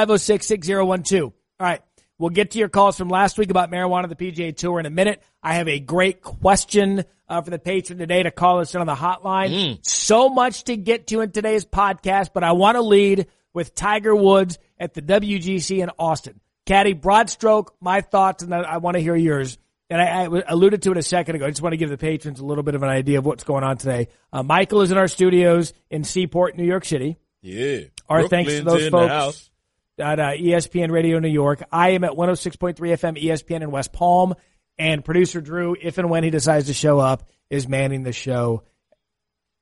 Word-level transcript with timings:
860-506-6012. 0.07 1.23
All 1.23 1.33
right. 1.61 1.81
We'll 2.19 2.31
get 2.31 2.53
to 2.53 2.59
your 2.59 2.71
calls 2.71 2.97
from 2.97 3.11
last 3.11 3.37
week 3.37 3.51
about 3.51 3.71
marijuana, 3.71 4.09
the 4.09 4.17
PGA 4.17 4.57
Tour 4.57 4.81
in 4.81 4.87
a 4.87 4.91
minute. 4.91 5.23
I 5.43 5.57
have 5.57 5.69
a 5.69 5.79
great 5.79 6.23
question 6.23 7.05
uh, 7.29 7.43
for 7.43 7.51
the 7.51 7.59
patron 7.59 7.99
today 7.99 8.23
to 8.23 8.31
call 8.31 8.61
us 8.61 8.75
in 8.75 8.81
on 8.81 8.87
the 8.87 8.95
hotline. 8.95 9.79
So 9.83 10.31
much 10.31 10.65
to 10.65 10.79
get 10.79 11.09
to 11.09 11.21
in 11.21 11.31
today's 11.31 11.67
podcast, 11.67 12.31
but 12.33 12.43
I 12.43 12.53
want 12.53 12.77
to 12.77 12.81
lead 12.83 13.27
with 13.53 13.75
Tiger 13.75 14.17
Woods 14.17 14.59
at 14.81 14.95
the 14.95 15.03
WGC 15.03 15.83
in 15.83 15.91
Austin. 15.99 16.41
Caddy, 16.65 16.95
broad 16.95 17.29
stroke, 17.29 17.75
my 17.81 18.01
thoughts, 18.01 18.43
and 18.43 18.55
I 18.55 18.79
want 18.79 18.97
to 18.97 19.03
hear 19.03 19.15
yours. 19.15 19.59
And 19.89 20.01
I, 20.01 20.25
I 20.25 20.43
alluded 20.49 20.83
to 20.83 20.91
it 20.93 20.97
a 20.99 21.03
second 21.03 21.37
ago. 21.37 21.47
I 21.47 21.51
just 21.51 21.63
want 21.63 21.73
to 21.73 21.77
give 21.77 21.91
the 21.91 21.99
patrons 21.99 22.41
a 22.41 22.45
little 22.45 22.65
bit 22.65 22.75
of 22.75 22.83
an 22.83 22.89
idea 22.89 23.19
of 23.19 23.27
what's 23.27 23.45
going 23.45 23.63
on 23.63 23.77
today. 23.77 24.09
Uh, 24.33 24.43
Michael 24.43 24.81
is 24.83 24.91
in 24.91 24.99
our 24.99 25.07
studios 25.09 25.73
in 25.91 26.03
Seaport, 26.03 26.57
New 26.57 26.65
York 26.65 26.85
City. 26.85 27.17
Yeah. 27.41 27.83
Our 28.09 28.27
thanks 28.27 28.53
to 28.53 28.63
those 28.63 28.91
Brooklyn's 28.91 29.13
folks 29.13 29.51
at 29.99 30.19
uh, 30.21 30.31
ESPN 30.33 30.91
Radio 30.91 31.21
New 31.21 31.29
York. 31.29 31.63
I 31.71 31.91
am 31.91 32.03
at 32.05 32.13
106.3 32.13 32.75
FM 32.77 33.23
ESPN 33.23 33.63
in 33.63 33.71
West 33.71 33.93
Palm, 33.93 34.35
and 34.79 35.05
producer 35.05 35.41
Drew, 35.41 35.77
if 35.81 35.99
and 35.99 36.11
when 36.11 36.25
he 36.25 36.31
decides 36.31 36.67
to 36.67 36.75
show 36.75 36.99
up, 36.99 37.29
is 37.49 37.69
manning 37.69 38.03
the 38.03 38.13
show. 38.13 38.65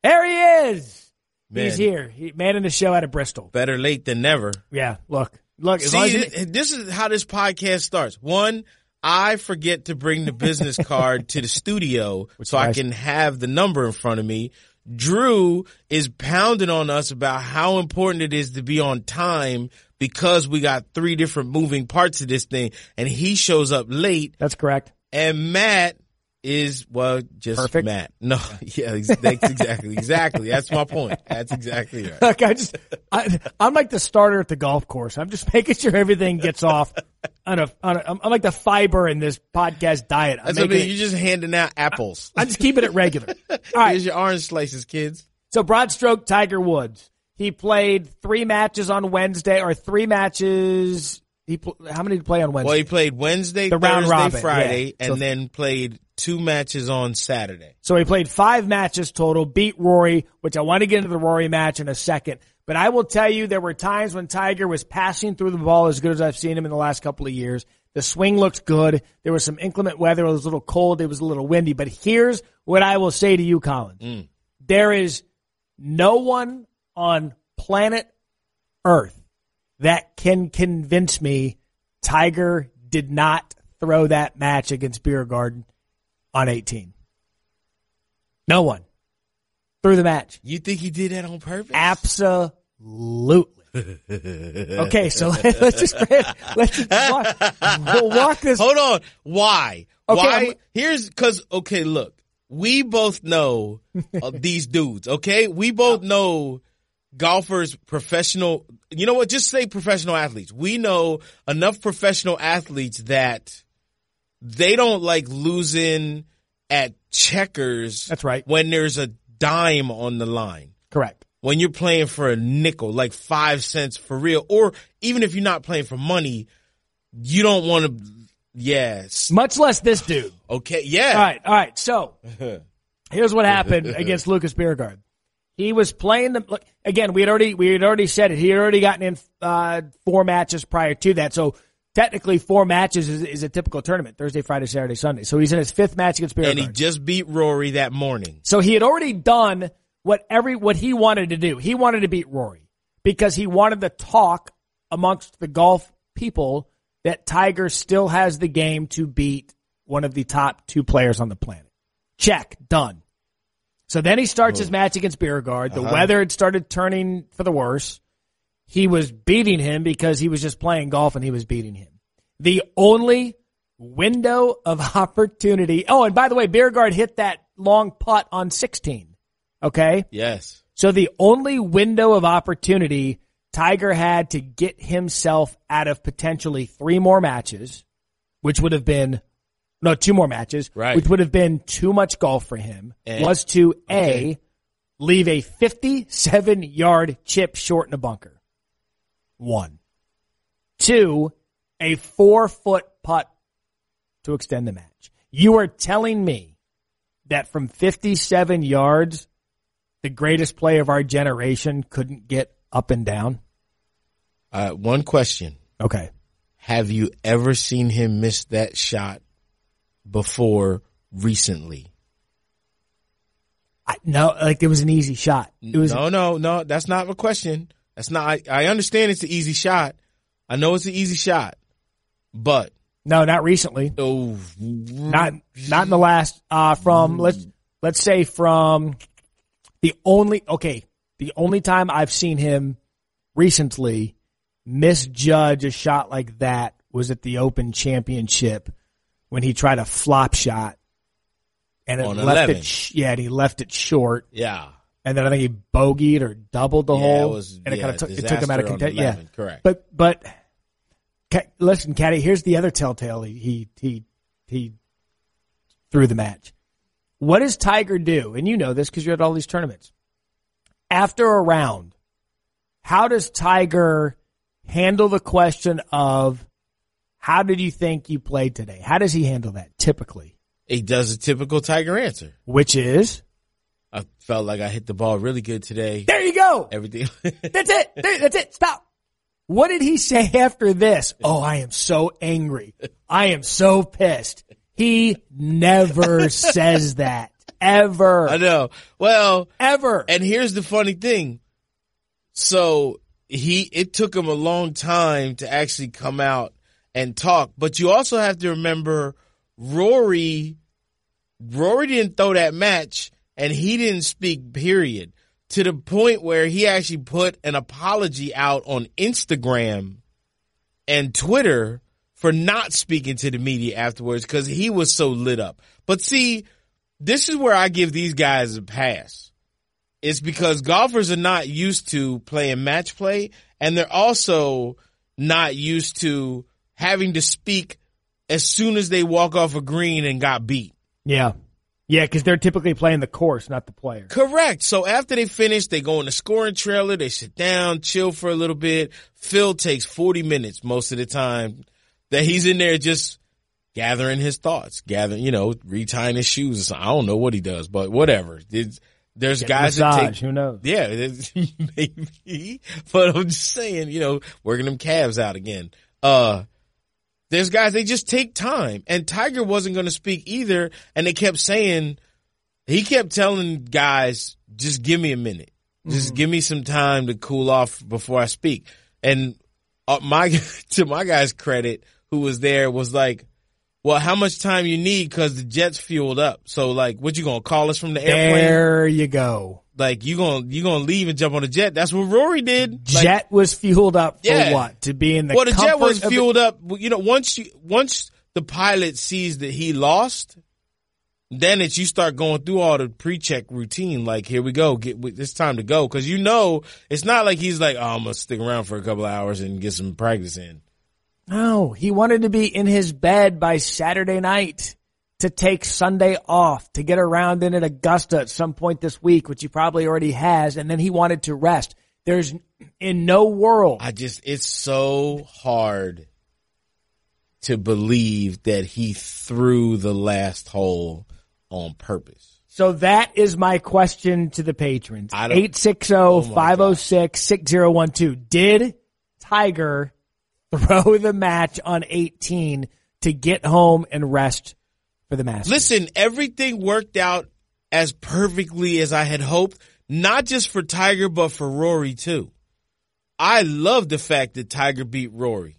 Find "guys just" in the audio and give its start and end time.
373.64-374.82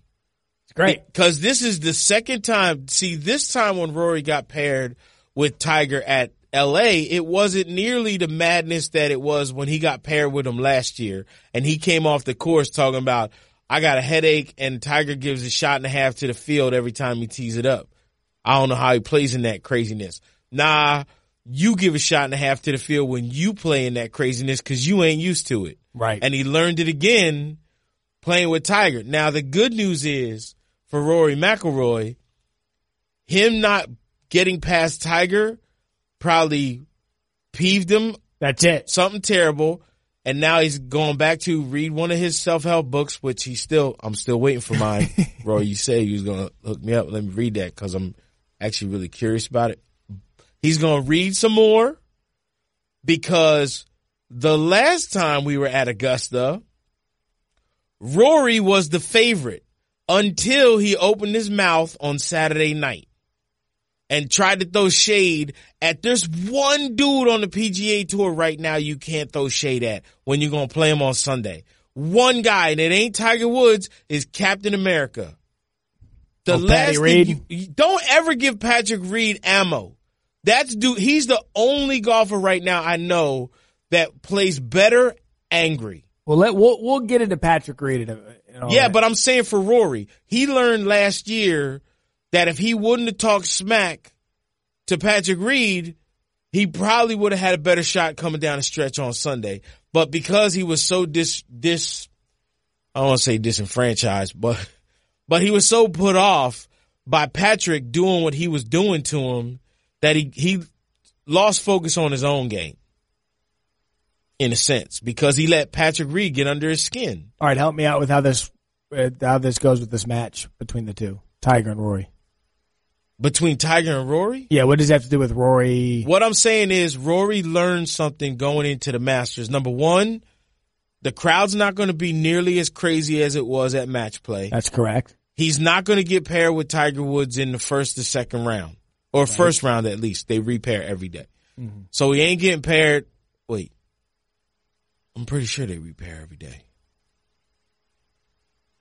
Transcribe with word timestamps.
It's 0.65 0.73
great. 0.73 1.05
Because 1.05 1.39
this 1.39 1.61
is 1.61 1.79
the 1.79 1.93
second 1.93 2.43
time. 2.43 2.87
See, 2.87 3.15
this 3.15 3.51
time 3.51 3.77
when 3.77 3.93
Rory 3.93 4.21
got 4.21 4.47
paired 4.47 4.95
with 5.35 5.59
Tiger 5.59 6.01
at 6.01 6.31
LA, 6.53 7.03
it 7.09 7.25
wasn't 7.25 7.69
nearly 7.69 8.17
the 8.17 8.27
madness 8.27 8.89
that 8.89 9.11
it 9.11 9.19
was 9.19 9.51
when 9.51 9.67
he 9.67 9.79
got 9.79 10.03
paired 10.03 10.31
with 10.31 10.47
him 10.47 10.57
last 10.57 10.99
year. 10.99 11.25
And 11.53 11.65
he 11.65 11.77
came 11.77 12.07
off 12.07 12.23
the 12.23 12.33
course 12.33 12.69
talking 12.69 12.99
about, 12.99 13.31
I 13.69 13.81
got 13.81 13.97
a 13.97 14.01
headache 14.01 14.53
and 14.57 14.81
Tiger 14.81 15.15
gives 15.15 15.45
a 15.45 15.49
shot 15.49 15.77
and 15.77 15.85
a 15.85 15.89
half 15.89 16.15
to 16.15 16.27
the 16.27 16.33
field 16.33 16.73
every 16.73 16.91
time 16.91 17.17
he 17.17 17.27
tees 17.27 17.57
it 17.57 17.65
up. 17.65 17.89
I 18.45 18.59
don't 18.59 18.69
know 18.69 18.75
how 18.75 18.93
he 18.93 18.99
plays 18.99 19.33
in 19.35 19.41
that 19.41 19.63
craziness. 19.63 20.21
Nah, 20.51 21.03
you 21.45 21.75
give 21.75 21.95
a 21.95 21.99
shot 21.99 22.25
and 22.25 22.33
a 22.33 22.37
half 22.37 22.61
to 22.63 22.71
the 22.71 22.77
field 22.77 23.09
when 23.09 23.29
you 23.29 23.53
play 23.53 23.87
in 23.87 23.95
that 23.95 24.11
craziness 24.11 24.61
because 24.61 24.87
you 24.87 25.03
ain't 25.03 25.19
used 25.19 25.47
to 25.47 25.65
it. 25.65 25.79
Right. 25.93 26.19
And 26.21 26.33
he 26.33 26.43
learned 26.43 26.79
it 26.79 26.87
again 26.87 27.57
playing 28.21 28.49
with 28.49 28.63
Tiger. 28.63 29.03
Now 29.03 29.31
the 29.31 29.41
good 29.41 29.73
news 29.73 30.05
is 30.05 30.55
for 30.87 31.01
Rory 31.01 31.35
McIlroy, 31.35 32.15
him 33.25 33.61
not 33.61 33.87
getting 34.29 34.61
past 34.61 35.01
Tiger 35.01 35.59
probably 36.19 36.85
peeved 37.51 37.91
him 37.91 38.15
That's 38.39 38.63
it. 38.63 38.89
something 38.89 39.21
terrible. 39.21 39.81
And 40.27 40.39
now 40.39 40.59
he's 40.59 40.79
going 40.79 41.17
back 41.17 41.39
to 41.41 41.61
read 41.61 41.91
one 41.91 42.09
of 42.09 42.17
his 42.17 42.39
self 42.39 42.63
help 42.63 42.87
books, 42.87 43.21
which 43.21 43.43
he 43.43 43.53
still, 43.53 43.95
I'm 44.01 44.15
still 44.15 44.39
waiting 44.39 44.61
for 44.61 44.73
mine. 44.73 45.09
Roy, 45.45 45.59
you 45.59 45.75
said 45.75 46.03
you 46.03 46.13
was 46.13 46.23
going 46.23 46.47
to 46.47 46.53
hook 46.67 46.83
me 46.83 46.93
up. 46.95 47.11
Let 47.11 47.23
me 47.23 47.29
read 47.29 47.53
that 47.55 47.75
because 47.75 47.93
I'm 47.93 48.15
actually 48.59 48.91
really 48.91 49.09
curious 49.09 49.47
about 49.47 49.71
it. 49.71 49.81
He's 50.61 50.77
going 50.77 51.03
to 51.03 51.09
read 51.09 51.35
some 51.35 51.51
more 51.51 51.99
because 53.03 53.85
the 54.29 54.57
last 54.57 55.13
time 55.13 55.43
we 55.43 55.57
were 55.57 55.67
at 55.67 55.87
Augusta, 55.87 56.61
Rory 57.99 58.59
was 58.59 58.89
the 58.89 58.99
favorite 58.99 59.63
until 60.07 60.77
he 60.77 60.95
opened 60.95 61.35
his 61.35 61.49
mouth 61.49 61.95
on 61.99 62.19
Saturday 62.19 62.73
night 62.73 63.07
and 64.09 64.29
tried 64.29 64.59
to 64.59 64.65
throw 64.65 64.89
shade 64.89 65.53
at 65.81 66.01
there's 66.01 66.27
one 66.27 66.95
dude 66.95 67.27
on 67.27 67.41
the 67.41 67.47
PGA 67.47 68.07
tour 68.07 68.31
right 68.31 68.59
now 68.59 68.75
you 68.75 68.97
can't 68.97 69.31
throw 69.31 69.49
shade 69.49 69.83
at 69.83 70.03
when 70.23 70.41
you're 70.41 70.51
going 70.51 70.67
to 70.67 70.73
play 70.73 70.89
him 70.89 71.01
on 71.01 71.13
Sunday. 71.13 71.63
One 71.93 72.41
guy, 72.41 72.69
and 72.69 72.79
it 72.79 72.91
ain't 72.91 73.15
Tiger 73.15 73.47
Woods, 73.47 73.89
is 74.09 74.25
Captain 74.25 74.73
America. 74.73 75.37
The 76.45 76.53
Oh, 76.53 76.57
last 76.57 76.93
thing 76.93 77.01
Reed? 77.01 77.27
you, 77.27 77.45
you- 77.49 77.67
don't 77.67 78.01
ever 78.11 78.35
give 78.35 78.59
Patrick 78.59 79.01
Reed 79.03 79.39
ammo. 79.43 79.95
That's 80.43 80.75
dude. 80.75 80.99
He's 80.99 81.25
the 81.27 81.43
only 81.55 81.99
golfer 82.01 82.37
right 82.37 82.61
now 82.63 82.83
I 82.83 82.97
know 82.97 83.49
that 83.91 84.21
plays 84.21 84.59
better 84.59 85.15
angry. 85.49 86.05
Well, 86.25 86.37
let, 86.37 86.55
we'll, 86.55 86.81
we'll 86.83 86.99
get 87.01 87.21
into 87.21 87.37
Patrick 87.37 87.79
Reed. 87.81 88.09
and 88.09 88.19
all 88.63 88.71
Yeah, 88.71 88.83
that. 88.83 88.93
but 88.93 89.03
I'm 89.03 89.15
saying 89.15 89.43
for 89.43 89.59
Rory, 89.59 90.07
he 90.25 90.47
learned 90.47 90.85
last 90.87 91.27
year 91.27 91.81
that 92.31 92.47
if 92.47 92.57
he 92.57 92.73
wouldn't 92.73 93.07
have 93.09 93.17
talked 93.17 93.45
smack 93.47 94.13
to 94.87 94.97
Patrick 94.97 95.39
Reed, 95.39 95.95
he 96.51 96.67
probably 96.67 97.15
would 97.15 97.31
have 97.31 97.39
had 97.41 97.55
a 97.55 97.59
better 97.59 97.83
shot 97.83 98.15
coming 98.17 98.39
down 98.39 98.57
the 98.57 98.63
stretch 98.63 98.97
on 98.99 99.13
Sunday. 99.13 99.61
But 99.93 100.09
because 100.11 100.53
he 100.53 100.63
was 100.63 100.83
so 100.83 101.05
dis 101.05 101.43
dis, 101.43 102.07
I 102.93 102.99
don't 102.99 103.07
want 103.09 103.17
to 103.19 103.23
say 103.23 103.37
disenfranchised, 103.39 104.39
but 104.39 104.57
but 105.27 105.41
he 105.41 105.51
was 105.51 105.67
so 105.67 105.87
put 105.87 106.15
off 106.15 106.67
by 107.07 107.25
Patrick 107.27 107.91
doing 107.91 108.23
what 108.23 108.33
he 108.33 108.47
was 108.47 108.63
doing 108.63 109.03
to 109.03 109.19
him 109.19 109.59
that 110.01 110.15
he 110.15 110.31
he 110.33 110.63
lost 111.25 111.61
focus 111.61 111.97
on 111.97 112.11
his 112.11 112.23
own 112.23 112.47
game. 112.47 112.77
In 114.37 114.51
a 114.51 114.57
sense, 114.57 114.99
because 114.99 115.37
he 115.37 115.47
let 115.47 115.71
Patrick 115.71 116.09
Reed 116.11 116.33
get 116.33 116.45
under 116.45 116.69
his 116.69 116.83
skin. 116.83 117.31
All 117.39 117.47
right, 117.47 117.55
help 117.55 117.73
me 117.73 117.85
out 117.85 118.01
with 118.01 118.09
how 118.09 118.19
this 118.19 118.51
uh, 118.93 119.09
how 119.21 119.37
this 119.37 119.59
goes 119.59 119.79
with 119.79 119.89
this 119.89 120.05
match 120.05 120.49
between 120.59 120.85
the 120.85 120.93
two, 120.93 121.21
Tiger 121.41 121.71
and 121.71 121.79
Rory. 121.79 122.09
Between 123.19 123.57
Tiger 123.57 123.97
and 123.97 124.09
Rory? 124.09 124.45
Yeah, 124.49 124.65
what 124.65 124.77
does 124.77 124.89
that 124.89 124.95
have 124.95 125.03
to 125.03 125.09
do 125.09 125.19
with 125.19 125.31
Rory? 125.31 126.03
What 126.03 126.21
I'm 126.21 126.33
saying 126.33 126.71
is 126.71 126.97
Rory 126.97 127.43
learned 127.43 127.87
something 127.87 128.35
going 128.35 128.69
into 128.69 128.91
the 128.91 128.99
Masters. 128.99 129.49
Number 129.49 129.69
one, 129.69 130.21
the 131.05 131.11
crowd's 131.11 131.53
not 131.53 131.75
going 131.75 131.85
to 131.85 131.93
be 131.93 132.13
nearly 132.13 132.57
as 132.57 132.71
crazy 132.71 133.21
as 133.21 133.35
it 133.35 133.45
was 133.45 133.75
at 133.75 133.87
match 133.87 134.23
play. 134.23 134.49
That's 134.49 134.71
correct. 134.71 135.15
He's 135.35 135.59
not 135.59 135.83
going 135.83 135.97
to 135.97 136.03
get 136.03 136.25
paired 136.25 136.55
with 136.55 136.67
Tiger 136.67 137.03
Woods 137.03 137.37
in 137.37 137.51
the 137.51 137.59
first 137.59 137.99
or 137.99 138.03
second 138.03 138.45
round, 138.45 138.77
or 139.13 139.27
first 139.27 139.61
round 139.61 139.85
at 139.85 139.99
least. 139.99 140.27
They 140.27 140.39
repair 140.39 140.81
every 140.81 141.09
day. 141.09 141.27
Mm-hmm. 141.59 141.81
So 141.91 142.11
he 142.11 142.21
ain't 142.21 142.41
getting 142.41 142.63
paired. 142.63 143.05
Wait, 143.47 143.71
I'm 145.15 145.27
pretty 145.27 145.45
sure 145.45 145.67
they 145.67 145.77
repair 145.77 146.21
every 146.23 146.37
day. 146.37 146.63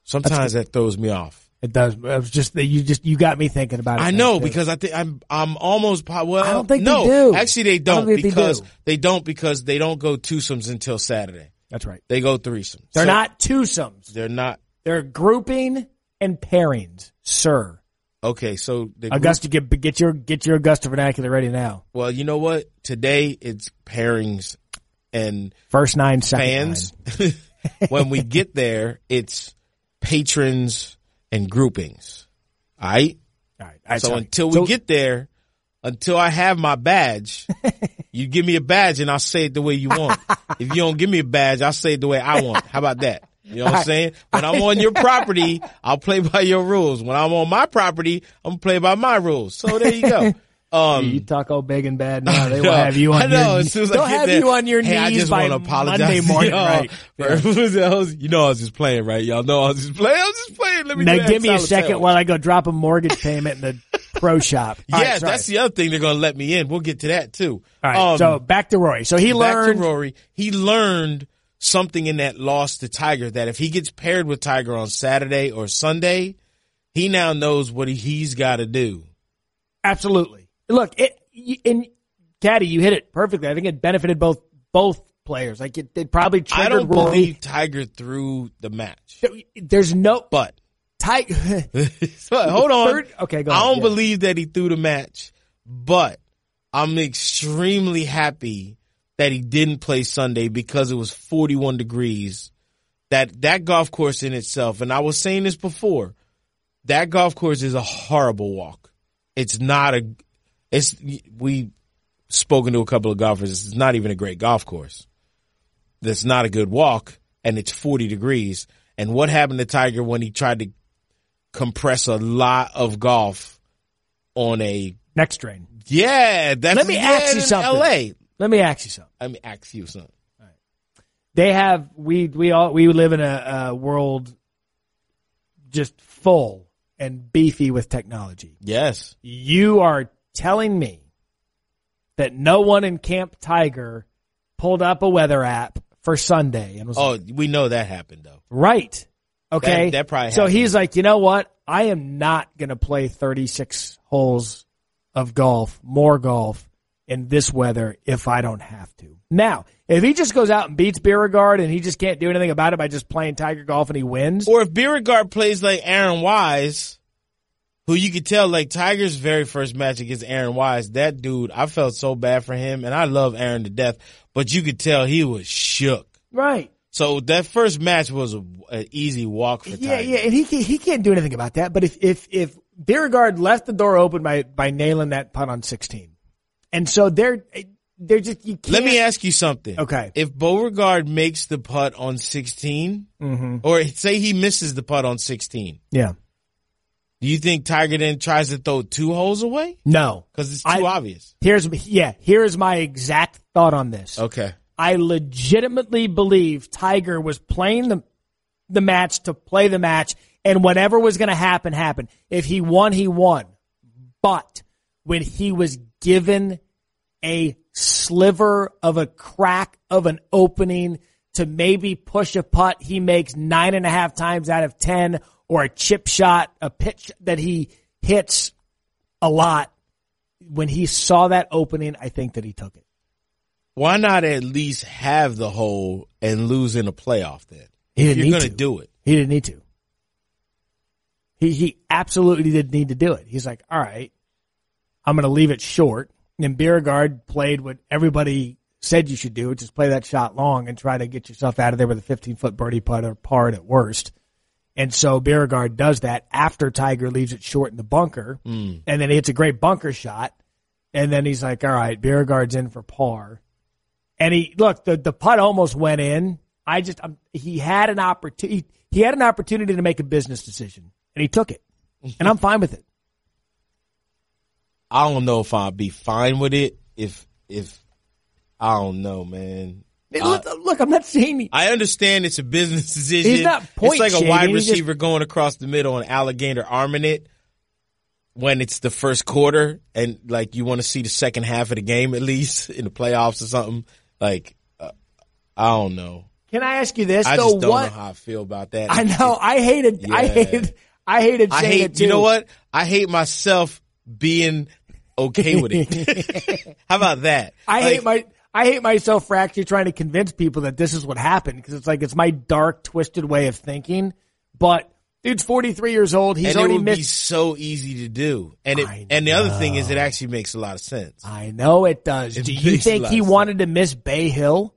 Sometimes 0.05 0.55
that 0.55 0.73
throws 0.73 0.97
me 0.97 1.11
off. 1.11 1.51
It 1.61 1.75
does. 1.75 1.93
It 1.93 2.01
was 2.01 2.31
just 2.31 2.55
that 2.55 2.65
you 2.65 2.83
just 2.83 3.05
you 3.05 3.19
got 3.19 3.37
me 3.37 3.49
thinking 3.49 3.81
about 3.81 4.01
it. 4.01 4.03
I 4.03 4.13
know 4.13 4.39
too. 4.39 4.47
because 4.47 4.71
I 4.71 4.77
think 4.77 4.95
I'm 4.95 5.21
I'm 5.29 5.59
almost 5.59 6.09
well. 6.09 6.37
I 6.37 6.53
don't 6.55 6.67
think 6.67 6.85
they 6.85 6.91
no, 6.91 7.05
do. 7.05 7.35
actually 7.35 7.65
they 7.65 7.79
don't, 7.81 7.97
don't 7.97 8.07
think 8.07 8.23
they 8.23 8.31
because 8.31 8.63
do. 8.63 8.67
they 8.87 8.97
don't 8.97 9.27
because 9.27 9.65
they 9.65 9.77
don't 9.77 9.99
go 9.99 10.17
twosomes 10.17 10.71
until 10.71 10.99
Saturday. 10.99 11.51
That's 11.75 11.87
right. 11.87 12.01
They 12.09 12.21
go 12.21 12.39
threesomes. 12.39 12.87
They're 12.95 13.03
So 13.05 13.07
not 13.13 13.41
twosomes. 13.41 14.07
They're 14.13 14.29
not. 14.29 14.61
They're 14.85 15.03
grouping 15.03 15.87
and 16.21 16.41
pairings, 16.41 17.11
sir. 17.23 17.81
Okay, 18.23 18.55
so 18.55 18.91
the 18.97 19.11
group- 19.11 19.15
Augusta, 19.21 19.49
get 19.49 19.69
get 19.81 19.99
your 19.99 20.13
get 20.13 20.47
your 20.47 20.57
Augusta 20.57 20.89
vernacular 20.89 21.29
ready 21.31 21.49
now. 21.49 21.83
well, 21.93 22.11
you 22.13 22.23
know 22.23 22.39
what? 22.39 22.67
Today 22.85 23.37
it's 23.41 23.71
pairings 23.85 24.57
and 25.13 25.53
First 25.69 25.97
nine, 25.97 26.21
fans. 26.21 26.93
when 27.89 28.09
we 28.09 28.23
get 28.23 28.55
there, 28.55 29.01
it's 29.09 29.53
patrons 30.01 30.97
and 31.33 31.51
groupings. 31.51 32.27
All 32.81 32.89
right. 32.91 33.19
All 33.61 33.67
right. 33.89 34.01
So 34.01 34.15
until 34.15 34.47
we 34.49 34.55
So- 34.55 34.67
get 34.67 34.87
there, 34.87 35.29
until 35.85 36.17
I 36.17 36.31
have 36.31 36.59
my 36.59 36.75
badge, 36.75 37.47
you 38.13 38.27
give 38.27 38.45
me 38.45 38.57
a 38.57 38.61
badge 38.61 38.99
and 38.99 39.09
I'll 39.11 39.21
say 39.21 39.45
it 39.45 39.55
the 39.55 39.63
way 39.63 39.75
you 39.75 39.91
want. 39.91 40.19
if 40.59 40.71
you 40.71 40.75
don't 40.83 40.99
give 40.99 41.09
me 41.09 41.21
a 41.21 41.25
badge, 41.25 41.63
I'll 41.63 41.73
say 41.73 41.93
it 41.95 42.01
the 42.01 42.09
way 42.09 42.19
I 42.19 42.41
want. 42.41 42.67
How 42.67 42.81
about 42.81 42.99
that? 43.01 43.29
You 43.45 43.57
know 43.57 43.67
what 43.67 43.75
I'm 43.75 43.85
saying? 43.85 44.13
When 44.31 44.45
I'm 44.45 44.61
on 44.63 44.79
your 44.81 44.93
property, 44.93 45.63
I'll 45.85 45.99
play 45.99 46.21
by 46.21 46.41
your 46.41 46.65
rules. 46.65 47.03
When 47.03 47.15
I'm 47.15 47.33
on 47.35 47.49
my 47.49 47.67
property, 47.67 48.23
I'm 48.45 48.53
gonna 48.53 48.59
play 48.59 48.79
by 48.79 48.95
my 48.97 49.17
rules. 49.17 49.55
So 49.55 49.79
there 49.79 49.93
you 49.95 50.03
go. 50.09 50.33
Um, 50.73 51.05
you 51.11 51.21
talk 51.21 51.53
all 51.53 51.63
big 51.63 51.87
and 51.87 51.99
bad 51.99 52.25
now. 52.25 52.49
They 52.49 52.61
no, 52.61 52.71
will 52.71 52.77
have 52.77 52.97
you 52.97 53.13
on 53.13 53.23
I 53.23 53.27
know, 53.27 53.51
your 53.53 53.59
as 53.61 53.73
soon 53.73 53.85
as 53.85 53.91
they'll 53.91 54.01
get 54.09 54.11
have 54.11 54.27
there, 54.27 54.41
you 54.41 54.51
on 54.51 54.67
your 54.67 54.83
hey, 54.83 54.97
I 54.99 55.11
knees 55.11 55.19
just 55.19 55.31
by 55.31 55.49
want 55.49 55.63
to 55.63 55.69
apologize 55.69 56.01
Monday 56.01 56.21
to 56.21 56.27
morning. 56.27 56.51
y'all 56.51 56.67
Right. 56.67 56.91
for- 57.41 58.11
you 58.19 58.29
know 58.29 58.47
I 58.47 58.49
was 58.49 58.59
just 58.59 58.75
playing, 58.75 59.05
right? 59.05 59.23
Y'all 59.25 59.45
know 59.45 59.63
I 59.63 59.69
was 59.69 59.83
just 59.87 59.95
playing. 59.95 60.19
I 60.19 60.25
was 60.25 60.37
just 60.49 60.59
playing. 60.59 60.87
Let 60.87 60.99
me 60.99 61.05
Now 61.05 61.29
give 61.29 61.43
me 61.43 61.55
a 61.55 61.61
second 61.61 61.69
sandwich. 61.91 62.03
while 62.03 62.17
I 62.17 62.25
go 62.25 62.39
drop 62.39 62.67
a 62.67 62.73
mortgage 62.73 63.21
payment 63.21 63.63
in 63.63 63.81
the 63.93 64.01
pro 64.25 64.39
shop. 64.39 64.79
All 64.93 65.01
Yeah, 65.01 65.13
right, 65.13 65.21
that's 65.21 65.47
the 65.47 65.59
other 65.59 65.75
thing 65.75 65.91
they're 65.91 65.99
gonna 66.01 66.19
let 66.19 66.37
me 66.37 66.55
in. 66.59 66.69
We'll 66.69 66.81
get 66.81 67.01
to 67.01 67.09
that 67.09 67.33
too. 67.33 67.63
All 67.83 67.91
right. 67.91 68.13
Um, 68.13 68.19
so 68.19 68.39
back 68.39 68.71
to 68.71 68.79
Rory. 68.79 69.05
So 69.05 69.17
he 69.17 69.33
back 69.33 69.39
learned. 69.55 69.79
to 69.81 69.85
Rory. 69.87 70.15
He 70.33 70.51
learned 70.51 71.27
something 71.59 72.07
in 72.07 72.17
that 72.19 72.39
loss 72.39 72.79
to 72.79 72.89
Tiger 72.89 73.31
that 73.31 73.49
if 73.49 73.59
he 73.59 73.69
gets 73.71 73.91
paired 73.91 74.27
with 74.27 74.41
Tiger 74.41 74.77
on 74.77 74.89
Saturday 74.89 75.51
or 75.51 75.69
Sunday, 75.69 76.37
he 76.95 77.09
now 77.09 77.33
knows 77.33 77.71
what 77.73 77.89
he, 77.89 77.95
he's 77.95 78.35
got 78.35 78.57
to 78.57 78.67
do. 78.67 79.05
Absolutely. 79.83 80.49
Look, 80.69 80.99
it 80.99 81.19
and 81.65 81.87
Caddy, 82.41 82.67
you 82.67 82.81
hit 82.81 82.93
it 82.93 83.13
perfectly. 83.13 83.49
I 83.49 83.55
think 83.55 83.67
it 83.67 83.81
benefited 83.83 84.19
both 84.19 84.41
both 84.73 85.03
players. 85.25 85.61
Like 85.61 85.77
it, 85.79 85.91
it 85.95 86.11
probably 86.11 86.43
triggered 86.43 86.67
I 86.73 86.77
don't 86.77 86.89
Rory. 86.89 87.11
believe 87.11 87.41
Tiger 87.41 87.85
threw 87.85 88.51
the 88.61 88.71
match, 88.71 89.23
There's 89.57 89.95
no 89.95 90.27
but 90.31 90.59
Tiger. 91.05 91.35
Hold 92.33 92.71
on. 92.71 92.89
Third- 92.89 93.15
okay, 93.21 93.43
go 93.43 93.53
I 93.53 93.55
ahead, 93.55 93.67
don't 93.67 93.77
yeah. 93.77 93.83
believe 93.83 94.21
that 94.21 94.39
he 94.39 94.47
threw 94.47 94.69
the 94.71 94.77
match, 94.77 95.33
but 95.67 96.19
I'm 96.73 96.99
extremely 96.99 98.05
happy 98.05 98.79
that 99.19 99.31
he 99.31 99.41
didn't 99.41 99.79
play 99.79 100.03
Sunday 100.03 100.49
because 100.49 100.91
it 100.91 100.97
was 100.97 101.13
41 101.13 101.77
degrees. 101.77 102.51
That 103.11 103.43
that 103.43 103.65
golf 103.65 103.91
course 103.91 104.23
in 104.23 104.33
itself, 104.33 104.81
and 104.81 104.93
I 104.93 105.01
was 105.01 105.21
saying 105.21 105.45
this 105.45 105.57
before, 105.57 106.15
that 106.87 107.11
golf 107.11 107.35
course 107.35 107.63
is 107.63 107.75
a 107.75 107.83
horrible 107.83 108.55
walk. 108.55 108.91
It's 109.37 109.61
not 109.61 109.95
a. 109.95 110.07
It's 110.71 110.97
we 111.39 111.71
spoken 112.29 112.73
to 112.73 112.81
a 112.81 112.87
couple 112.87 113.13
of 113.13 113.19
golfers. 113.19 113.67
It's 113.67 113.77
not 113.77 113.95
even 113.95 114.11
a 114.11 114.17
great 114.17 114.39
golf 114.39 114.65
course. 114.65 115.07
That's 116.03 116.25
not 116.25 116.45
a 116.45 116.51
good 116.51 116.69
walk, 116.71 117.19
and 117.45 117.59
it's 117.59 117.71
40 117.71 118.09
degrees. 118.09 118.67
And 118.99 119.13
what 119.13 119.29
happened 119.29 119.59
to 119.59 119.65
Tiger 119.65 120.03
when 120.03 120.23
he 120.23 120.31
tried 120.31 120.61
to 120.61 120.71
compress 121.55 122.07
a 122.09 122.17
lot 122.17 122.73
of 122.75 122.99
golf 123.01 123.59
on 124.35 124.61
a 124.61 124.95
Next 125.17 125.39
train. 125.39 125.67
yeah. 125.87 126.55
That's 126.55 126.77
Let 126.77 126.87
me 126.87 126.95
yeah, 126.97 127.11
ask 127.11 127.35
you 127.35 127.41
something. 127.41 127.77
L.A. 127.77 128.15
Let 128.39 128.51
me 128.51 128.59
ask 128.61 128.85
you 128.85 128.91
something. 128.91 129.13
Let 129.21 129.31
me 129.31 129.39
ask 129.43 129.73
you 129.73 129.87
something. 129.87 130.11
They 131.35 131.53
have 131.53 131.89
we 131.97 132.29
we 132.29 132.53
all 132.53 132.73
we 132.73 132.87
live 132.89 133.13
in 133.13 133.21
a, 133.21 133.69
a 133.71 133.75
world 133.75 134.33
just 135.71 136.01
full 136.01 136.69
and 136.99 137.33
beefy 137.33 137.73
with 137.73 137.89
technology. 137.89 138.57
Yes. 138.61 139.17
You 139.23 139.81
are 139.81 140.11
telling 140.33 140.79
me 140.79 141.01
that 142.19 142.35
no 142.35 142.61
one 142.61 142.85
in 142.85 142.99
Camp 142.99 143.37
Tiger 143.41 144.07
pulled 144.59 144.81
up 144.83 145.03
a 145.03 145.09
weather 145.09 145.43
app 145.43 145.81
for 146.03 146.17
Sunday 146.17 146.79
and 146.79 146.87
was 146.87 146.97
oh, 146.99 147.13
like, 147.13 147.23
Oh, 147.29 147.35
we 147.35 147.49
know 147.49 147.69
that 147.69 147.87
happened 147.89 148.23
though. 148.25 148.43
right. 148.51 149.07
Okay. 149.53 149.91
That- 149.91 149.93
that 149.93 150.09
probably 150.09 150.33
so 150.33 150.43
happened. 150.43 150.57
he's 150.59 150.75
like, 150.75 150.97
you 150.97 151.03
know 151.03 151.19
what? 151.19 151.51
I 151.67 151.85
am 151.85 152.19
not 152.19 152.49
going 152.59 152.69
to 152.69 152.77
play 152.77 153.09
36 153.09 153.99
holes 154.05 154.67
of 155.15 155.33
golf, 155.35 155.79
more 155.83 156.19
golf 156.19 156.69
in 157.07 157.29
this 157.29 157.53
weather 157.53 157.97
if 158.05 158.29
I 158.29 158.41
don't 158.43 158.61
have 158.63 158.95
to. 158.99 159.17
Now, 159.31 159.65
if 159.89 160.03
he 160.03 160.13
just 160.15 160.35
goes 160.35 160.51
out 160.51 160.69
and 160.69 160.77
beats 160.77 160.99
Bjerregaard 160.99 161.61
and 161.61 161.71
he 161.71 161.81
just 161.81 161.99
can't 161.99 162.21
do 162.21 162.29
anything 162.31 162.51
about 162.51 162.73
it 162.73 162.79
by 162.79 162.89
just 162.89 163.09
playing 163.09 163.35
Tiger 163.37 163.65
golf 163.65 163.89
and 163.91 163.97
he 163.97 164.03
wins, 164.03 164.47
Or 164.49 164.61
if 164.63 164.71
Bjerregaard 164.71 165.31
plays 165.31 165.63
like 165.63 165.81
Aaron 165.85 166.21
Wise, 166.21 166.99
who 167.87 167.95
you 167.95 168.11
could 168.11 168.27
tell 168.27 168.49
like 168.49 168.71
Tiger's 168.71 169.17
very 169.17 169.45
first 169.45 169.75
match 169.75 170.01
against 170.01 170.25
Aaron 170.27 170.55
Wise, 170.55 170.91
that 170.93 171.21
dude, 171.23 171.51
I 171.51 171.67
felt 171.67 171.95
so 171.95 172.15
bad 172.15 172.45
for 172.45 172.55
him, 172.55 172.85
and 172.85 172.95
I 172.95 173.05
love 173.05 173.35
Aaron 173.35 173.65
to 173.65 173.71
death, 173.71 173.97
but 174.35 174.53
you 174.53 174.63
could 174.63 174.79
tell 174.79 175.05
he 175.05 175.25
was 175.25 175.47
shook. 175.47 176.07
right. 176.33 176.71
So 176.95 177.19
that 177.21 177.45
first 177.47 177.81
match 177.81 178.09
was 178.13 178.35
a, 178.35 178.45
an 178.71 178.87
easy 178.93 179.27
walk 179.27 179.65
for 179.65 179.71
Tiger. 179.71 179.85
yeah, 179.85 179.99
yeah, 179.99 180.19
and 180.19 180.33
he 180.33 180.45
can't, 180.45 180.65
he 180.65 180.79
can't 180.79 181.03
do 181.03 181.11
anything 181.11 181.35
about 181.35 181.55
that. 181.55 181.73
But 181.73 181.83
if 181.83 181.99
if 182.01 182.29
if 182.31 182.57
Bjerregaard 182.81 183.41
left 183.41 183.67
the 183.67 183.73
door 183.73 183.97
open 183.97 184.23
by 184.23 184.45
by 184.45 184.71
nailing 184.71 185.09
that 185.09 185.33
putt 185.33 185.49
on 185.49 185.65
sixteen, 185.65 186.13
and 186.73 186.89
so 186.89 187.11
they're 187.11 187.45
they're 187.99 188.21
just 188.21 188.45
you 188.47 188.57
can't. 188.57 188.73
Let 188.75 188.85
me 188.85 189.01
ask 189.01 189.25
you 189.25 189.33
something. 189.33 189.79
Okay. 189.81 190.13
If 190.15 190.33
Bjerregaard 190.35 191.09
makes 191.09 191.47
the 191.47 191.59
putt 191.59 191.95
on 191.97 192.17
16, 192.17 193.07
Mm-hmm. 193.21 193.57
or 193.67 193.83
say 193.85 194.19
he 194.21 194.33
misses 194.33 194.75
the 194.75 194.83
putt 194.85 195.05
on 195.05 195.19
16, 195.19 195.81
Yeah. 195.91 196.13
do 197.21 197.27
you 197.29 197.39
think 197.39 197.65
Tiger 197.65 197.97
then 197.99 198.19
tries 198.21 198.51
to 198.51 198.59
throw 198.59 198.83
two 198.83 199.13
holes 199.15 199.43
away? 199.43 199.79
No. 199.85 200.27
Because 200.33 200.53
it's 200.53 200.63
I- 200.67 200.79
too 200.79 200.87
obvious. 200.87 201.35
Here's 201.41 201.67
yeah. 201.89 202.13
Here's 202.21 202.57
my 202.59 202.77
exact 202.77 203.41
thought 203.55 203.75
on 203.75 203.91
this. 203.91 204.19
Okay. 204.19 204.53
I 204.77 204.97
legitimately 204.97 206.09
believe 206.09 206.71
Tiger 206.71 207.21
was 207.21 207.39
playing 207.39 207.89
the 207.89 208.03
the 208.69 208.81
match 208.81 209.23
to 209.25 209.35
play 209.35 209.69
the 209.69 209.79
match, 209.79 210.15
and 210.45 210.65
whatever 210.65 210.99
was 210.99 211.19
going 211.19 211.29
to 211.29 211.35
happen 211.35 211.73
happened. 211.73 212.09
If 212.31 212.45
he 212.47 212.61
won, 212.61 212.93
he 212.93 213.09
won. 213.09 213.45
But 214.23 214.63
when 215.05 215.23
he 215.23 215.53
was 215.53 215.79
given 216.01 216.59
a 217.23 217.57
sliver 217.73 218.73
of 218.83 218.97
a 218.97 219.07
crack 219.07 219.79
of 219.91 220.07
an 220.07 220.21
opening 220.33 220.99
to 221.35 221.47
maybe 221.47 221.95
push 221.95 222.37
a 222.37 222.43
putt 222.43 222.77
he 222.81 223.01
makes 223.01 223.35
nine 223.35 223.75
and 223.75 223.85
a 223.85 223.91
half 223.91 224.15
times 224.15 224.49
out 224.49 224.65
of 224.65 224.79
ten, 224.79 225.21
or 225.49 225.65
a 225.65 225.69
chip 225.69 226.07
shot, 226.07 226.53
a 226.61 226.71
pitch 226.71 227.13
that 227.21 227.39
he 227.39 227.71
hits 228.03 228.53
a 229.21 229.29
lot. 229.29 229.73
When 230.41 230.69
he 230.69 230.87
saw 230.87 231.29
that 231.29 231.49
opening, 231.51 231.97
I 232.01 232.09
think 232.09 232.35
that 232.35 232.45
he 232.45 232.53
took 232.53 232.77
it. 232.77 232.84
Why 233.75 233.97
not 233.97 234.25
at 234.25 234.45
least 234.45 234.85
have 234.85 235.37
the 235.37 235.51
hole 235.51 236.09
and 236.23 236.49
lose 236.49 236.77
in 236.77 236.87
a 236.87 236.93
playoff 236.93 237.47
then? 237.47 237.67
He 237.97 238.05
didn't 238.05 238.19
You're 238.19 238.25
need 238.25 238.31
going 238.31 238.51
to 238.51 238.57
do 238.57 238.79
it. 238.79 238.91
He 239.05 239.17
didn't 239.17 239.31
need 239.31 239.45
to. 239.45 239.61
He 241.37 241.53
he 241.53 241.79
absolutely 241.91 242.51
didn't 242.51 242.73
need 242.73 242.89
to 242.89 242.95
do 242.95 243.13
it. 243.15 243.27
He's 243.27 243.47
like, 243.47 243.63
all 243.71 243.79
right, 243.79 244.13
I'm 245.05 245.17
going 245.17 245.25
to 245.25 245.29
leave 245.29 245.51
it 245.51 245.61
short. 245.61 246.11
And 246.39 246.57
Bjerregaard 246.57 247.27
played 247.27 247.61
what 247.61 247.79
everybody 247.91 248.59
said 248.81 249.09
you 249.09 249.17
should 249.17 249.35
do, 249.35 249.49
which 249.49 249.63
is 249.63 249.71
play 249.71 249.89
that 249.89 250.05
shot 250.05 250.37
long 250.37 250.69
and 250.69 250.77
try 250.77 250.99
to 250.99 251.07
get 251.07 251.29
yourself 251.29 251.59
out 251.59 251.73
of 251.73 251.79
there 251.79 251.87
with 251.87 251.99
a 251.99 252.03
15 252.03 252.37
foot 252.37 252.57
birdie 252.57 252.81
putt 252.81 253.05
or 253.05 253.15
par 253.15 253.49
at 253.49 253.65
worst. 253.65 254.13
And 254.77 254.93
so 254.93 255.21
Bjerregaard 255.21 255.77
does 255.77 256.01
that 256.01 256.27
after 256.33 256.71
Tiger 256.71 257.11
leaves 257.11 257.33
it 257.33 257.43
short 257.43 257.71
in 257.71 257.77
the 257.77 257.85
bunker, 257.85 258.41
hmm. 258.45 258.77
and 258.87 259.01
then 259.01 259.09
he 259.09 259.17
hits 259.17 259.29
a 259.29 259.33
great 259.33 259.61
bunker 259.61 259.93
shot. 259.93 260.33
And 260.93 261.13
then 261.13 261.25
he's 261.27 261.43
like, 261.43 261.65
all 261.65 261.73
right, 261.73 262.01
Bjerregaard's 262.01 262.55
in 262.55 262.71
for 262.71 262.83
par. 262.83 263.41
And 264.19 264.33
he 264.33 264.55
look 264.57 264.85
the 264.85 264.97
the 264.97 265.13
putt 265.13 265.39
almost 265.39 265.75
went 265.75 266.01
in. 266.01 266.39
I 266.67 266.81
just 266.81 267.03
um, 267.03 267.19
he 267.33 267.59
had 267.59 267.91
an 267.91 267.99
opportunity. 267.99 268.67
He 268.91 269.01
had 269.01 269.15
an 269.15 269.23
opportunity 269.23 269.75
to 269.77 269.83
make 269.83 270.01
a 270.01 270.05
business 270.05 270.45
decision, 270.45 270.93
and 271.15 271.23
he 271.23 271.29
took 271.29 271.51
it. 271.51 271.63
And 272.21 272.29
I'm 272.29 272.37
fine 272.37 272.61
with 272.61 272.75
it. 272.75 272.85
I 274.91 275.09
don't 275.11 275.25
know 275.25 275.41
if 275.41 275.53
I'd 275.55 275.77
be 275.77 275.89
fine 275.89 276.39
with 276.39 276.55
it 276.55 276.79
if 276.97 277.27
if 277.49 277.79
I 278.61 278.75
don't 278.75 279.03
know, 279.03 279.25
man. 279.25 279.85
Hey, 280.11 280.21
look, 280.23 280.45
look, 280.63 280.79
I'm 280.81 280.91
not 280.91 281.05
saying 281.05 281.41
he, 281.41 281.49
I 281.53 281.73
understand 281.73 282.25
it's 282.25 282.39
a 282.39 282.45
business 282.45 282.95
decision. 282.95 283.31
He's 283.31 283.43
not 283.43 283.75
point 283.75 284.01
It's 284.01 284.15
like 284.15 284.23
a 284.23 284.29
wide 284.29 284.49
he 284.49 284.55
just- 284.55 284.71
receiver 284.71 284.95
going 284.95 285.23
across 285.23 285.57
the 285.57 285.67
middle 285.67 285.99
and 285.99 286.09
alligator 286.09 286.65
arming 286.65 287.05
it 287.05 287.27
when 288.35 288.61
it's 288.61 288.79
the 288.81 288.91
first 288.91 289.25
quarter 289.25 289.81
and 289.95 290.19
like 290.29 290.55
you 290.55 290.65
want 290.65 290.81
to 290.81 290.87
see 290.87 291.03
the 291.03 291.09
second 291.09 291.45
half 291.45 291.71
of 291.71 291.77
the 291.77 291.83
game 291.83 292.15
at 292.15 292.23
least 292.23 292.71
in 292.71 292.85
the 292.85 292.91
playoffs 292.91 293.43
or 293.43 293.47
something. 293.47 293.85
Like 294.21 294.57
uh, 294.81 294.93
I 295.57 295.69
don't 295.69 295.97
know. 295.97 296.27
Can 296.51 296.63
I 296.63 296.77
ask 296.77 296.97
you 296.99 297.05
this 297.05 297.27
I 297.27 297.37
though? 297.37 297.51
just 297.51 297.61
don't 297.61 297.71
what 297.71 297.85
know 297.87 297.91
how 297.99 298.09
I 298.11 298.13
feel 298.13 298.43
about 298.43 298.71
that. 298.73 298.91
I 298.91 299.03
know 299.05 299.37
I 299.41 299.61
hated. 299.61 300.11
I 300.11 300.27
hated. 300.27 300.75
I 301.07 301.21
hated 301.21 301.53
I 301.53 301.61
saying 301.61 301.79
hate. 301.81 302.01
You 302.01 302.07
know 302.07 302.21
what? 302.21 302.47
I 302.73 302.85
hate 302.87 303.09
myself 303.09 303.83
being 304.19 304.69
okay 305.19 305.61
with 305.61 305.73
it. 305.75 306.77
How 306.89 306.97
about 306.97 307.23
that? 307.23 307.55
I 307.69 307.81
Like, 307.81 307.93
hate 307.93 308.05
my. 308.05 308.25
I 308.57 308.67
hate 308.67 308.83
myself 308.83 309.27
for 309.27 309.35
actually 309.35 309.65
trying 309.65 309.87
to 309.87 309.93
convince 309.93 310.31
people 310.31 310.63
that 310.63 310.77
this 310.77 310.95
is 310.95 311.05
what 311.05 311.19
happened 311.19 311.57
because 311.57 311.75
it's 311.75 311.89
like 311.89 312.03
it's 312.05 312.15
my 312.15 312.31
dark, 312.31 312.85
twisted 312.85 313.25
way 313.25 313.49
of 313.49 313.57
thinking. 313.57 314.15
But 314.57 314.89
dude's 315.25 315.43
43 315.43 315.93
years 315.93 316.15
old. 316.15 316.37
He's 316.37 316.49
and 316.49 316.57
it 316.57 316.59
already 316.59 316.75
would 316.75 316.85
be 316.85 316.91
missed. 316.99 317.17
so 317.17 317.57
easy 317.57 318.03
to 318.03 318.09
do. 318.09 318.55
And 318.65 318.79
it, 318.79 319.07
and 319.11 319.27
the 319.27 319.33
other 319.33 319.51
thing 319.51 319.75
is, 319.75 319.91
it 319.91 319.99
actually 319.99 320.29
makes 320.29 320.55
a 320.55 320.59
lot 320.59 320.75
of 320.75 320.81
sense. 320.81 321.25
I 321.25 321.51
know 321.51 321.87
it 321.87 322.05
does. 322.05 322.37
It 322.37 322.47
Do 322.47 322.53
you 322.53 322.79
think 322.79 323.07
he 323.07 323.21
wanted 323.21 323.59
to 323.59 323.67
miss 323.67 323.95
Bay 323.95 324.29
Hill? 324.29 324.75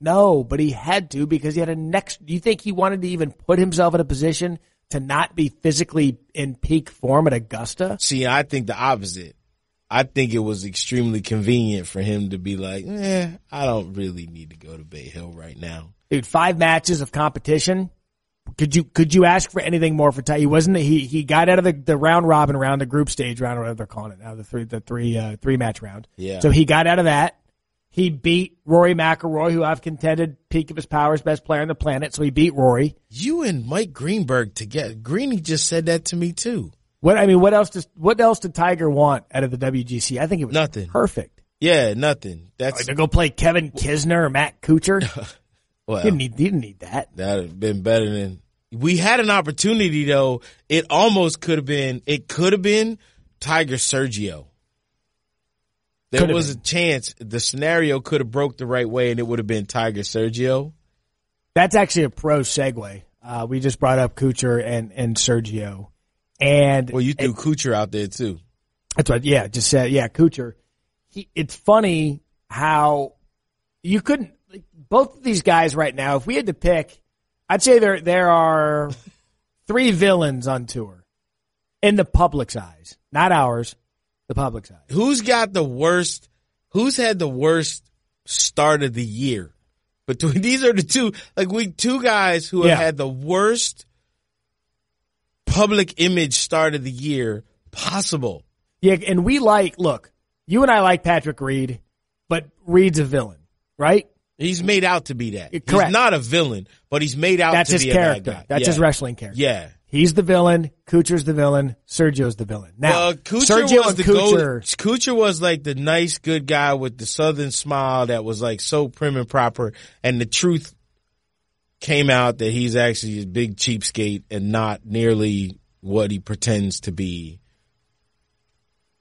No, 0.00 0.44
but 0.44 0.60
he 0.60 0.70
had 0.70 1.10
to 1.12 1.26
because 1.26 1.54
he 1.54 1.60
had 1.60 1.70
a 1.70 1.76
next. 1.76 2.24
Do 2.24 2.34
you 2.34 2.40
think 2.40 2.60
he 2.60 2.72
wanted 2.72 3.02
to 3.02 3.08
even 3.08 3.32
put 3.32 3.58
himself 3.58 3.94
in 3.94 4.00
a 4.00 4.04
position 4.04 4.58
to 4.90 5.00
not 5.00 5.34
be 5.34 5.48
physically 5.48 6.18
in 6.34 6.56
peak 6.56 6.90
form 6.90 7.26
at 7.26 7.32
Augusta? 7.32 7.96
See, 8.00 8.26
I 8.26 8.42
think 8.42 8.66
the 8.66 8.76
opposite. 8.76 9.34
I 9.90 10.02
think 10.02 10.34
it 10.34 10.40
was 10.40 10.64
extremely 10.64 11.20
convenient 11.20 11.86
for 11.86 12.00
him 12.02 12.30
to 12.30 12.38
be 12.38 12.56
like, 12.56 12.84
eh, 12.86 13.30
I 13.52 13.64
don't 13.64 13.94
really 13.94 14.26
need 14.26 14.50
to 14.50 14.56
go 14.56 14.76
to 14.76 14.84
Bay 14.84 15.04
Hill 15.04 15.30
right 15.30 15.56
now. 15.56 15.94
Dude, 16.10 16.26
five 16.26 16.58
matches 16.58 17.00
of 17.00 17.12
competition. 17.12 17.90
Could 18.58 18.76
you 18.76 18.84
could 18.84 19.14
you 19.14 19.24
ask 19.24 19.50
for 19.50 19.60
anything 19.60 19.96
more 19.96 20.12
for 20.12 20.22
Ty? 20.22 20.38
He 20.38 20.46
wasn't. 20.46 20.76
He 20.76 21.00
he 21.00 21.24
got 21.24 21.48
out 21.48 21.58
of 21.58 21.64
the, 21.64 21.72
the 21.72 21.96
round 21.96 22.28
robin 22.28 22.56
round, 22.56 22.80
the 22.80 22.86
group 22.86 23.10
stage 23.10 23.40
round, 23.40 23.58
whatever 23.58 23.74
they're 23.74 23.86
calling 23.86 24.12
it 24.12 24.18
now, 24.20 24.34
the 24.34 24.44
three 24.44 24.64
the 24.64 24.80
three 24.80 25.16
uh, 25.18 25.36
three 25.40 25.56
match 25.56 25.82
round. 25.82 26.06
Yeah. 26.16 26.40
So 26.40 26.50
he 26.50 26.64
got 26.64 26.86
out 26.86 26.98
of 26.98 27.06
that. 27.06 27.38
He 27.90 28.10
beat 28.10 28.58
Rory 28.64 28.94
McIlroy, 28.94 29.52
who 29.52 29.62
I've 29.62 29.80
contended 29.80 30.36
peak 30.48 30.70
of 30.70 30.76
his 30.76 30.84
powers, 30.86 31.22
best 31.22 31.44
player 31.44 31.62
on 31.62 31.68
the 31.68 31.76
planet. 31.76 32.12
So 32.12 32.22
he 32.22 32.30
beat 32.30 32.52
Rory. 32.54 32.96
You 33.08 33.42
and 33.42 33.64
Mike 33.66 33.92
Greenberg 33.92 34.54
together. 34.54 34.94
Greeny 34.94 35.40
just 35.40 35.66
said 35.68 35.86
that 35.86 36.06
to 36.06 36.16
me 36.16 36.32
too. 36.32 36.72
What 37.00 37.16
I 37.18 37.26
mean, 37.26 37.40
what 37.40 37.54
else 37.54 37.70
does 37.70 37.86
what 37.94 38.20
else 38.20 38.40
did 38.40 38.54
Tiger 38.54 38.90
want 38.90 39.24
out 39.32 39.44
of 39.44 39.50
the 39.50 39.58
WGC? 39.58 40.18
I 40.20 40.26
think 40.26 40.42
it 40.42 40.46
was 40.46 40.54
Nothing. 40.54 40.88
perfect. 40.88 41.40
Yeah, 41.60 41.94
nothing. 41.94 42.50
That's 42.58 42.76
Like 42.80 42.86
to 42.86 42.94
go 42.94 43.06
play 43.06 43.30
Kevin 43.30 43.70
Kisner 43.70 44.24
or 44.24 44.30
Matt 44.30 44.60
Kuchar. 44.60 45.02
well, 45.86 45.98
he 45.98 46.04
didn't 46.04 46.18
need 46.18 46.36
didn't 46.36 46.60
need 46.60 46.78
that. 46.80 47.14
that'd 47.16 47.44
have 47.46 47.60
been 47.60 47.82
better 47.82 48.08
than. 48.10 48.40
We 48.72 48.96
had 48.96 49.20
an 49.20 49.30
opportunity 49.30 50.04
though. 50.04 50.40
It 50.68 50.86
almost 50.90 51.40
could 51.40 51.58
have 51.58 51.64
been. 51.64 52.02
It 52.06 52.28
could 52.28 52.52
have 52.52 52.62
been 52.62 52.98
Tiger 53.40 53.76
Sergio. 53.76 54.46
There 56.10 56.20
Could 56.20 56.30
have 56.30 56.36
was 56.36 56.50
a 56.50 56.56
chance 56.56 57.12
the 57.18 57.40
scenario 57.40 57.98
could 57.98 58.20
have 58.20 58.30
broke 58.30 58.56
the 58.56 58.66
right 58.66 58.88
way 58.88 59.10
and 59.10 59.18
it 59.18 59.24
would 59.24 59.40
have 59.40 59.48
been 59.48 59.66
Tiger 59.66 60.02
Sergio. 60.02 60.72
That's 61.54 61.74
actually 61.74 62.04
a 62.04 62.10
pro 62.10 62.40
segue. 62.40 63.02
Uh, 63.20 63.46
we 63.48 63.58
just 63.58 63.80
brought 63.80 63.98
up 63.98 64.14
Kuchar 64.14 64.64
and 64.64 64.92
and 64.92 65.16
Sergio, 65.16 65.88
and 66.40 66.90
Well, 66.90 67.00
you 67.00 67.14
threw 67.14 67.32
Kuchar 67.32 67.72
out 67.74 67.90
there 67.90 68.06
too. 68.06 68.38
That's 68.96 69.10
right. 69.10 69.24
yeah, 69.24 69.48
just 69.48 69.68
said, 69.68 69.90
yeah, 69.90 70.08
Kuchar. 70.08 70.52
He, 71.08 71.28
it's 71.34 71.56
funny 71.56 72.22
how 72.48 73.14
you 73.82 74.00
couldn't, 74.00 74.32
both 74.94 75.16
of 75.16 75.24
these 75.24 75.42
guys 75.42 75.74
right 75.74 75.92
now, 75.92 76.14
if 76.14 76.24
we 76.24 76.36
had 76.36 76.46
to 76.46 76.54
pick, 76.54 76.96
I'd 77.48 77.64
say 77.64 77.80
there, 77.80 78.00
there 78.00 78.30
are 78.30 78.92
three 79.66 79.90
villains 79.90 80.46
on 80.46 80.66
tour 80.66 81.04
in 81.82 81.96
the 81.96 82.04
public's 82.04 82.54
eyes, 82.54 82.96
not 83.10 83.32
ours, 83.32 83.74
the 84.28 84.36
public's 84.36 84.70
eyes. 84.70 84.78
Who's 84.92 85.20
got 85.22 85.52
the 85.52 85.64
worst? 85.64 86.28
Who's 86.74 86.96
had 86.96 87.18
the 87.18 87.28
worst 87.28 87.90
start 88.26 88.84
of 88.84 88.94
the 88.94 89.04
year? 89.04 89.50
Between 90.06 90.40
these 90.40 90.62
are 90.62 90.72
the 90.72 90.84
two, 90.84 91.10
like 91.36 91.50
we 91.50 91.72
two 91.72 92.00
guys 92.00 92.48
who 92.48 92.58
have 92.62 92.68
Yeah. 92.78 92.84
had 92.84 92.96
the 92.96 93.08
worst 93.08 93.86
public 95.44 95.94
image 95.96 96.34
start 96.34 96.76
of 96.76 96.84
the 96.84 96.90
year 96.92 97.42
possible. 97.72 98.44
Yeah, 98.80 98.98
and 99.08 99.24
we 99.24 99.40
like 99.40 99.76
look, 99.76 100.12
you 100.46 100.62
and 100.62 100.70
I 100.70 100.82
like 100.82 101.02
Patrick 101.02 101.40
Reed, 101.40 101.80
but 102.28 102.46
Reed's 102.64 103.00
a 103.00 103.04
villain, 103.04 103.38
right? 103.76 104.08
He's 104.38 104.62
made 104.62 104.82
out 104.84 105.06
to 105.06 105.14
be 105.14 105.30
that. 105.32 105.50
Correct. 105.66 105.86
He's 105.88 105.92
not 105.92 106.12
a 106.14 106.18
villain, 106.18 106.66
but 106.90 107.02
he's 107.02 107.16
made 107.16 107.40
out 107.40 107.52
That's 107.52 107.70
to 107.70 107.74
his 107.74 107.84
be 107.84 107.92
character. 107.92 108.30
a 108.30 108.34
bad 108.34 108.40
guy. 108.40 108.46
That's 108.48 108.62
yeah. 108.62 108.66
his 108.66 108.78
wrestling 108.80 109.14
character. 109.14 109.40
Yeah. 109.40 109.68
He's 109.86 110.12
the 110.14 110.22
villain. 110.22 110.72
Kuchar's 110.88 111.22
the 111.22 111.34
villain. 111.34 111.76
Sergio's 111.86 112.34
the 112.34 112.44
villain. 112.44 112.72
Now, 112.76 112.90
Well, 112.90 113.14
Kuchar 113.14 113.62
Sergio 113.68 113.76
was 113.84 113.88
and 113.90 113.96
the 113.98 114.02
Kuchar. 114.02 114.76
Kuchar 114.76 115.14
was 115.16 115.40
like 115.40 115.62
the 115.62 115.76
nice, 115.76 116.18
good 116.18 116.46
guy 116.48 116.74
with 116.74 116.98
the 116.98 117.06
southern 117.06 117.52
smile 117.52 118.06
that 118.06 118.24
was 118.24 118.42
like 118.42 118.60
so 118.60 118.88
prim 118.88 119.16
and 119.16 119.28
proper, 119.28 119.72
and 120.02 120.20
the 120.20 120.26
truth 120.26 120.74
came 121.80 122.10
out 122.10 122.38
that 122.38 122.50
he's 122.50 122.74
actually 122.74 123.20
a 123.22 123.26
big 123.26 123.54
cheapskate 123.56 124.24
and 124.32 124.50
not 124.50 124.80
nearly 124.84 125.60
what 125.80 126.10
he 126.10 126.18
pretends 126.18 126.80
to 126.80 126.90
be 126.92 127.38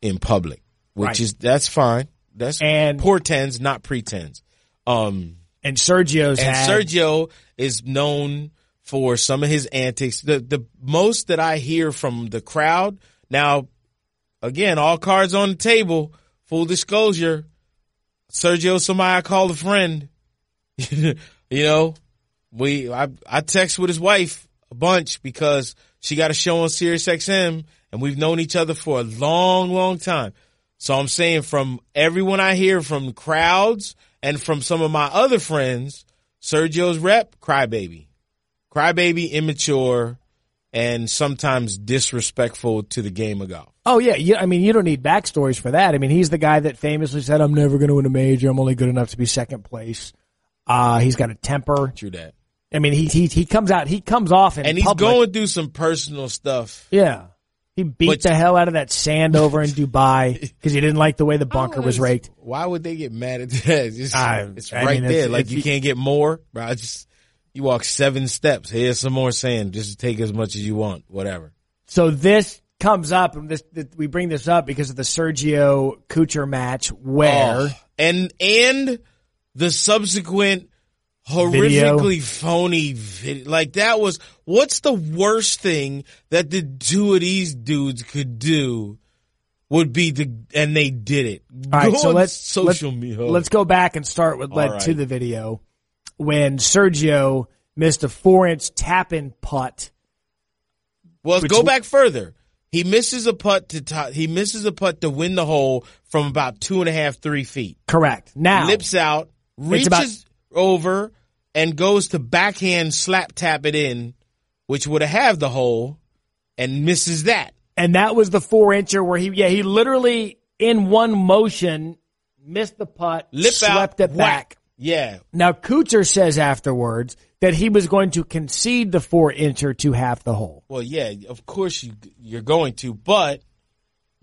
in 0.01 0.19
public, 0.19 0.61
which 0.93 1.07
Right. 1.07 1.19
is 1.21 1.33
that's 1.33 1.67
fine. 1.67 2.07
That's 2.35 2.61
And- 2.61 2.99
portends, 2.99 3.59
not 3.59 3.81
pretends. 3.83 4.43
Um, 4.85 5.37
and 5.63 5.77
Sergio's 5.77 6.39
and 6.39 6.55
had, 6.55 6.69
Sergio 6.69 7.31
is 7.57 7.83
known 7.85 8.51
for 8.81 9.15
some 9.17 9.43
of 9.43 9.49
his 9.49 9.65
antics. 9.67 10.21
The 10.21 10.39
the 10.39 10.65
most 10.81 11.27
that 11.27 11.39
I 11.39 11.57
hear 11.57 11.91
from 11.91 12.27
the 12.27 12.41
crowd 12.41 12.99
now, 13.29 13.67
again, 14.41 14.77
all 14.77 14.97
cards 14.97 15.33
on 15.33 15.49
the 15.49 15.55
table. 15.55 16.13
Full 16.45 16.65
disclosure, 16.65 17.45
Sergio, 18.31 18.79
somebody 18.79 19.17
I 19.17 19.21
call 19.21 19.49
a 19.49 19.55
friend. 19.55 20.09
you 20.77 21.15
know, 21.51 21.95
we 22.51 22.91
I 22.91 23.07
I 23.25 23.41
text 23.41 23.79
with 23.79 23.89
his 23.89 23.99
wife 23.99 24.47
a 24.69 24.75
bunch 24.75 25.23
because 25.23 25.75
she 25.99 26.15
got 26.15 26.31
a 26.31 26.33
show 26.33 26.61
on 26.61 26.69
Sirius 26.69 27.07
XM, 27.07 27.63
and 27.91 28.01
we've 28.01 28.17
known 28.17 28.39
each 28.39 28.55
other 28.55 28.73
for 28.73 28.99
a 28.99 29.03
long, 29.03 29.71
long 29.71 29.97
time. 29.97 30.33
So 30.77 30.93
I'm 30.95 31.07
saying 31.07 31.43
from 31.43 31.79
everyone 31.95 32.41
I 32.41 32.55
hear 32.55 32.81
from 32.81 33.13
crowds 33.13 33.95
and 34.23 34.41
from 34.41 34.61
some 34.63 34.81
of 34.81 34.89
my 34.89 35.05
other 35.05 35.37
friends, 35.37 36.05
Sergio's 36.41 36.97
rep, 36.97 37.35
crybaby. 37.39 38.07
Crybaby, 38.73 39.29
immature, 39.31 40.17
and 40.71 41.07
sometimes 41.07 41.77
disrespectful 41.77 42.83
to 42.83 43.03
the 43.03 43.11
game 43.11 43.41
of 43.41 43.49
golf. 43.49 43.69
Oh 43.85 43.99
yeah, 43.99 44.15
you, 44.15 44.35
I 44.35 44.47
mean, 44.47 44.61
you 44.61 44.73
don't 44.73 44.85
need 44.85 45.03
backstories 45.03 45.59
for 45.59 45.69
that. 45.71 45.93
I 45.93 45.99
mean, 45.99 46.09
he's 46.09 46.31
the 46.31 46.39
guy 46.39 46.61
that 46.61 46.77
famously 46.77 47.21
said, 47.21 47.41
"I'm 47.41 47.53
never 47.53 47.77
going 47.77 47.89
to 47.89 47.95
win 47.95 48.05
a 48.07 48.09
major. 48.09 48.49
I'm 48.49 48.59
only 48.59 48.73
good 48.73 48.89
enough 48.89 49.09
to 49.09 49.17
be 49.17 49.25
second 49.27 49.63
place." 49.65 50.13
Uh, 50.65 50.99
he's 50.99 51.15
got 51.17 51.29
a 51.29 51.35
temper. 51.35 51.91
True 51.95 52.09
that. 52.11 52.33
I 52.73 52.79
mean, 52.79 52.93
he 52.93 53.05
he 53.05 53.27
he 53.27 53.45
comes 53.45 53.69
out, 53.69 53.87
he 53.87 54.01
comes 54.01 54.31
off 54.31 54.57
in 54.57 54.65
And 54.65 54.77
he's 54.77 54.85
public. 54.87 54.99
going 55.07 55.31
through 55.33 55.47
some 55.47 55.69
personal 55.69 56.29
stuff. 56.29 56.87
Yeah, 56.89 57.25
he 57.75 57.83
beat 57.83 58.07
But- 58.07 58.21
the 58.21 58.33
hell 58.35 58.55
out 58.55 58.67
of 58.67 58.75
that 58.75 58.91
sand 58.91 59.35
over 59.35 59.61
in 59.61 59.69
Dubai 59.71 60.39
because 60.39 60.73
he 60.73 60.81
didn't 60.81 60.97
like 60.97 61.17
the 61.17 61.25
way 61.25 61.37
the 61.37 61.45
bunker 61.45 61.81
was 61.81 61.99
raked. 61.99 62.29
Why 62.37 62.65
would 62.65 62.83
they 62.83 62.95
get 62.95 63.11
mad 63.11 63.41
at 63.41 63.49
that? 63.65 63.85
It's, 63.87 63.97
just, 63.97 64.15
I- 64.15 64.49
it's 64.55 64.71
I 64.73 64.83
right 64.83 65.01
mean, 65.01 65.09
there. 65.09 65.11
it's- 65.25 65.29
like 65.29 65.45
it's- 65.47 65.55
you 65.55 65.63
can't 65.63 65.81
get 65.83 65.97
more, 65.97 66.41
bro. 66.53 66.63
I 66.65 66.75
just 66.75 67.07
you 67.53 67.63
walk 67.63 67.83
seven 67.83 68.27
steps. 68.27 68.69
Here's 68.69 68.99
some 68.99 69.13
more 69.13 69.31
sand. 69.31 69.73
Just 69.73 69.99
take 69.99 70.19
as 70.19 70.33
much 70.33 70.55
as 70.55 70.65
you 70.65 70.75
want. 70.75 71.03
Whatever. 71.07 71.51
So 71.87 72.09
this 72.09 72.59
comes 72.79 73.11
up, 73.11 73.35
and 73.35 73.47
this, 73.47 73.63
we 73.95 74.07
bring 74.07 74.27
this 74.29 74.47
up 74.47 74.65
because 74.65 74.89
of 74.89 74.95
the 74.95 75.03
Sergio 75.03 76.01
Kuchar 76.09 76.47
match 76.49 76.87
where 76.91 77.55
Oh, 77.57 77.69
and 77.99 78.33
and 78.39 78.99
the 79.55 79.69
subsequent 79.71 80.69
Video. 81.27 81.97
horrifically 81.97 82.21
phony 82.21 82.93
video. 82.93 83.49
Like 83.49 83.73
that 83.73 83.99
was 83.99 84.19
what's 84.43 84.81
the 84.81 84.93
worst 84.93 85.61
thing 85.61 86.03
that 86.29 86.49
the 86.49 86.61
two 86.61 87.13
of 87.13 87.21
these 87.21 87.55
dudes 87.55 88.03
could 88.03 88.39
do 88.39 88.99
would 89.69 89.93
be 89.93 90.11
the 90.11 90.29
and 90.53 90.75
they 90.75 90.89
did 90.91 91.25
it. 91.25 91.43
All 91.71 91.79
right, 91.79 91.91
Go 91.91 91.97
so 91.97 92.09
on 92.09 92.15
let's 92.15 92.33
social 92.33 92.89
let's, 92.89 93.01
media. 93.01 93.25
Let's 93.25 93.49
go 93.49 93.63
back 93.63 93.95
and 93.95 94.05
start 94.05 94.37
with 94.37 94.51
led 94.51 94.71
All 94.71 94.79
to 94.81 94.93
the 94.93 95.05
video 95.05 95.61
when 96.17 96.57
Sergio 96.57 97.45
missed 97.75 98.03
a 98.03 98.09
four 98.09 98.45
inch 98.47 98.73
tap 98.75 99.13
in 99.13 99.33
putt. 99.41 99.91
Well, 101.23 101.39
go 101.41 101.47
w- 101.47 101.63
back 101.63 101.85
further. 101.85 102.35
He 102.71 102.83
misses 102.83 103.27
a 103.27 103.33
putt 103.33 103.69
to 103.69 103.81
top, 103.81 104.09
he 104.11 104.27
misses 104.27 104.65
a 104.65 104.71
putt 104.71 105.01
to 105.01 105.09
win 105.09 105.35
the 105.35 105.45
hole 105.45 105.85
from 106.03 106.27
about 106.27 106.59
two 106.59 106.81
and 106.81 106.89
a 106.89 106.91
half, 106.91 107.17
three 107.17 107.43
feet. 107.45 107.77
Correct. 107.87 108.33
Now, 108.35 108.67
Lips 108.67 108.93
out, 108.93 109.29
reaches 109.57 109.87
about- 109.87 110.07
over, 110.55 111.11
and 111.55 111.75
goes 111.75 112.09
to 112.09 112.19
backhand 112.19 112.93
slap 112.93 113.33
tap 113.33 113.65
it 113.65 113.75
in, 113.75 114.13
which 114.67 114.87
would 114.87 115.01
have 115.01 115.11
had 115.11 115.39
the 115.39 115.49
hole, 115.49 115.99
and 116.57 116.85
misses 116.85 117.23
that. 117.25 117.53
and 117.75 117.95
that 117.95 118.15
was 118.15 118.29
the 118.29 118.41
four 118.41 118.69
incher 118.69 119.05
where 119.05 119.19
he, 119.19 119.29
yeah, 119.29 119.47
he 119.47 119.63
literally 119.63 120.37
in 120.59 120.89
one 120.89 121.17
motion 121.17 121.97
missed 122.43 122.77
the 122.77 122.85
putt, 122.85 123.27
Lip 123.31 123.53
swept 123.53 123.99
out, 124.01 124.11
it 124.11 124.17
back. 124.17 124.57
Yeah. 124.77 125.19
Now, 125.31 125.51
Kuchar 125.51 126.07
says 126.07 126.37
afterwards 126.37 127.15
that 127.41 127.53
he 127.53 127.69
was 127.69 127.87
going 127.87 128.11
to 128.11 128.23
concede 128.23 128.91
the 128.91 128.99
four 128.99 129.31
incher 129.31 129.77
to 129.79 129.91
half 129.93 130.23
the 130.23 130.33
hole. 130.33 130.63
Well, 130.67 130.81
yeah, 130.81 131.13
of 131.29 131.45
course 131.45 131.83
you 131.83 131.93
you're 132.19 132.41
going 132.41 132.73
to, 132.75 132.93
but 132.93 133.41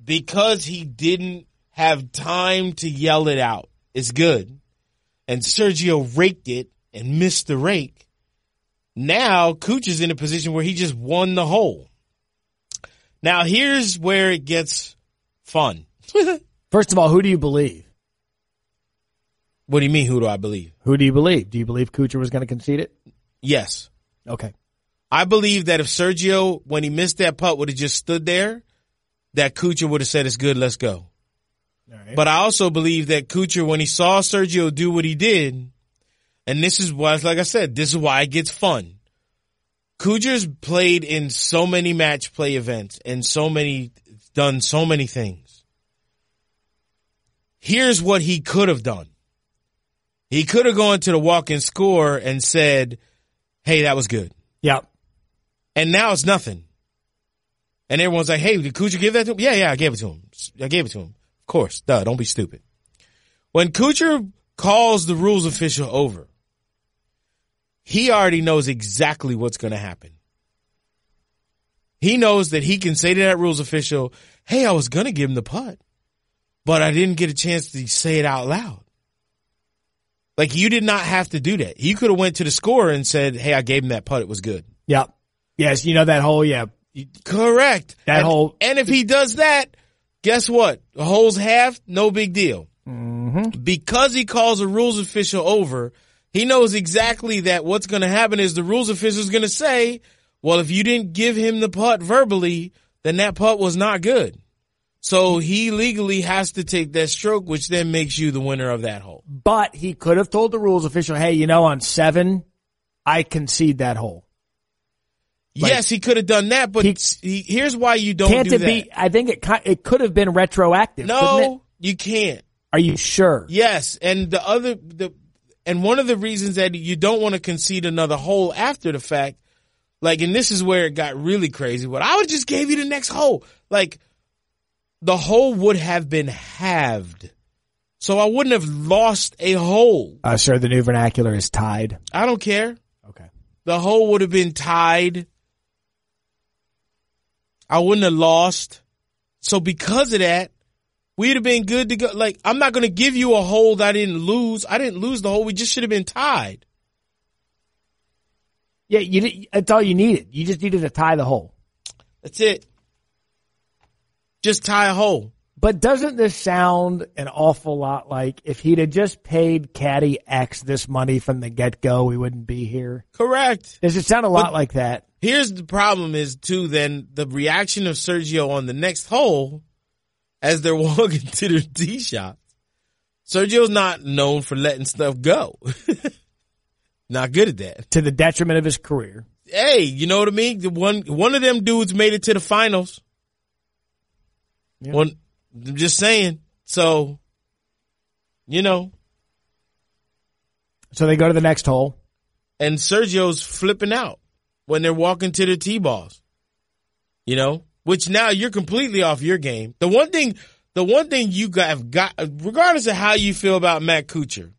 because 0.02 0.64
he 0.64 0.84
didn't 0.84 1.46
have 1.70 2.12
time 2.12 2.72
to 2.74 2.88
yell 2.88 3.28
it 3.28 3.38
out, 3.38 3.68
it's 3.94 4.10
good. 4.10 4.60
And 5.30 5.42
Sergio 5.42 6.18
raked 6.18 6.48
it 6.48 6.70
and 6.92 7.20
missed 7.20 7.46
the 7.46 7.56
rake. 7.56 8.08
Now 8.96 9.54
Cooch 9.54 9.86
is 9.86 10.00
in 10.00 10.10
a 10.10 10.16
position 10.16 10.52
where 10.52 10.64
he 10.64 10.74
just 10.74 10.92
won 10.92 11.36
the 11.36 11.46
hole. 11.46 11.88
Now 13.22 13.44
here's 13.44 13.96
where 13.96 14.32
it 14.32 14.44
gets 14.44 14.96
fun. 15.44 15.86
First 16.72 16.90
of 16.90 16.98
all, 16.98 17.08
who 17.08 17.22
do 17.22 17.28
you 17.28 17.38
believe? 17.38 17.86
what 19.66 19.78
do 19.78 19.86
you 19.86 19.92
mean? 19.92 20.06
Who 20.06 20.18
do 20.18 20.26
I 20.26 20.36
believe? 20.36 20.72
Who 20.80 20.96
do 20.96 21.04
you 21.04 21.12
believe? 21.12 21.48
Do 21.48 21.56
you 21.56 21.64
believe 21.64 21.92
Kuchar 21.92 22.16
was 22.16 22.30
going 22.30 22.40
to 22.40 22.46
concede 22.46 22.80
it? 22.80 22.92
Yes. 23.40 23.88
Okay. 24.26 24.52
I 25.12 25.26
believe 25.26 25.66
that 25.66 25.78
if 25.78 25.86
Sergio, 25.86 26.60
when 26.66 26.82
he 26.82 26.90
missed 26.90 27.18
that 27.18 27.36
putt, 27.36 27.56
would 27.56 27.68
have 27.68 27.78
just 27.78 27.94
stood 27.94 28.26
there, 28.26 28.64
that 29.34 29.54
Kuchar 29.54 29.88
would 29.88 30.00
have 30.00 30.08
said, 30.08 30.26
it's 30.26 30.36
good, 30.36 30.56
let's 30.56 30.74
go. 30.74 31.06
Right. 31.90 32.14
But 32.14 32.28
I 32.28 32.36
also 32.36 32.70
believe 32.70 33.08
that 33.08 33.28
Kuchar, 33.28 33.66
when 33.66 33.80
he 33.80 33.86
saw 33.86 34.20
Sergio 34.20 34.72
do 34.72 34.90
what 34.90 35.04
he 35.04 35.14
did, 35.14 35.70
and 36.46 36.62
this 36.62 36.78
is 36.80 36.92
why, 36.92 37.16
like 37.16 37.38
I 37.38 37.42
said, 37.42 37.74
this 37.74 37.90
is 37.90 37.96
why 37.96 38.22
it 38.22 38.30
gets 38.30 38.50
fun. 38.50 38.94
Kuchar's 39.98 40.46
played 40.46 41.04
in 41.04 41.30
so 41.30 41.66
many 41.66 41.92
match 41.92 42.32
play 42.32 42.56
events 42.56 43.00
and 43.04 43.24
so 43.24 43.50
many, 43.50 43.90
done 44.34 44.60
so 44.60 44.86
many 44.86 45.06
things. 45.06 45.64
Here's 47.58 48.00
what 48.00 48.22
he 48.22 48.40
could 48.40 48.68
have 48.68 48.82
done. 48.82 49.08
He 50.30 50.44
could 50.44 50.64
have 50.64 50.76
gone 50.76 51.00
to 51.00 51.10
the 51.10 51.18
walk-in 51.18 51.60
score 51.60 52.16
and 52.16 52.42
said, 52.42 52.98
hey, 53.64 53.82
that 53.82 53.96
was 53.96 54.06
good. 54.06 54.32
Yep. 54.62 54.86
And 55.76 55.92
now 55.92 56.12
it's 56.12 56.24
nothing. 56.24 56.64
And 57.90 58.00
everyone's 58.00 58.28
like, 58.28 58.40
hey, 58.40 58.56
did 58.56 58.72
Kuchar 58.72 59.00
give 59.00 59.14
that 59.14 59.26
to 59.26 59.32
him? 59.32 59.40
Yeah, 59.40 59.54
yeah, 59.54 59.70
I 59.72 59.76
gave 59.76 59.92
it 59.92 59.96
to 59.98 60.08
him. 60.08 60.22
I 60.62 60.68
gave 60.68 60.86
it 60.86 60.92
to 60.92 61.00
him. 61.00 61.14
Of 61.50 61.52
course. 61.52 61.80
Duh, 61.80 62.04
don't 62.04 62.16
be 62.16 62.24
stupid. 62.24 62.62
When 63.50 63.72
Kuchar 63.72 64.30
calls 64.56 65.06
the 65.06 65.16
rules 65.16 65.46
official 65.46 65.88
over, 65.90 66.28
he 67.82 68.12
already 68.12 68.40
knows 68.40 68.68
exactly 68.68 69.34
what's 69.34 69.56
going 69.56 69.72
to 69.72 69.76
happen. 69.76 70.12
He 72.00 72.18
knows 72.18 72.50
that 72.50 72.62
he 72.62 72.78
can 72.78 72.94
say 72.94 73.14
to 73.14 73.20
that 73.22 73.40
rules 73.40 73.58
official, 73.58 74.12
hey, 74.44 74.64
I 74.64 74.70
was 74.70 74.88
going 74.88 75.06
to 75.06 75.12
give 75.12 75.28
him 75.28 75.34
the 75.34 75.42
putt, 75.42 75.80
but 76.64 76.82
I 76.82 76.92
didn't 76.92 77.16
get 77.16 77.30
a 77.30 77.34
chance 77.34 77.72
to 77.72 77.84
say 77.88 78.20
it 78.20 78.24
out 78.24 78.46
loud. 78.46 78.84
Like 80.38 80.54
you 80.54 80.68
did 80.68 80.84
not 80.84 81.00
have 81.00 81.30
to 81.30 81.40
do 81.40 81.56
that. 81.56 81.80
You 81.80 81.96
could 81.96 82.10
have 82.10 82.18
went 82.18 82.36
to 82.36 82.44
the 82.44 82.52
scorer 82.52 82.90
and 82.90 83.04
said, 83.04 83.34
hey, 83.34 83.54
I 83.54 83.62
gave 83.62 83.82
him 83.82 83.88
that 83.88 84.04
putt. 84.04 84.22
It 84.22 84.28
was 84.28 84.40
good. 84.40 84.64
Yep. 84.86 85.12
Yes, 85.58 85.84
you 85.84 85.94
know 85.94 86.04
that 86.04 86.22
whole 86.22 86.44
yeah. 86.44 86.66
Correct. 87.24 87.96
That 88.06 88.18
and, 88.18 88.24
whole- 88.24 88.56
and 88.60 88.78
if 88.78 88.86
he 88.86 89.02
does 89.02 89.34
that, 89.34 89.76
guess 90.22 90.48
what? 90.48 90.82
The 90.94 91.04
hole's 91.04 91.36
half, 91.36 91.80
no 91.86 92.10
big 92.10 92.32
deal. 92.32 92.68
Mm-hmm. 92.88 93.60
Because 93.60 94.12
he 94.12 94.24
calls 94.24 94.60
a 94.60 94.66
rules 94.66 94.98
official 94.98 95.46
over, 95.46 95.92
he 96.32 96.44
knows 96.44 96.74
exactly 96.74 97.40
that 97.40 97.64
what's 97.64 97.86
going 97.86 98.02
to 98.02 98.08
happen 98.08 98.40
is 98.40 98.54
the 98.54 98.62
rules 98.62 98.88
official 98.88 99.20
is 99.20 99.30
going 99.30 99.42
to 99.42 99.48
say, 99.48 100.00
well, 100.42 100.60
if 100.60 100.70
you 100.70 100.82
didn't 100.84 101.12
give 101.12 101.36
him 101.36 101.60
the 101.60 101.68
putt 101.68 102.02
verbally, 102.02 102.72
then 103.02 103.16
that 103.16 103.34
putt 103.34 103.58
was 103.58 103.76
not 103.76 104.00
good. 104.00 104.40
So 105.00 105.38
he 105.38 105.70
legally 105.70 106.20
has 106.22 106.52
to 106.52 106.64
take 106.64 106.92
that 106.92 107.08
stroke, 107.08 107.46
which 107.48 107.68
then 107.68 107.90
makes 107.90 108.18
you 108.18 108.30
the 108.30 108.40
winner 108.40 108.70
of 108.70 108.82
that 108.82 109.00
hole. 109.00 109.24
But 109.26 109.74
he 109.74 109.94
could 109.94 110.18
have 110.18 110.28
told 110.28 110.52
the 110.52 110.58
rules 110.58 110.84
official, 110.84 111.16
"Hey, 111.16 111.32
you 111.32 111.46
know, 111.46 111.64
on 111.64 111.80
seven, 111.80 112.44
I 113.06 113.22
concede 113.22 113.78
that 113.78 113.96
hole." 113.96 114.26
Like- 115.58 115.72
yes, 115.72 115.88
he 115.88 115.98
could 115.98 116.16
have 116.16 116.26
done 116.26 116.50
that, 116.50 116.70
but 116.72 116.84
He- 116.84 116.96
he, 117.22 117.42
here's 117.42 117.76
why 117.76 117.96
you 117.96 118.14
don't 118.14 118.30
Can't 118.30 118.48
do 118.48 118.54
it 118.54 118.58
that. 118.58 118.66
be? 118.66 118.90
I 118.94 119.08
think 119.08 119.28
it 119.30 119.44
it 119.64 119.82
could 119.82 120.00
have 120.00 120.14
been 120.14 120.30
retroactive. 120.30 121.06
no, 121.06 121.62
you 121.80 121.96
can't. 121.96 122.42
Are 122.72 122.78
you 122.78 122.96
sure? 122.96 123.46
Yes, 123.48 123.96
and 124.00 124.30
the 124.30 124.46
other 124.46 124.76
the 124.76 125.12
and 125.66 125.82
one 125.82 125.98
of 125.98 126.06
the 126.06 126.16
reasons 126.16 126.54
that 126.54 126.74
you 126.74 126.94
don't 126.96 127.20
want 127.20 127.34
to 127.34 127.40
concede 127.40 127.84
another 127.84 128.16
hole 128.16 128.54
after 128.54 128.92
the 128.92 129.00
fact, 129.00 129.36
Like, 130.02 130.22
and 130.22 130.34
this 130.34 130.50
is 130.50 130.62
where 130.64 130.86
it 130.86 130.94
got 130.94 131.22
really 131.22 131.50
crazy. 131.50 131.86
But 131.86 132.00
I 132.02 132.16
would 132.16 132.28
just 132.28 132.46
gave 132.46 132.70
you 132.70 132.76
the 132.76 132.86
next 132.86 133.08
hole. 133.08 133.44
Like, 133.70 133.98
the 135.02 135.16
hole 135.16 135.52
would 135.54 135.76
have 135.76 136.08
been 136.08 136.28
halved. 136.28 137.30
So 137.98 138.18
I 138.18 138.24
wouldn't 138.24 138.52
have 138.54 138.64
lost 138.64 139.36
a 139.38 139.52
hole. 139.52 140.18
Uh, 140.24 140.38
sir, 140.38 140.58
the 140.58 140.68
new 140.70 140.82
vernacular 140.82 141.34
is 141.34 141.50
tied. 141.50 141.98
I 142.14 142.24
don't 142.24 142.40
care. 142.40 142.76
Okay. 143.10 143.26
The 143.66 143.78
hole 143.78 144.12
would 144.12 144.22
have 144.22 144.30
been 144.30 144.52
tied. 144.54 145.26
I 147.70 147.78
wouldn't 147.78 148.02
have 148.04 148.12
lost. 148.12 148.82
So 149.40 149.60
because 149.60 150.12
of 150.12 150.18
that, 150.18 150.50
we'd 151.16 151.36
have 151.36 151.42
been 151.44 151.64
good 151.64 151.88
to 151.90 151.96
go. 151.96 152.10
Like, 152.12 152.38
I'm 152.44 152.58
not 152.58 152.72
going 152.72 152.82
to 152.82 152.90
give 152.90 153.14
you 153.16 153.34
a 153.36 153.42
hole 153.42 153.76
that 153.76 153.88
I 153.88 153.92
didn't 153.92 154.18
lose. 154.18 154.66
I 154.68 154.76
didn't 154.76 154.98
lose 155.00 155.22
the 155.22 155.30
hole. 155.30 155.44
We 155.44 155.52
just 155.54 155.72
should 155.72 155.84
have 155.84 155.90
been 155.90 156.04
tied. 156.04 156.66
Yeah, 158.88 158.98
you 159.00 159.20
did, 159.20 159.46
that's 159.52 159.70
all 159.70 159.80
you 159.80 159.94
needed. 159.94 160.28
You 160.32 160.44
just 160.44 160.60
needed 160.60 160.80
to 160.80 160.90
tie 160.90 161.14
the 161.14 161.24
hole. 161.24 161.54
That's 162.22 162.40
it. 162.40 162.66
Just 164.42 164.64
tie 164.64 164.88
a 164.88 164.94
hole. 164.94 165.32
But 165.56 165.78
doesn't 165.78 166.16
this 166.16 166.34
sound 166.34 167.06
an 167.16 167.28
awful 167.28 167.78
lot 167.78 168.08
like 168.08 168.40
if 168.44 168.60
he'd 168.60 168.78
have 168.78 168.88
just 168.90 169.22
paid 169.22 169.74
Caddy 169.74 170.18
X 170.26 170.62
this 170.62 170.88
money 170.88 171.18
from 171.18 171.40
the 171.40 171.50
get 171.50 171.80
go, 171.82 172.04
we 172.04 172.16
wouldn't 172.16 172.46
be 172.46 172.64
here? 172.64 173.04
Correct. 173.12 173.78
Does 173.82 173.96
it 173.96 174.06
sound 174.06 174.24
a 174.26 174.30
lot 174.30 174.46
But- 174.46 174.52
like 174.54 174.72
that? 174.72 175.06
Here's 175.20 175.52
the 175.52 175.64
problem 175.64 176.14
is 176.14 176.36
too 176.36 176.68
then 176.68 177.08
the 177.12 177.26
reaction 177.26 177.86
of 177.86 177.96
Sergio 177.96 178.50
on 178.50 178.66
the 178.66 178.72
next 178.72 179.06
hole 179.06 179.62
as 180.40 180.62
they're 180.62 180.74
walking 180.76 181.20
to 181.20 181.48
their 181.48 181.60
tee 181.60 181.98
shots. 181.98 182.38
Sergio's 183.26 183.70
not 183.70 184.02
known 184.02 184.42
for 184.42 184.56
letting 184.56 184.86
stuff 184.86 185.20
go. 185.20 185.58
not 187.08 187.32
good 187.32 187.48
at 187.50 187.56
that. 187.58 187.90
To 187.92 188.00
the 188.00 188.10
detriment 188.10 188.58
of 188.58 188.64
his 188.64 188.78
career. 188.78 189.26
Hey, 189.46 189.82
you 189.82 190.06
know 190.06 190.18
what 190.20 190.28
I 190.28 190.32
mean? 190.32 190.60
The 190.60 190.70
one 190.70 191.02
one 191.02 191.34
of 191.34 191.42
them 191.42 191.64
dudes 191.64 191.92
made 191.94 192.12
it 192.14 192.22
to 192.24 192.34
the 192.34 192.40
finals. 192.40 193.00
Yeah. 194.80 194.92
One 194.92 195.18
I'm 195.54 195.74
just 195.76 195.96
saying. 195.96 196.40
So 196.64 197.18
you 198.46 198.62
know, 198.62 198.92
So 200.92 201.06
they 201.06 201.16
go 201.16 201.28
to 201.28 201.34
the 201.34 201.40
next 201.40 201.66
hole. 201.66 201.96
and 202.58 202.78
Sergio's 202.78 203.42
flipping 203.42 203.92
out 203.92 204.19
when 204.70 204.82
they're 204.82 204.94
walking 204.94 205.32
to 205.32 205.44
the 205.44 205.56
tee 205.56 205.80
balls. 205.80 206.22
You 207.26 207.34
know, 207.34 207.64
which 207.82 208.08
now 208.08 208.30
you're 208.30 208.50
completely 208.50 209.02
off 209.02 209.20
your 209.20 209.36
game. 209.36 209.74
The 209.80 209.88
one 209.88 210.10
thing, 210.10 210.36
the 210.74 210.84
one 210.84 211.08
thing 211.08 211.32
you 211.32 211.48
got, 211.48 211.70
have 211.70 211.90
got, 211.90 212.14
regardless 212.16 212.86
of 212.86 212.94
how 212.94 213.14
you 213.14 213.34
feel 213.34 213.56
about 213.56 213.82
Matt 213.82 214.06
Kuchar, 214.06 214.52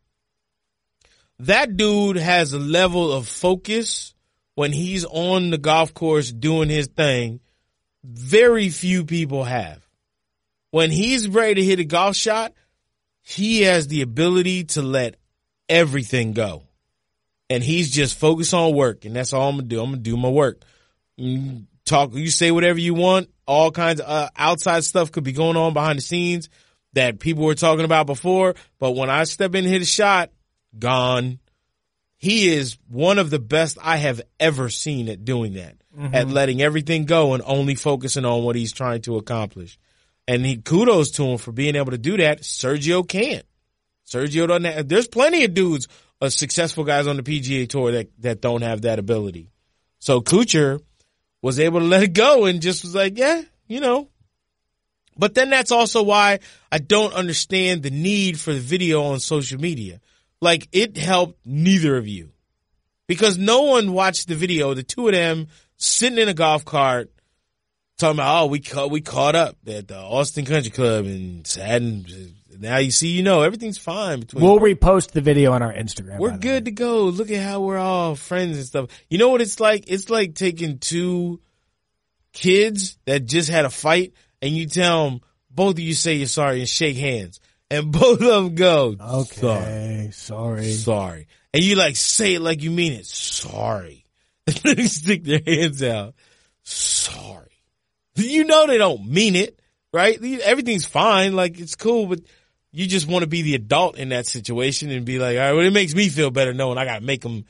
that 1.38 1.78
dude 1.78 2.16
has 2.16 2.52
a 2.52 2.58
level 2.58 3.10
of 3.10 3.26
focus 3.26 4.14
when 4.54 4.70
he's 4.70 5.06
on 5.06 5.48
the 5.48 5.56
golf 5.56 5.94
course 5.94 6.30
doing 6.30 6.68
his 6.68 6.88
thing. 6.88 7.40
Very 8.04 8.68
few 8.68 9.06
people 9.06 9.44
have. 9.44 9.82
When 10.72 10.90
he's 10.90 11.26
ready 11.26 11.54
to 11.54 11.64
hit 11.64 11.80
a 11.80 11.84
golf 11.84 12.16
shot, 12.16 12.52
he 13.22 13.62
has 13.62 13.88
the 13.88 14.02
ability 14.02 14.64
to 14.64 14.82
let 14.82 15.16
everything 15.70 16.34
go 16.34 16.64
and 17.52 17.62
he's 17.62 17.90
just 17.90 18.18
focused 18.18 18.54
on 18.54 18.74
work, 18.74 19.04
and 19.04 19.14
that's 19.14 19.32
all 19.32 19.48
I'm 19.48 19.56
gonna 19.56 19.68
do. 19.68 19.80
I'm 19.80 19.90
gonna 19.90 19.98
do 19.98 20.16
my 20.16 20.30
work. 20.30 20.62
Mm, 21.20 21.66
Talk, 21.84 22.14
you 22.14 22.30
say 22.30 22.50
whatever 22.50 22.78
you 22.78 22.94
want. 22.94 23.28
All 23.46 23.70
kinds 23.70 24.00
of 24.00 24.08
uh, 24.08 24.30
outside 24.36 24.84
stuff 24.84 25.10
could 25.12 25.24
be 25.24 25.32
going 25.32 25.56
on 25.56 25.74
behind 25.74 25.98
the 25.98 26.02
scenes 26.02 26.48
that 26.92 27.18
people 27.18 27.44
were 27.44 27.54
talking 27.54 27.84
about 27.84 28.06
before. 28.06 28.54
But 28.78 28.92
when 28.92 29.10
I 29.10 29.24
step 29.24 29.54
in 29.54 29.64
and 29.64 29.72
hit 29.72 29.82
a 29.82 29.86
shot, 29.86 30.30
gone. 30.78 31.40
He 32.16 32.48
is 32.54 32.78
one 32.88 33.18
of 33.18 33.30
the 33.30 33.40
best 33.40 33.78
I 33.82 33.96
have 33.96 34.22
ever 34.38 34.68
seen 34.70 35.08
at 35.08 35.24
doing 35.24 35.54
that, 35.54 35.74
at 36.14 36.28
letting 36.28 36.62
everything 36.62 37.04
go 37.04 37.34
and 37.34 37.42
only 37.44 37.74
focusing 37.74 38.24
on 38.24 38.44
what 38.44 38.54
he's 38.54 38.72
trying 38.72 39.02
to 39.02 39.16
accomplish. 39.16 39.76
And 40.28 40.46
he 40.46 40.56
kudos 40.58 41.10
to 41.12 41.24
him 41.24 41.38
for 41.38 41.50
being 41.50 41.74
able 41.74 41.90
to 41.90 41.98
do 41.98 42.16
that. 42.18 42.42
Sergio 42.42 43.06
can't. 43.06 43.44
Sergio 44.08 44.46
doesn't 44.46 44.64
have, 44.64 44.88
there's 44.88 45.08
plenty 45.08 45.44
of 45.44 45.52
dudes, 45.52 45.88
uh, 46.22 46.30
successful 46.30 46.84
guys 46.84 47.08
on 47.08 47.16
the 47.16 47.22
PGA 47.22 47.68
tour 47.68 47.92
that, 47.92 48.10
that 48.20 48.40
don't 48.40 48.62
have 48.62 48.82
that 48.82 48.98
ability. 48.98 49.50
So 49.98 50.20
Kuchar 50.20 50.80
was 51.42 51.58
able 51.58 51.80
to 51.80 51.86
let 51.94 52.04
it 52.04 52.12
go 52.12 52.44
and 52.44 52.62
just 52.62 52.84
was 52.84 52.94
like, 52.94 53.18
yeah, 53.18 53.42
you 53.66 53.80
know. 53.80 54.08
But 55.18 55.34
then 55.34 55.50
that's 55.50 55.72
also 55.72 56.02
why 56.02 56.38
I 56.70 56.78
don't 56.78 57.12
understand 57.12 57.82
the 57.82 57.90
need 57.90 58.38
for 58.38 58.52
the 58.52 58.60
video 58.60 59.02
on 59.02 59.20
social 59.20 59.60
media. 59.60 60.00
Like 60.40 60.68
it 60.72 60.96
helped 60.96 61.44
neither 61.44 61.96
of 61.96 62.08
you 62.08 62.30
because 63.06 63.36
no 63.36 63.62
one 63.62 63.92
watched 63.92 64.28
the 64.28 64.34
video. 64.34 64.74
The 64.74 64.82
two 64.82 65.08
of 65.08 65.12
them 65.14 65.48
sitting 65.76 66.18
in 66.18 66.28
a 66.28 66.34
golf 66.34 66.64
cart 66.64 67.12
talking 67.98 68.16
about, 68.16 68.42
oh, 68.42 68.46
we 68.46 68.60
caught, 68.60 68.90
we 68.90 69.00
caught 69.00 69.34
up 69.34 69.56
at 69.66 69.88
the 69.88 69.98
Austin 69.98 70.44
Country 70.44 70.70
Club 70.70 71.04
and 71.04 71.46
and 71.60 72.34
now 72.58 72.78
you 72.78 72.90
see, 72.90 73.08
you 73.08 73.22
know, 73.22 73.42
everything's 73.42 73.78
fine 73.78 74.20
between. 74.20 74.42
We'll 74.44 74.58
repost 74.60 75.12
the 75.12 75.20
video 75.20 75.52
on 75.52 75.62
our 75.62 75.72
Instagram. 75.72 76.18
We're 76.18 76.36
good 76.36 76.64
way. 76.64 76.70
to 76.70 76.70
go. 76.72 77.04
Look 77.04 77.30
at 77.30 77.42
how 77.42 77.60
we're 77.60 77.78
all 77.78 78.14
friends 78.16 78.56
and 78.58 78.66
stuff. 78.66 78.90
You 79.08 79.18
know 79.18 79.28
what 79.30 79.40
it's 79.40 79.60
like? 79.60 79.84
It's 79.88 80.10
like 80.10 80.34
taking 80.34 80.78
two 80.78 81.40
kids 82.32 82.98
that 83.06 83.26
just 83.26 83.48
had 83.50 83.64
a 83.64 83.70
fight 83.70 84.14
and 84.40 84.56
you 84.56 84.66
tell 84.66 85.08
them, 85.10 85.20
both 85.50 85.74
of 85.74 85.80
you 85.80 85.94
say 85.94 86.14
you're 86.14 86.26
sorry 86.26 86.60
and 86.60 86.68
shake 86.68 86.96
hands. 86.96 87.40
And 87.70 87.92
both 87.92 88.20
of 88.20 88.26
them 88.44 88.54
go, 88.54 88.96
sorry, 88.96 89.20
Okay, 89.20 90.10
sorry. 90.12 90.72
sorry. 90.72 91.26
And 91.54 91.62
you 91.62 91.76
like 91.76 91.96
say 91.96 92.34
it 92.34 92.40
like 92.40 92.62
you 92.62 92.70
mean 92.70 92.92
it. 92.92 93.06
Sorry. 93.06 94.04
They 94.64 94.86
stick 94.88 95.22
their 95.24 95.40
hands 95.46 95.82
out. 95.82 96.14
Sorry. 96.64 97.50
You 98.16 98.44
know 98.44 98.66
they 98.66 98.76
don't 98.78 99.06
mean 99.06 99.36
it, 99.36 99.58
right? 99.92 100.18
Everything's 100.42 100.84
fine. 100.84 101.34
Like 101.34 101.58
it's 101.60 101.76
cool, 101.76 102.06
but 102.06 102.20
you 102.72 102.86
just 102.86 103.06
want 103.06 103.22
to 103.22 103.28
be 103.28 103.42
the 103.42 103.54
adult 103.54 103.98
in 103.98 104.08
that 104.08 104.26
situation 104.26 104.90
and 104.90 105.04
be 105.04 105.18
like, 105.18 105.36
all 105.36 105.42
right, 105.42 105.52
well, 105.52 105.66
it 105.66 105.72
makes 105.72 105.94
me 105.94 106.08
feel 106.08 106.30
better 106.30 106.54
knowing 106.54 106.78
I 106.78 106.84
got 106.84 107.00
to 107.00 107.04
make 107.04 107.20
them 107.20 107.44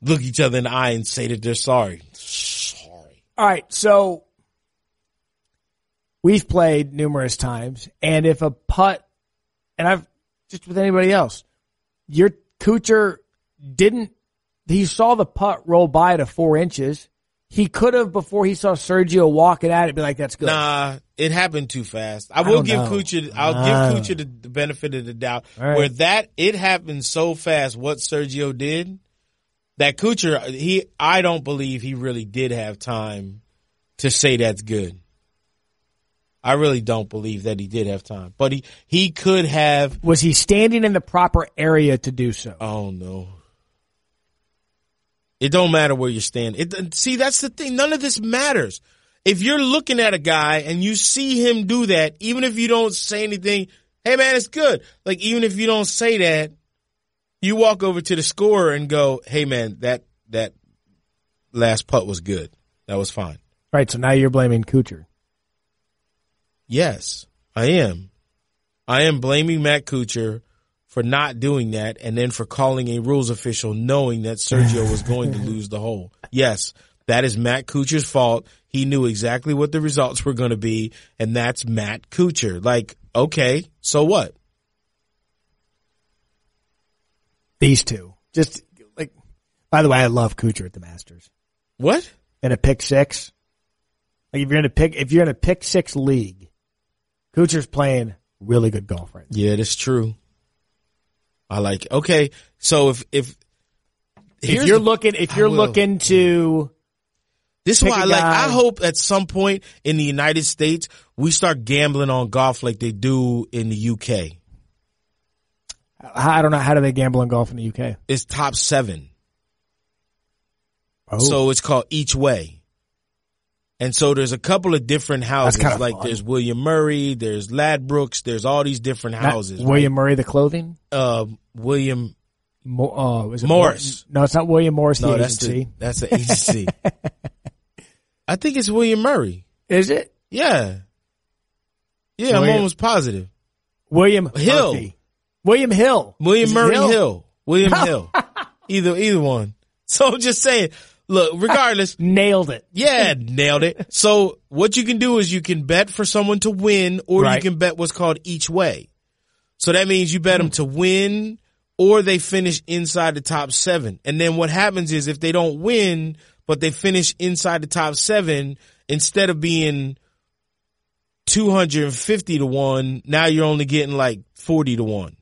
look 0.00 0.22
each 0.22 0.40
other 0.40 0.58
in 0.58 0.64
the 0.64 0.70
eye 0.70 0.90
and 0.90 1.06
say 1.06 1.26
that 1.28 1.42
they're 1.42 1.54
sorry. 1.54 2.02
Sorry. 2.12 3.22
All 3.36 3.46
right, 3.46 3.64
so 3.72 4.24
we've 6.22 6.48
played 6.48 6.92
numerous 6.92 7.36
times, 7.36 7.88
and 8.00 8.24
if 8.24 8.42
a 8.42 8.50
putt, 8.50 9.06
and 9.76 9.88
I've 9.88 10.06
just 10.48 10.68
with 10.68 10.78
anybody 10.78 11.12
else, 11.12 11.44
your 12.06 12.30
Kuchar 12.60 13.16
didn't. 13.74 14.12
He 14.66 14.86
saw 14.86 15.16
the 15.16 15.26
putt 15.26 15.68
roll 15.68 15.88
by 15.88 16.16
to 16.16 16.24
four 16.24 16.56
inches. 16.56 17.08
He 17.54 17.66
could 17.66 17.92
have 17.92 18.12
before 18.12 18.46
he 18.46 18.54
saw 18.54 18.72
Sergio 18.72 19.30
walking 19.30 19.70
at 19.70 19.90
it, 19.90 19.94
be 19.94 20.00
like, 20.00 20.16
"That's 20.16 20.36
good." 20.36 20.46
Nah, 20.46 20.96
it 21.18 21.32
happened 21.32 21.68
too 21.68 21.84
fast. 21.84 22.30
I 22.34 22.38
I 22.40 22.48
will 22.48 22.62
give 22.62 22.78
know. 22.78 22.90
Kuchar, 22.90 23.30
I'll 23.36 23.54
Ah. 23.54 23.92
give 23.92 24.02
Kuchar 24.04 24.16
the, 24.16 24.24
the 24.24 24.48
benefit 24.48 24.94
of 24.94 25.04
the 25.04 25.12
doubt. 25.12 25.44
Right. 25.58 25.76
Where 25.76 25.88
that, 25.90 26.30
it 26.38 26.54
happened 26.54 27.04
so 27.04 27.34
fast, 27.34 27.76
what 27.76 27.98
Sergio 27.98 28.56
did, 28.56 28.98
that 29.76 29.98
Kuchar, 29.98 30.42
he, 30.48 30.86
I 30.98 31.20
don't 31.20 31.44
believe 31.44 31.82
he 31.82 31.92
really 31.92 32.24
did 32.24 32.52
have 32.52 32.78
time 32.78 33.42
to 33.98 34.10
say 34.10 34.38
that's 34.38 34.62
good. 34.62 34.98
I 36.42 36.54
really 36.54 36.80
don't 36.80 37.08
believe 37.08 37.42
that 37.44 37.60
he 37.60 37.66
did 37.68 37.86
have 37.86 38.02
time, 38.02 38.32
but 38.38 38.50
he, 38.52 38.64
he 38.86 39.10
could 39.10 39.44
have, 39.44 40.02
Was 40.02 40.20
he 40.20 40.32
standing 40.32 40.84
in 40.84 40.92
the 40.94 41.00
proper 41.02 41.46
area 41.58 41.98
to 41.98 42.10
do 42.10 42.32
so? 42.32 42.56
oh 42.60 42.90
no. 42.90 43.28
It 45.42 45.50
don't 45.50 45.72
matter 45.72 45.96
where 45.96 46.08
you 46.08 46.20
stand. 46.20 46.54
It, 46.56 46.94
see, 46.94 47.16
that's 47.16 47.40
the 47.40 47.48
thing. 47.48 47.74
None 47.74 47.92
of 47.92 48.00
this 48.00 48.20
matters. 48.20 48.80
If 49.24 49.42
you're 49.42 49.60
looking 49.60 49.98
at 49.98 50.14
a 50.14 50.18
guy 50.18 50.58
and 50.58 50.84
you 50.84 50.94
see 50.94 51.44
him 51.44 51.66
do 51.66 51.86
that, 51.86 52.14
even 52.20 52.44
if 52.44 52.56
you 52.56 52.68
don't 52.68 52.94
say 52.94 53.24
anything, 53.24 53.66
hey 54.04 54.14
man, 54.14 54.36
it's 54.36 54.46
good. 54.46 54.82
Like 55.04 55.18
even 55.18 55.42
if 55.42 55.56
you 55.56 55.66
don't 55.66 55.84
say 55.84 56.18
that, 56.18 56.52
you 57.40 57.56
walk 57.56 57.82
over 57.82 58.00
to 58.00 58.14
the 58.14 58.22
scorer 58.22 58.70
and 58.70 58.88
go, 58.88 59.20
hey 59.26 59.44
man, 59.44 59.78
that, 59.80 60.04
that 60.28 60.52
last 61.50 61.88
putt 61.88 62.06
was 62.06 62.20
good. 62.20 62.52
That 62.86 62.96
was 62.96 63.10
fine. 63.10 63.38
Right. 63.72 63.90
So 63.90 63.98
now 63.98 64.12
you're 64.12 64.30
blaming 64.30 64.62
Kuchar. 64.62 65.06
Yes, 66.68 67.26
I 67.56 67.64
am. 67.64 68.12
I 68.86 69.02
am 69.02 69.18
blaming 69.18 69.60
Matt 69.60 69.86
Kuchar 69.86 70.42
for 70.92 71.02
not 71.02 71.40
doing 71.40 71.70
that 71.70 71.96
and 72.02 72.18
then 72.18 72.30
for 72.30 72.44
calling 72.44 72.88
a 72.88 72.98
rules 72.98 73.30
official 73.30 73.72
knowing 73.72 74.22
that 74.22 74.36
Sergio 74.36 74.90
was 74.90 75.02
going 75.02 75.32
to 75.32 75.38
lose 75.50 75.70
the 75.70 75.80
hole. 75.80 76.12
Yes, 76.30 76.74
that 77.06 77.24
is 77.24 77.38
Matt 77.38 77.66
Kuchar's 77.66 78.04
fault. 78.04 78.46
He 78.68 78.84
knew 78.84 79.06
exactly 79.06 79.54
what 79.54 79.72
the 79.72 79.80
results 79.80 80.22
were 80.22 80.34
going 80.34 80.50
to 80.50 80.58
be 80.58 80.92
and 81.18 81.34
that's 81.34 81.66
Matt 81.66 82.10
Kuchar. 82.10 82.62
Like, 82.62 82.98
okay, 83.14 83.64
so 83.80 84.04
what? 84.04 84.34
These 87.58 87.84
two, 87.84 88.12
just 88.34 88.62
like. 88.94 89.14
By 89.70 89.82
the 89.82 89.88
way, 89.88 89.96
I 89.96 90.08
love 90.08 90.36
Kuchar 90.36 90.66
at 90.66 90.74
the 90.74 90.80
Masters. 90.80 91.30
What? 91.78 92.12
in 92.42 92.52
a 92.52 92.58
pick 92.58 92.82
six. 92.82 93.32
Like 94.34 94.42
if 94.42 94.50
you're 94.50 94.58
in 94.58 94.66
a 94.66 94.70
pick, 94.70 94.94
if 94.94 95.10
you're 95.10 95.22
in 95.22 95.28
a 95.28 95.34
pick 95.34 95.64
six 95.64 95.96
league, 95.96 96.50
Kuchar's 97.34 97.66
playing 97.66 98.14
really 98.40 98.70
good 98.70 98.86
golf 98.86 99.14
right 99.14 99.24
now. 99.30 99.38
Yeah, 99.38 99.56
that's 99.56 99.74
true. 99.74 100.16
I 101.52 101.58
like, 101.58 101.86
okay, 101.90 102.30
so 102.58 102.88
if, 102.88 103.04
if, 103.12 103.36
If 104.40 104.64
you're 104.64 104.78
the- 104.78 104.84
looking, 104.84 105.14
if 105.14 105.36
you're 105.36 105.50
looking 105.50 105.98
to 105.98 106.70
This 107.66 107.82
is 107.82 107.88
why, 107.90 108.04
like. 108.04 108.22
I 108.22 108.48
hope 108.50 108.80
at 108.82 108.96
some 108.96 109.26
point 109.26 109.62
in 109.84 109.98
the 109.98 110.02
United 110.04 110.44
States 110.44 110.88
we 111.16 111.30
start 111.30 111.64
gambling 111.66 112.08
on 112.08 112.30
golf 112.30 112.62
like 112.62 112.78
they 112.78 112.90
do 112.92 113.44
in 113.52 113.68
the 113.68 113.90
UK. 113.90 114.38
I 116.14 116.40
don't 116.40 116.50
know 116.50 116.58
how 116.58 116.72
do 116.74 116.80
they 116.80 116.92
gamble 116.92 117.20
in 117.22 117.28
golf 117.28 117.50
in 117.50 117.58
the 117.58 117.68
UK. 117.68 117.96
It's 118.08 118.24
top 118.24 118.54
seven, 118.56 119.10
Oh, 121.08 121.18
so 121.18 121.50
it's 121.50 121.60
called 121.60 121.84
each 121.90 122.14
way. 122.16 122.61
And 123.82 123.92
so 123.96 124.14
there's 124.14 124.30
a 124.30 124.38
couple 124.38 124.76
of 124.76 124.86
different 124.86 125.24
houses. 125.24 125.60
Like 125.60 125.94
fun. 125.94 126.06
there's 126.06 126.22
William 126.22 126.58
Murray, 126.58 127.14
there's 127.14 127.48
Ladbrokes, 127.48 128.22
there's 128.22 128.44
all 128.44 128.62
these 128.62 128.78
different 128.78 129.14
Not 129.20 129.24
houses. 129.32 129.60
William 129.60 129.92
Murray, 129.94 130.14
the 130.14 130.22
clothing. 130.22 130.78
right? 130.92 130.98
Uh, 130.98 131.26
William. 131.56 132.14
Mo- 132.64 133.32
is 133.32 133.42
it 133.42 133.48
Morris. 133.48 134.04
Mor- 134.08 134.20
no, 134.20 134.24
it's 134.24 134.34
not 134.34 134.46
William 134.46 134.72
Morris. 134.74 135.00
No, 135.00 135.10
the 135.12 135.18
that's 135.18 135.42
agency. 135.44 135.64
the 135.64 135.70
that's 135.84 136.00
the 136.00 136.14
agency. 136.14 136.66
I 138.28 138.36
think 138.36 138.56
it's 138.56 138.70
William 138.70 139.00
Murray. 139.00 139.44
Is 139.68 139.90
it 139.90 140.14
Yeah. 140.30 140.78
Yeah, 142.18 142.38
I'm 142.38 142.48
almost 142.48 142.78
positive. 142.78 143.28
William 143.90 144.30
Hill. 144.36 144.74
Murphy. 144.74 144.96
William 145.44 145.70
Hill. 145.72 146.14
William 146.20 146.52
Murray 146.52 146.76
Hill? 146.76 147.26
William 147.46 147.72
Hill. 147.84 148.12
Either 148.68 148.96
either 148.96 149.20
one. 149.20 149.54
So 149.86 150.06
I'm 150.06 150.20
just 150.20 150.40
saying, 150.40 150.70
look, 151.08 151.32
regardless, 151.36 151.98
Nailed 151.98 152.50
it. 152.50 152.66
yeah, 152.72 153.14
nailed 153.18 153.62
it. 153.62 153.92
So 153.92 154.38
what 154.48 154.76
you 154.76 154.84
can 154.84 154.98
do 154.98 155.18
is 155.18 155.32
you 155.32 155.42
can 155.42 155.64
bet 155.64 155.90
for 155.90 156.04
someone 156.04 156.40
to 156.40 156.50
win 156.50 157.00
or 157.06 157.24
you 157.24 157.40
can 157.40 157.58
bet 157.58 157.76
what's 157.76 157.92
called 157.92 158.18
each 158.24 158.48
way. 158.48 158.88
So 159.58 159.72
that 159.72 159.86
means 159.86 160.12
you 160.12 160.20
bet 160.20 160.38
them 160.38 160.48
mm-hmm. 160.48 160.54
to 160.54 160.64
win 160.64 161.38
or 161.78 162.02
they 162.02 162.18
finish 162.18 162.62
inside 162.66 163.14
the 163.14 163.20
top 163.20 163.52
seven. 163.52 164.00
And 164.04 164.20
then 164.20 164.36
what 164.36 164.50
happens 164.50 164.92
is 164.92 165.08
if 165.08 165.20
they 165.20 165.32
don't 165.32 165.60
win, 165.60 166.16
but 166.46 166.60
they 166.60 166.70
finish 166.70 167.14
inside 167.18 167.62
the 167.62 167.68
top 167.68 167.94
seven, 167.94 168.58
instead 168.88 169.30
of 169.30 169.40
being 169.40 169.96
250 171.26 172.38
to 172.38 172.46
one, 172.46 173.02
now 173.04 173.26
you're 173.26 173.44
only 173.44 173.64
getting 173.64 173.96
like 173.96 174.20
40 174.34 174.76
to 174.76 174.84
one. 174.84 175.16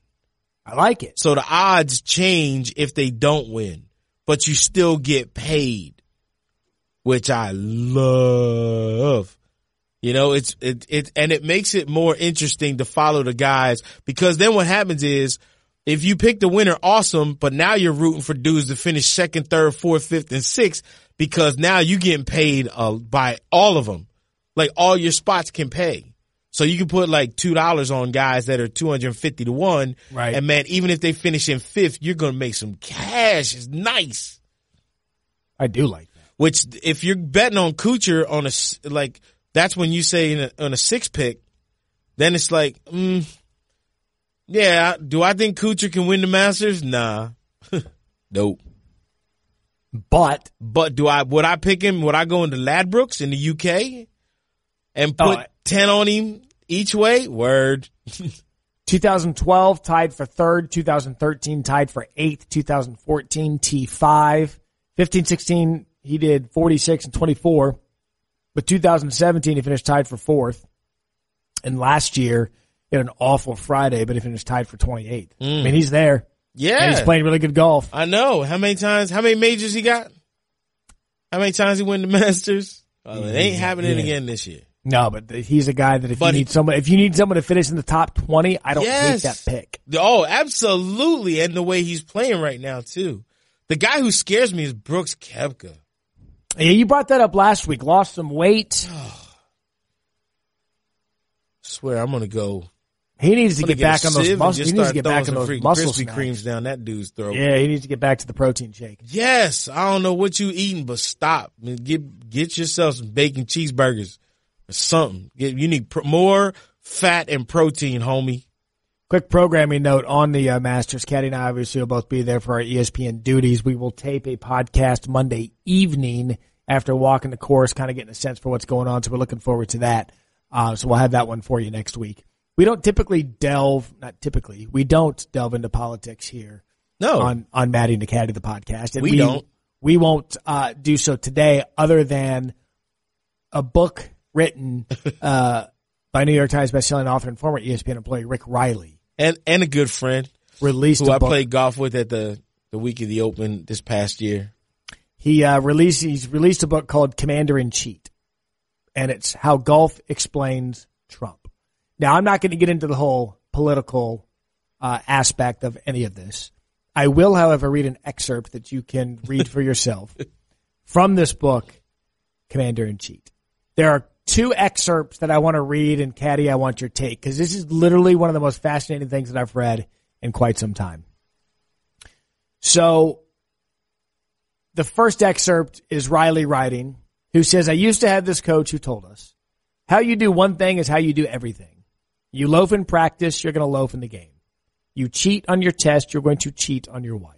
I 0.65 0.75
like 0.75 1.03
it. 1.03 1.19
So 1.19 1.35
the 1.35 1.45
odds 1.49 2.01
change 2.01 2.73
if 2.77 2.95
they 2.95 3.11
don't 3.11 3.51
win, 3.51 3.87
but 4.31 4.47
you 4.47 4.55
still 4.55 4.97
get 4.97 5.35
paid, 5.35 5.93
which 7.03 7.31
I 7.31 7.51
love. 7.51 9.37
You 10.03 10.13
know, 10.13 10.35
it's, 10.35 10.55
it, 10.61 10.87
it, 10.89 11.11
and 11.17 11.33
it 11.33 11.43
makes 11.43 11.75
it 11.75 11.89
more 11.89 12.15
interesting 12.15 12.79
to 12.79 12.85
follow 12.85 13.25
the 13.25 13.35
guys 13.35 13.83
because 14.05 14.39
then 14.39 14.55
what 14.55 14.69
happens 14.69 15.03
is 15.03 15.41
if 15.85 16.05
you 16.05 16.15
pick 16.15 16.39
the 16.39 16.47
winner, 16.47 16.77
awesome, 16.81 17.35
but 17.35 17.53
now 17.53 17.75
you're 17.75 17.93
rooting 17.93 18.23
for 18.23 18.33
dudes 18.33 18.69
to 18.69 18.77
finish 18.77 19.07
second, 19.07 19.51
third, 19.51 19.75
fourth, 19.75 20.07
fifth, 20.07 20.31
and 20.31 20.45
sixth 20.45 20.85
because 21.19 21.59
now 21.59 21.81
you're 21.81 21.99
getting 21.99 22.25
paid 22.25 22.69
uh, 22.73 22.93
by 22.93 23.39
all 23.51 23.79
of 23.79 23.87
them. 23.87 24.07
Like 24.55 24.71
all 24.77 24.97
your 24.97 25.11
spots 25.11 25.51
can 25.51 25.71
pay. 25.71 26.10
So 26.53 26.65
you 26.65 26.77
can 26.79 26.89
put 26.89 27.09
like 27.09 27.37
two 27.37 27.55
dollars 27.55 27.91
on 27.91 28.11
guys 28.11 28.47
that 28.47 28.61
are 28.61 28.69
two 28.69 28.91
hundred 28.91 29.09
and 29.09 29.17
fifty 29.17 29.45
to 29.45 29.53
one, 29.53 29.97
Right. 30.11 30.35
And 30.35 30.47
man, 30.47 30.65
even 30.67 30.91
if 30.91 31.01
they 31.01 31.13
finish 31.13 31.49
in 31.49 31.61
fifth, 31.61 31.99
you're 32.01 32.17
gonna 32.17 32.33
make 32.33 32.55
some 32.55 32.75
cash. 32.75 33.55
It's 33.55 33.69
nice. 33.69 34.41
I 35.59 35.69
do 35.69 35.87
like 35.87 36.11
that. 36.13 36.21
Which 36.37 36.65
if 36.83 37.05
you're 37.05 37.17
betting 37.17 37.59
on 37.59 37.73
Kuchar 37.73 38.29
on 38.29 38.47
a 38.47 38.89
like, 38.89 39.21
that's 39.53 39.77
when 39.77 39.93
you 39.93 40.03
say 40.03 40.33
in 40.33 40.41
a, 40.41 40.65
on 40.65 40.73
a 40.73 40.77
six 40.77 41.09
pick, 41.09 41.41
then 42.17 42.35
it's 42.35 42.51
like, 42.51 42.83
mm, 42.87 43.25
yeah. 44.47 44.97
Do 44.97 45.23
I 45.23 45.35
think 45.35 45.59
Kuchar 45.59 45.93
can 45.93 46.07
win 46.07 46.23
the 46.23 46.27
Masters? 46.27 46.83
Nah, 46.83 47.31
nope. 48.31 48.61
But 50.09 50.51
But 50.61 50.95
do 50.95 51.07
I? 51.07 51.23
Would 51.23 51.45
I 51.45 51.57
pick 51.57 51.83
him? 51.83 52.03
Would 52.03 52.15
I 52.15 52.25
go 52.25 52.43
into 52.43 52.57
Ladbrokes 52.57 53.21
in 53.21 53.31
the 53.31 53.51
UK 53.51 54.09
and 54.95 55.17
put 55.17 55.39
Oh, 55.39 55.45
I- 55.73 55.75
ten 55.77 55.89
on 55.89 56.07
him 56.07 56.43
each 56.69 56.95
way? 56.95 57.29
Word. 57.29 57.89
2012 58.91 59.83
tied 59.85 60.13
for 60.13 60.27
third, 60.27 60.73
2013 60.73 61.63
tied 61.63 61.93
for 61.93 62.09
eighth, 62.17 62.49
2014 62.49 63.61
T5, 63.61 64.59
15, 64.97 65.25
16 65.27 65.87
he 66.03 66.19
did 66.19 66.51
46 66.51 67.05
and 67.05 67.15
24, 67.15 67.79
but 68.55 68.67
2017 68.67 69.57
he 69.57 69.63
finished 69.63 69.87
tied 69.87 70.09
for 70.09 70.17
fourth, 70.17 70.67
and 71.63 71.79
last 71.79 72.17
year 72.17 72.51
he 72.91 72.97
had 72.97 73.07
an 73.07 73.13
awful 73.21 73.55
Friday, 73.55 74.05
but 74.05 74.17
he 74.17 74.21
finished 74.21 74.49
tied 74.49 74.67
for 74.67 74.77
28th. 74.77 75.29
I 75.41 75.45
mm. 75.45 75.63
mean 75.63 75.75
he's 75.75 75.91
there, 75.91 76.27
Yeah, 76.55 76.83
and 76.83 76.95
he's 76.95 77.03
playing 77.03 77.23
really 77.23 77.39
good 77.39 77.55
golf. 77.55 77.89
I 77.93 78.07
know. 78.07 78.43
How 78.43 78.59
many 78.59 78.75
times? 78.75 79.11
How 79.11 79.21
many 79.21 79.37
majors 79.37 79.73
he 79.73 79.83
got? 79.83 80.11
How 81.31 81.39
many 81.39 81.53
times 81.53 81.79
he 81.79 81.85
win 81.85 82.03
the 82.03 82.09
Masters? 82.19 82.83
Well, 83.05 83.23
it 83.25 83.35
ain't 83.35 83.57
happening 83.57 83.99
Yeah. 83.99 84.03
again 84.03 84.27
this 84.27 84.49
year. 84.49 84.63
No, 84.85 85.11
but 85.11 85.31
he's 85.31 85.69
a 85.69 85.75
guy 85.75 85.99
that 85.99 86.11
if 86.11 86.19
But 86.19 86.29
you 86.29 86.33
he- 86.33 86.39
need 86.39 86.49
someone, 86.51 86.77
if 86.77 86.89
you 86.89 86.97
need 86.97 87.15
someone 87.15 87.37
to 87.37 87.43
finish 87.43 87.69
in 87.69 87.77
the 87.77 87.83
top 87.83 88.15
20, 88.15 88.59
I 88.65 88.75
don't 88.75 88.85
Yes. 88.85 89.11
hate 89.11 89.23
that 89.29 89.43
pick. 89.47 89.81
Oh, 89.99 90.25
absolutely. 90.25 91.41
And 91.41 91.55
the 91.55 91.63
way 91.63 91.83
he's 91.83 92.03
playing 92.03 92.41
right 92.41 92.61
now 92.61 92.81
too. 92.81 93.25
The 93.69 93.77
guy 93.77 94.01
who 94.01 94.11
scares 94.11 94.55
me 94.55 94.65
is 94.65 94.73
Brooks 94.73 95.15
Koepka. 95.15 95.75
Yeah, 96.59 96.71
you 96.71 96.87
brought 96.87 97.09
that 97.09 97.21
up 97.21 97.35
last 97.35 97.67
week. 97.69 97.83
Lost 97.85 98.15
some 98.15 98.31
weight. 98.31 98.89
swear 101.63 101.99
I'm 101.99 102.11
gonna 102.11 102.27
go. 102.27 102.65
He 103.21 103.35
needs 103.35 103.57
to 103.59 103.65
I'm 103.65 103.69
get 103.69 103.81
back 103.81 104.03
on 104.07 104.15
those 104.15 104.35
muscles. 104.39 104.67
He 104.67 104.73
needs 104.73 104.89
to 104.89 104.95
get 104.95 105.05
back 105.05 105.29
on 105.29 105.35
those 105.35 105.47
freaking 105.49 105.63
muscle 105.63 105.93
Krispy 105.93 106.35
snacks. 106.35 106.43
Down 106.43 106.63
that 106.63 106.87
dude's 106.87 107.11
throat. 107.11 107.35
Yeah, 107.37 107.59
he 107.59 107.67
needs 107.69 107.83
to 107.83 107.89
get 107.89 108.01
back 108.01 108.21
to 108.21 108.27
the 108.27 108.33
protein 108.33 108.73
shake. 108.73 108.99
Yes, 109.05 109.69
I 109.69 109.93
don't 109.93 110.03
know 110.03 110.15
what 110.15 110.41
you 110.41 110.51
eating, 110.55 110.87
but 110.87 110.99
stop. 110.99 111.53
Get 111.63 112.31
get 112.31 112.57
yourself 112.57 112.95
some 112.97 113.09
bacon 113.09 113.45
cheeseburgers 113.45 114.17
something. 114.73 115.31
You 115.35 115.69
need 115.69 115.91
pr- 115.91 116.03
more 116.03 116.55
fat 116.81 117.29
and 117.29 117.49
protein, 117.49 118.01
homie. 118.01 118.45
Quick 119.09 119.29
programming 119.29 119.83
note 119.83 120.05
on 120.05 120.31
the 120.31 120.51
uh, 120.51 120.61
Masters. 120.61 121.05
Caddy 121.05 121.27
and 121.29 121.37
I 121.37 121.49
obviously 121.49 121.81
will 121.81 121.89
both 121.89 122.09
be 122.09 122.23
there 122.23 122.39
for 122.39 122.55
our 122.55 122.63
ESPN 122.63 123.25
duties. 123.25 123.65
We 123.65 123.75
will 123.75 123.91
tape 123.91 124.29
a 124.29 124.37
podcast 124.37 125.09
Monday 125.09 125.53
evening 125.65 126.39
after 126.69 126.95
walking 126.95 127.33
the 127.33 127.37
course, 127.37 127.73
kind 127.73 127.91
of 127.91 127.97
getting 127.97 128.11
a 128.13 128.15
sense 128.15 128.39
for 128.39 128.51
what's 128.51 128.67
going 128.67 128.87
on. 128.87 129.03
So 129.03 129.11
we're 129.11 129.19
looking 129.19 129.41
forward 129.41 129.71
to 129.71 129.79
that. 129.79 130.13
Uh, 130.53 130.77
so 130.77 130.87
we'll 130.87 130.99
have 130.99 131.11
that 131.11 131.27
one 131.27 131.43
for 131.43 131.59
you 131.59 131.73
next 131.73 131.97
week. 131.97 132.25
We 132.57 132.65
don't 132.65 132.85
typically 132.85 133.23
delve, 133.25 133.93
not 134.01 134.21
typically, 134.21 134.69
we 134.71 134.85
don't 134.85 135.27
delve 135.33 135.55
into 135.55 135.69
politics 135.69 136.29
here 136.29 136.63
No, 137.01 137.21
on 137.21 137.47
on 137.53 137.71
Maddie 137.71 137.95
and 137.95 138.03
the 138.03 138.07
Caddy 138.07 138.33
the 138.33 138.41
podcast. 138.41 138.95
And 138.95 139.03
We 139.03 139.17
don't. 139.17 139.47
We 139.81 139.97
won't 139.97 140.37
uh, 140.45 140.75
do 140.81 140.97
so 140.97 141.17
today, 141.17 141.65
other 141.79 142.05
than 142.05 142.53
a 143.51 143.63
book 143.63 144.09
written 144.35 144.87
uh, 145.23 145.67
by 146.13 146.25
New 146.25 146.33
York 146.33 146.51
Times 146.51 146.73
bestselling 146.73 147.11
author 147.11 147.29
and 147.29 147.39
former 147.39 147.61
ESPN 147.61 147.97
employee 147.97 148.25
Rick 148.25 148.43
Reilly 148.47 149.01
and 149.19 149.39
and 149.47 149.63
a 149.63 149.67
good 149.67 149.91
friend 149.91 150.29
released 150.61 151.05
who 151.05 151.11
I 151.11 151.19
book. 151.19 151.29
played 151.29 151.51
golf 151.51 151.77
with 151.77 151.95
at 151.95 152.09
the 152.09 152.41
the 152.71 152.79
week 152.79 153.01
of 153.01 153.09
the 153.09 153.23
Open 153.23 153.65
this 153.65 153.81
past 153.81 154.21
year. 154.21 154.53
He 155.17 155.45
uh, 155.45 155.61
released 155.61 156.03
he's 156.03 156.29
released 156.29 156.63
a 156.63 156.67
book 156.67 156.89
called 156.89 157.17
Commander 157.17 157.59
in 157.59 157.71
Cheat, 157.71 158.11
and 158.95 159.11
it's 159.11 159.35
how 159.35 159.59
golf 159.59 160.01
explains 160.09 160.87
Trump. 161.09 161.49
Now, 161.99 162.15
I'm 162.15 162.25
not 162.25 162.41
going 162.41 162.53
to 162.53 162.57
get 162.57 162.71
into 162.71 162.87
the 162.87 162.95
whole 162.95 163.39
political 163.53 164.27
uh, 164.81 165.01
aspect 165.07 165.65
of 165.65 165.77
any 165.85 166.05
of 166.05 166.15
this. 166.15 166.51
I 166.97 167.09
will, 167.09 167.35
however, 167.35 167.71
read 167.71 167.85
an 167.85 167.99
excerpt 168.05 168.53
that 168.53 168.73
you 168.73 168.83
can 168.83 169.21
read 169.27 169.49
for 169.49 169.61
yourself 169.61 170.17
from 170.85 171.15
this 171.15 171.35
book, 171.35 171.67
Commander 172.49 172.87
in 172.87 172.97
Cheat. 172.97 173.31
There 173.77 173.91
are 173.91 174.07
two 174.27 174.55
excerpts 174.55 175.19
that 175.19 175.31
I 175.31 175.39
want 175.39 175.57
to 175.57 175.61
read, 175.61 176.01
and 176.01 176.15
Caddy, 176.15 176.51
I 176.51 176.55
want 176.57 176.81
your 176.81 176.91
take 176.91 177.21
because 177.21 177.39
this 177.39 177.55
is 177.55 177.71
literally 177.71 178.15
one 178.15 178.31
of 178.31 178.35
the 178.35 178.41
most 178.41 178.63
fascinating 178.63 179.09
things 179.09 179.33
that 179.33 179.41
I've 179.41 179.57
read 179.57 179.87
in 180.23 180.33
quite 180.33 180.59
some 180.59 180.75
time. 180.75 181.05
So 182.61 183.21
the 184.75 184.85
first 184.85 185.23
excerpt 185.23 185.83
is 185.91 186.09
Reilly 186.09 186.47
writing, 186.47 186.97
who 187.33 187.43
says, 187.43 187.69
I 187.69 187.73
used 187.73 188.03
to 188.03 188.09
have 188.09 188.25
this 188.25 188.41
coach 188.41 188.71
who 188.71 188.79
told 188.79 189.05
us, 189.05 189.35
how 189.89 189.99
you 189.99 190.17
do 190.17 190.31
one 190.31 190.57
thing 190.57 190.79
is 190.79 190.87
how 190.87 190.99
you 190.99 191.13
do 191.13 191.27
everything. 191.27 191.83
You 192.33 192.47
loaf 192.47 192.73
in 192.73 192.85
practice, 192.85 193.43
you're 193.43 193.53
going 193.53 193.67
to 193.67 193.67
loaf 193.67 193.95
in 193.95 194.01
the 194.01 194.09
game. 194.09 194.31
You 194.95 195.09
cheat 195.09 195.47
on 195.49 195.63
your 195.63 195.73
test, 195.73 196.15
you're 196.15 196.23
going 196.23 196.39
to 196.39 196.53
cheat 196.53 196.89
on 196.89 197.03
your 197.03 197.17
wife. 197.17 197.35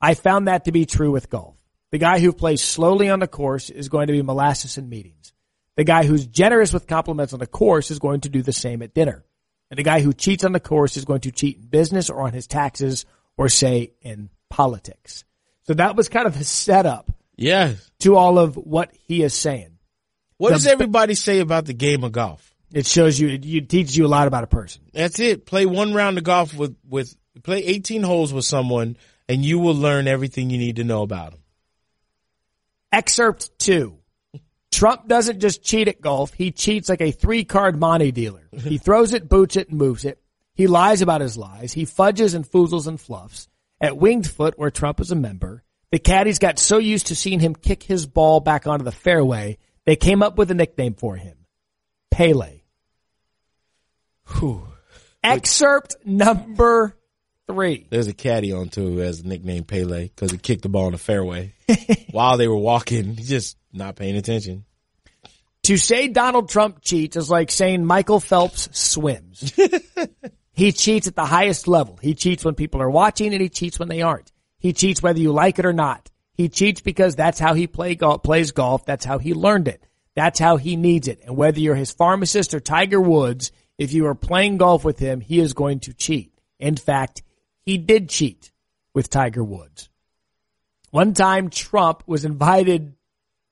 I 0.00 0.14
found 0.14 0.48
that 0.48 0.64
to 0.64 0.72
be 0.72 0.86
true 0.86 1.10
with 1.10 1.30
golf. 1.30 1.56
The 1.90 1.98
guy 1.98 2.20
who 2.20 2.32
plays 2.32 2.62
slowly 2.62 3.08
on 3.08 3.20
the 3.20 3.26
course 3.26 3.70
is 3.70 3.88
going 3.88 4.06
to 4.06 4.12
be 4.12 4.22
molasses 4.22 4.78
in 4.78 4.88
meetings. 4.88 5.32
The 5.76 5.84
guy 5.84 6.04
who's 6.04 6.26
generous 6.26 6.72
with 6.72 6.86
compliments 6.86 7.32
on 7.32 7.38
the 7.38 7.46
course 7.46 7.90
is 7.90 7.98
going 7.98 8.22
to 8.22 8.28
do 8.28 8.42
the 8.42 8.52
same 8.52 8.82
at 8.82 8.94
dinner. 8.94 9.24
And 9.70 9.78
the 9.78 9.82
guy 9.84 10.00
who 10.00 10.12
cheats 10.12 10.44
on 10.44 10.52
the 10.52 10.60
course 10.60 10.96
is 10.96 11.04
going 11.04 11.20
to 11.22 11.30
cheat 11.30 11.56
in 11.58 11.66
business 11.68 12.10
or 12.10 12.22
on 12.22 12.32
his 12.32 12.46
taxes 12.46 13.06
or 13.36 13.48
say 13.48 13.92
in 14.02 14.28
politics. 14.48 15.24
So 15.62 15.74
that 15.74 15.94
was 15.96 16.08
kind 16.08 16.26
of 16.26 16.36
the 16.36 16.44
setup 16.44 17.12
Yeah. 17.36 17.74
to 18.00 18.16
all 18.16 18.38
of 18.38 18.56
what 18.56 18.90
he 19.06 19.22
is 19.22 19.32
saying. 19.32 19.78
What 20.38 20.48
The- 20.50 20.54
does 20.56 20.66
everybody 20.66 21.14
say 21.14 21.38
about 21.38 21.66
the 21.66 21.72
game 21.74 22.02
of 22.02 22.12
golf? 22.12 22.52
It 22.72 22.86
shows 22.86 23.18
you, 23.18 23.28
it 23.28 23.68
teaches 23.68 23.96
you 23.96 24.06
a 24.06 24.08
lot 24.08 24.26
about 24.28 24.44
a 24.44 24.48
person. 24.48 24.82
That's 24.92 25.18
it. 25.20 25.46
Play 25.46 25.66
one 25.66 25.92
round 25.94 26.18
of 26.18 26.24
golf 26.24 26.52
with, 26.54 26.76
with, 26.88 27.16
play 27.42 27.64
18 27.64 28.02
holes 28.02 28.32
with 28.32 28.44
someone 28.44 28.96
and 29.28 29.44
you 29.44 29.58
will 29.60 29.74
learn 29.74 30.08
everything 30.08 30.50
you 30.50 30.58
need 30.58 30.76
to 30.76 30.84
know 30.84 31.02
about 31.02 31.30
them. 31.32 31.40
Excerpt 32.92 33.50
two. 33.58 33.98
Trump 34.80 35.06
doesn't 35.06 35.40
just 35.40 35.62
cheat 35.62 35.88
at 35.88 36.00
golf. 36.00 36.32
He 36.32 36.52
cheats 36.52 36.88
like 36.88 37.02
a 37.02 37.10
three 37.10 37.44
card 37.44 37.78
monte 37.78 38.12
dealer. 38.12 38.48
He 38.58 38.78
throws 38.78 39.12
it, 39.12 39.28
boots 39.28 39.56
it, 39.56 39.68
and 39.68 39.76
moves 39.76 40.06
it. 40.06 40.18
He 40.54 40.68
lies 40.68 41.02
about 41.02 41.20
his 41.20 41.36
lies. 41.36 41.74
He 41.74 41.84
fudges 41.84 42.34
and 42.34 42.50
foozles 42.50 42.86
and 42.86 42.98
fluffs. 42.98 43.46
At 43.78 43.98
Winged 43.98 44.26
Foot, 44.26 44.58
where 44.58 44.70
Trump 44.70 44.98
is 44.98 45.10
a 45.10 45.14
member, 45.14 45.64
the 45.92 45.98
caddies 45.98 46.38
got 46.38 46.58
so 46.58 46.78
used 46.78 47.08
to 47.08 47.14
seeing 47.14 47.40
him 47.40 47.54
kick 47.54 47.82
his 47.82 48.06
ball 48.06 48.40
back 48.40 48.66
onto 48.66 48.86
the 48.86 48.90
fairway, 48.90 49.58
they 49.84 49.96
came 49.96 50.22
up 50.22 50.38
with 50.38 50.50
a 50.50 50.54
nickname 50.54 50.94
for 50.94 51.14
him. 51.14 51.36
Pele. 52.10 52.62
Whew. 54.38 54.66
Excerpt 55.22 55.96
number 56.06 56.96
three. 57.46 57.86
There's 57.90 58.06
a 58.06 58.14
caddy 58.14 58.52
on 58.52 58.70
too 58.70 58.94
who 58.94 58.98
has 59.00 59.20
a 59.20 59.28
nickname 59.28 59.64
Pele 59.64 60.04
because 60.04 60.30
he 60.30 60.38
kicked 60.38 60.62
the 60.62 60.70
ball 60.70 60.86
in 60.86 60.92
the 60.92 60.98
fairway 60.98 61.52
while 62.12 62.38
they 62.38 62.48
were 62.48 62.56
walking. 62.56 63.18
He's 63.18 63.28
just 63.28 63.58
not 63.74 63.96
paying 63.96 64.16
attention. 64.16 64.64
To 65.64 65.76
say 65.76 66.08
Donald 66.08 66.48
Trump 66.48 66.80
cheats 66.80 67.16
is 67.16 67.30
like 67.30 67.50
saying 67.50 67.84
Michael 67.84 68.20
Phelps 68.20 68.68
swims. 68.72 69.52
he 70.52 70.72
cheats 70.72 71.06
at 71.06 71.14
the 71.14 71.24
highest 71.24 71.68
level. 71.68 71.98
He 72.00 72.14
cheats 72.14 72.44
when 72.44 72.54
people 72.54 72.80
are 72.80 72.90
watching 72.90 73.32
and 73.32 73.42
he 73.42 73.48
cheats 73.48 73.78
when 73.78 73.88
they 73.88 74.02
aren't. 74.02 74.32
He 74.58 74.72
cheats 74.72 75.02
whether 75.02 75.20
you 75.20 75.32
like 75.32 75.58
it 75.58 75.66
or 75.66 75.72
not. 75.72 76.10
He 76.34 76.48
cheats 76.48 76.80
because 76.80 77.16
that's 77.16 77.38
how 77.38 77.54
he 77.54 77.66
play 77.66 77.94
golf, 77.94 78.22
plays 78.22 78.52
golf. 78.52 78.86
That's 78.86 79.04
how 79.04 79.18
he 79.18 79.34
learned 79.34 79.68
it. 79.68 79.82
That's 80.14 80.38
how 80.38 80.56
he 80.56 80.76
needs 80.76 81.08
it. 81.08 81.20
And 81.24 81.36
whether 81.36 81.60
you're 81.60 81.74
his 81.74 81.92
pharmacist 81.92 82.54
or 82.54 82.60
Tiger 82.60 83.00
Woods, 83.00 83.52
if 83.78 83.92
you 83.92 84.06
are 84.06 84.14
playing 84.14 84.56
golf 84.56 84.84
with 84.84 84.98
him, 84.98 85.20
he 85.20 85.40
is 85.40 85.52
going 85.52 85.80
to 85.80 85.92
cheat. 85.92 86.32
In 86.58 86.76
fact, 86.76 87.22
he 87.62 87.78
did 87.78 88.08
cheat 88.08 88.50
with 88.94 89.10
Tiger 89.10 89.44
Woods. 89.44 89.88
One 90.90 91.14
time 91.14 91.50
Trump 91.50 92.02
was 92.06 92.24
invited, 92.24 92.94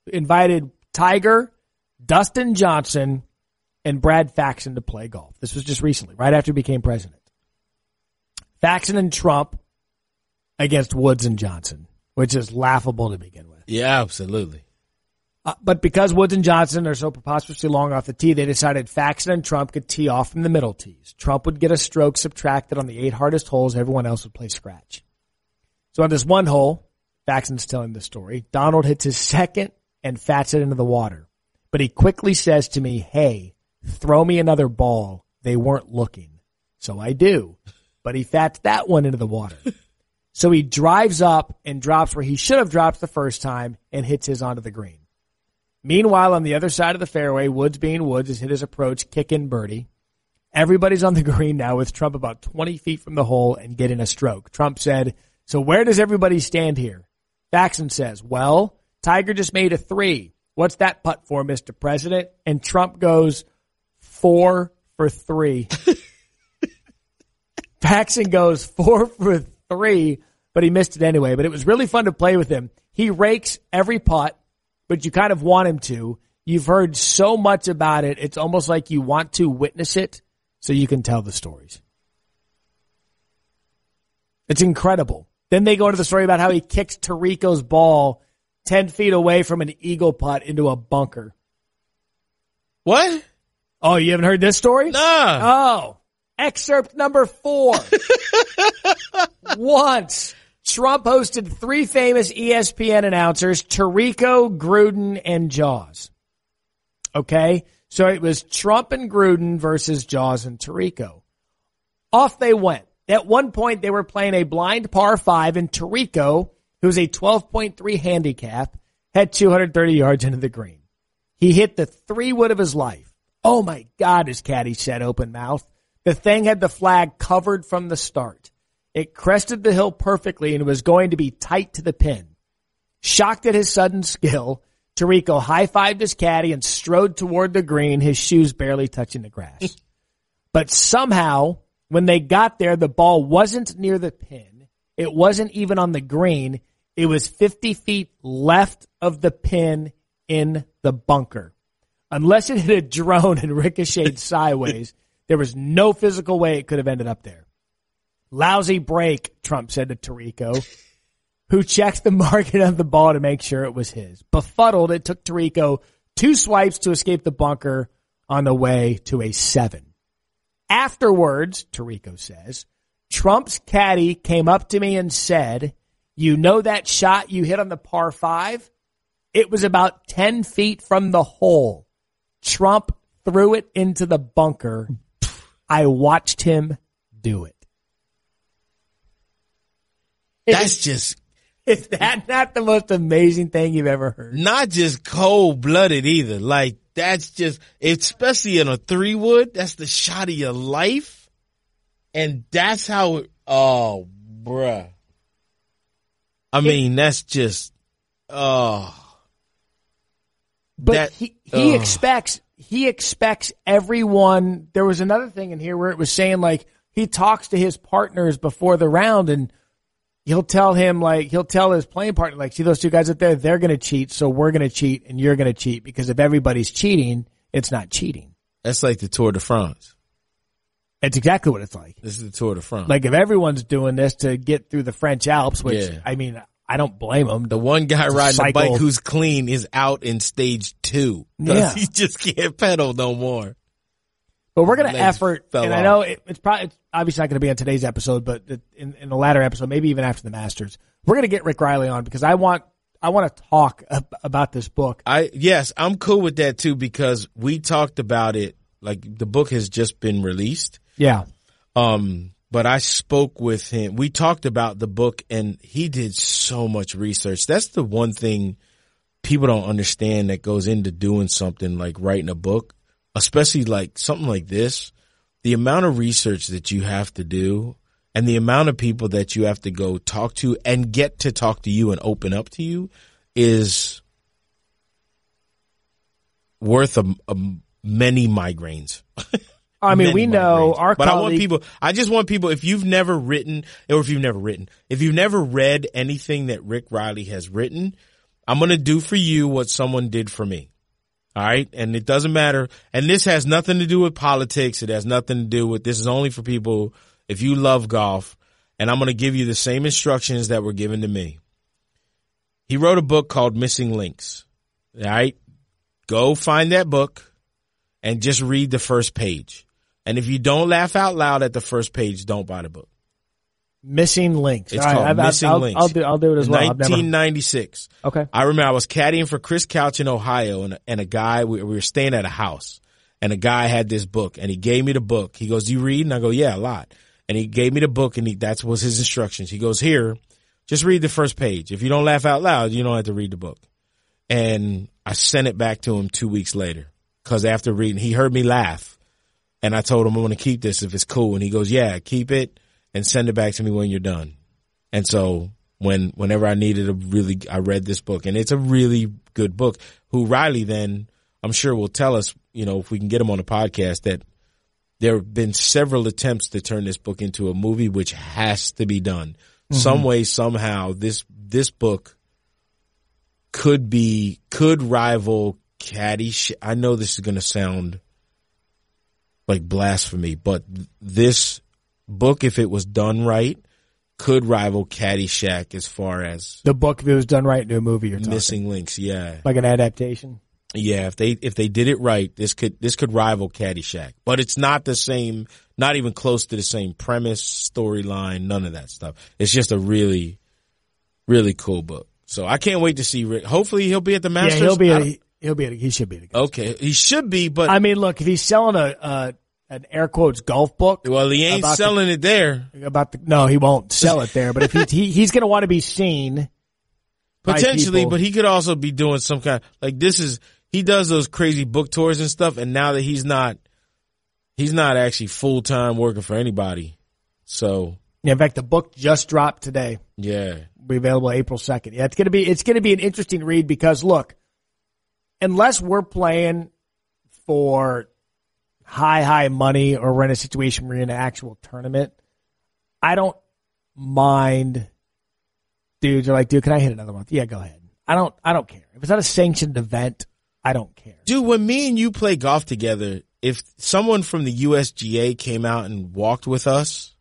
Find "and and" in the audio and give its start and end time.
330.62-331.00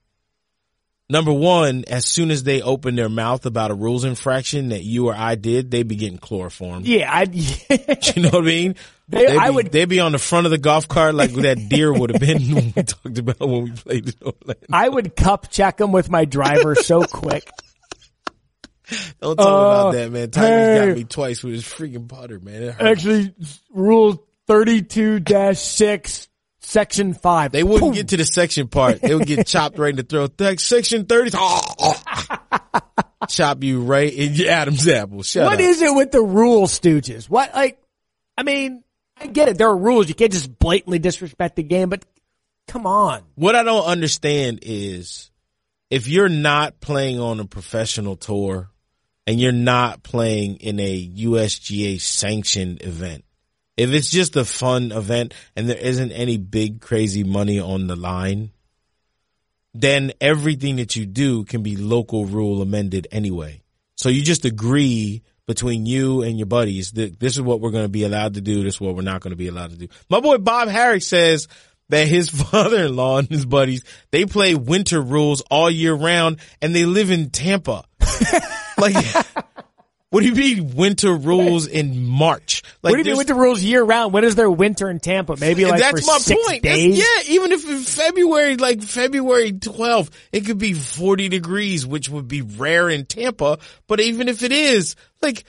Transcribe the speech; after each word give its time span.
number 1.10 1.32
one, 1.34 1.84
as 1.88 2.06
soon 2.06 2.32
as 2.32 2.44
they 2.44 2.62
open 2.62 2.96
their 2.96 3.10
mouth 3.10 3.46
about 3.46 3.72
a 3.72 3.74
rules 3.74 4.04
infraction 4.04 4.70
that 4.70 4.84
you 4.84 5.08
or 5.08 5.16
I 5.16 5.36
did, 5.36 5.72
they'd 5.72 5.88
be 5.88 5.96
getting 5.96 6.18
chloroformed. 6.18 6.86
Yeah, 6.88 7.10
I. 7.12 7.24
You 8.16 8.24
know 8.24 8.30
what 8.30 8.44
I 8.44 8.46
mean? 8.46 8.76
They- 9.10 9.26
They'd 9.26 9.38
I 9.38 9.50
be, 9.50 9.56
would- 9.56 9.72
They'd 9.72 9.86
be 9.86 10.00
on 10.00 10.12
the 10.12 10.20
front 10.20 10.46
of 10.48 10.52
the 10.52 10.58
golf 10.58 10.88
cart 10.88 11.16
like 11.16 11.32
that 11.34 11.70
deer 11.70 11.94
would 11.94 12.12
have 12.12 12.20
been 12.22 12.42
when 12.54 12.74
we 12.76 12.84
talked 12.84 13.18
about 13.18 13.40
when 13.40 13.64
we 13.66 13.72
played 13.72 14.08
in 14.10 14.14
Orlando. 14.22 14.56
I 14.72 14.90
would 14.90 15.16
cup 15.16 15.50
check 15.50 15.78
them 15.78 15.92
with 15.92 16.10
my 16.10 16.26
driver 16.26 16.76
so 16.76 17.04
quick. 17.04 17.50
Don't 19.22 19.36
talk 19.36 19.46
Uh, 19.48 19.50
about 19.52 19.92
that, 19.94 20.12
man. 20.12 20.32
Tiger's 20.32 20.50
hey. 20.80 20.88
got 20.88 20.98
me 20.98 21.04
twice 21.04 21.44
with 21.44 21.54
his 21.54 21.64
freaking 21.66 22.08
putter, 22.08 22.40
man. 22.40 22.76
Actually, 22.80 23.34
rule 23.74 24.26
thirty-two 24.48 25.22
six, 25.56 26.27
section 26.68 27.14
five. 27.14 27.52
They 27.52 27.64
wouldn't 27.64 27.96
get 27.96 28.10
to 28.10 28.18
the 28.18 28.26
section 28.26 28.68
part. 28.68 29.02
They 29.02 29.16
would 29.16 29.26
get 29.28 29.48
chopped 29.48 29.78
right 29.80 29.92
in 29.92 29.96
the 29.96 30.04
throat. 30.04 30.34
Like, 30.40 30.60
section 30.60 31.06
30. 31.06 31.32
Ah, 31.36 31.76
ah, 31.80 32.42
ah. 32.52 33.28
Chop 33.30 33.64
you 33.64 33.82
right 33.82 34.14
in 34.14 34.34
your 34.36 34.50
Adam's 34.50 34.88
apple. 34.88 35.24
Shut 35.24 35.46
What 35.46 35.56
up. 35.56 35.60
is 35.60 35.82
it 35.82 35.94
with 35.96 36.12
the 36.12 36.22
rule 36.22 36.68
stooges? 36.68 37.30
What 37.30 37.54
like? 37.56 37.82
I 38.38 38.44
mean, 38.44 38.84
I 39.20 39.28
get 39.28 39.50
it. 39.50 39.58
There 39.58 39.68
are 39.68 39.78
rules. 39.78 40.08
You 40.08 40.14
can't 40.14 40.32
just 40.32 40.60
blatantly 40.60 41.00
disrespect 41.00 41.56
the 41.56 41.64
game, 41.64 41.90
but 41.90 42.06
come 42.68 42.86
on. 42.86 43.24
what 43.36 43.56
I 43.56 43.64
don't 43.64 43.86
understand 43.86 44.60
is 44.62 45.32
if 45.90 46.08
you're 46.08 46.30
not 46.30 46.80
playing 46.80 47.20
on 47.20 47.40
a 47.40 47.46
professional 47.46 48.16
tour 48.16 48.70
and 49.26 49.40
you're 49.40 49.52
not 49.52 50.04
playing 50.04 50.58
in 50.58 50.80
a 50.80 51.08
USGA 51.08 52.00
sanctioned 52.00 52.84
event, 52.84 53.26
if 53.78 53.92
it's 53.92 54.10
just 54.10 54.36
a 54.36 54.44
fun 54.44 54.92
event 54.92 55.34
and 55.56 55.70
there 55.70 55.78
isn't 55.78 56.12
any 56.12 56.38
big 56.38 56.82
crazy 56.82 57.24
money 57.24 57.60
on 57.60 57.88
the 57.88 57.96
line, 57.96 58.52
then 59.74 60.12
everything 60.20 60.78
that 60.78 60.96
you 60.96 61.06
do 61.06 61.44
can 61.44 61.64
be 61.64 61.78
local 61.78 62.26
rule 62.26 62.62
amended 62.62 63.08
anyway. 63.12 63.62
So 63.96 64.10
you 64.10 64.24
just 64.24 64.46
agree 64.46 65.24
between 65.46 65.86
you 65.86 66.24
and 66.24 66.38
your 66.38 66.48
buddies 66.48 66.92
that 66.94 67.20
this 67.20 67.34
is 67.34 67.42
what 67.42 67.62
we're 67.62 67.72
going 67.72 67.86
to 67.86 67.90
be 67.90 68.04
allowed 68.04 68.34
to 68.34 68.42
do. 68.42 68.64
This 68.64 68.76
is 68.76 68.82
what 68.82 68.96
we're 68.96 69.02
not 69.02 69.22
going 69.22 69.32
to 69.32 69.38
be 69.38 69.48
allowed 69.48 69.70
to 69.70 69.78
do. 69.78 69.88
My 70.10 70.20
boy 70.20 70.40
Bob 70.40 70.68
Harris 70.68 71.08
says 71.08 71.48
that 71.90 72.08
his 72.08 72.30
father-in-law 72.52 73.20
and 73.20 73.30
his 73.30 73.46
buddies, 73.46 73.84
they 74.12 74.26
play 74.26 74.56
winter 74.56 75.02
rules 75.02 75.42
all 75.50 75.70
year 75.70 75.94
round 75.94 76.40
and 76.62 76.76
they 76.76 76.86
live 76.86 77.12
in 77.12 77.30
Tampa. 77.30 77.86
Like, 78.78 78.96
what 80.10 80.22
do 80.22 80.28
you 80.28 80.36
mean 80.36 80.76
winter 80.76 81.14
rules 81.14 81.68
in 81.68 82.06
March? 82.06 82.57
Like, 82.88 82.94
what 82.94 83.04
do 83.04 83.10
you 83.10 83.16
mean 83.16 83.18
winter 83.18 83.34
rules 83.36 83.64
year 83.64 83.84
round? 83.84 84.14
When 84.14 84.24
is 84.24 84.36
there 84.36 84.50
winter 84.50 84.90
in 84.90 85.00
Tampa? 85.00 85.36
Maybe 85.38 85.66
like 85.66 85.80
that's 85.80 86.02
for 86.02 86.12
my 86.12 86.18
six 86.20 86.48
point. 86.48 86.64
That's- 86.64 86.80
days. 86.80 86.98
yeah, 86.98 87.34
even 87.34 87.52
if 87.52 87.68
in 87.70 87.80
February, 87.80 88.58
like 88.58 88.82
February 88.82 89.52
12th, 89.52 90.10
it 90.32 90.46
could 90.46 90.58
be 90.58 90.74
40 90.74 91.30
degrees, 91.30 91.86
which 91.86 92.10
would 92.10 92.28
be 92.28 92.42
rare 92.42 92.90
in 92.90 93.06
Tampa. 93.06 93.60
But 93.88 94.00
even 94.00 94.30
if 94.30 94.44
it 94.44 94.52
is, 94.52 94.96
like, 95.22 95.44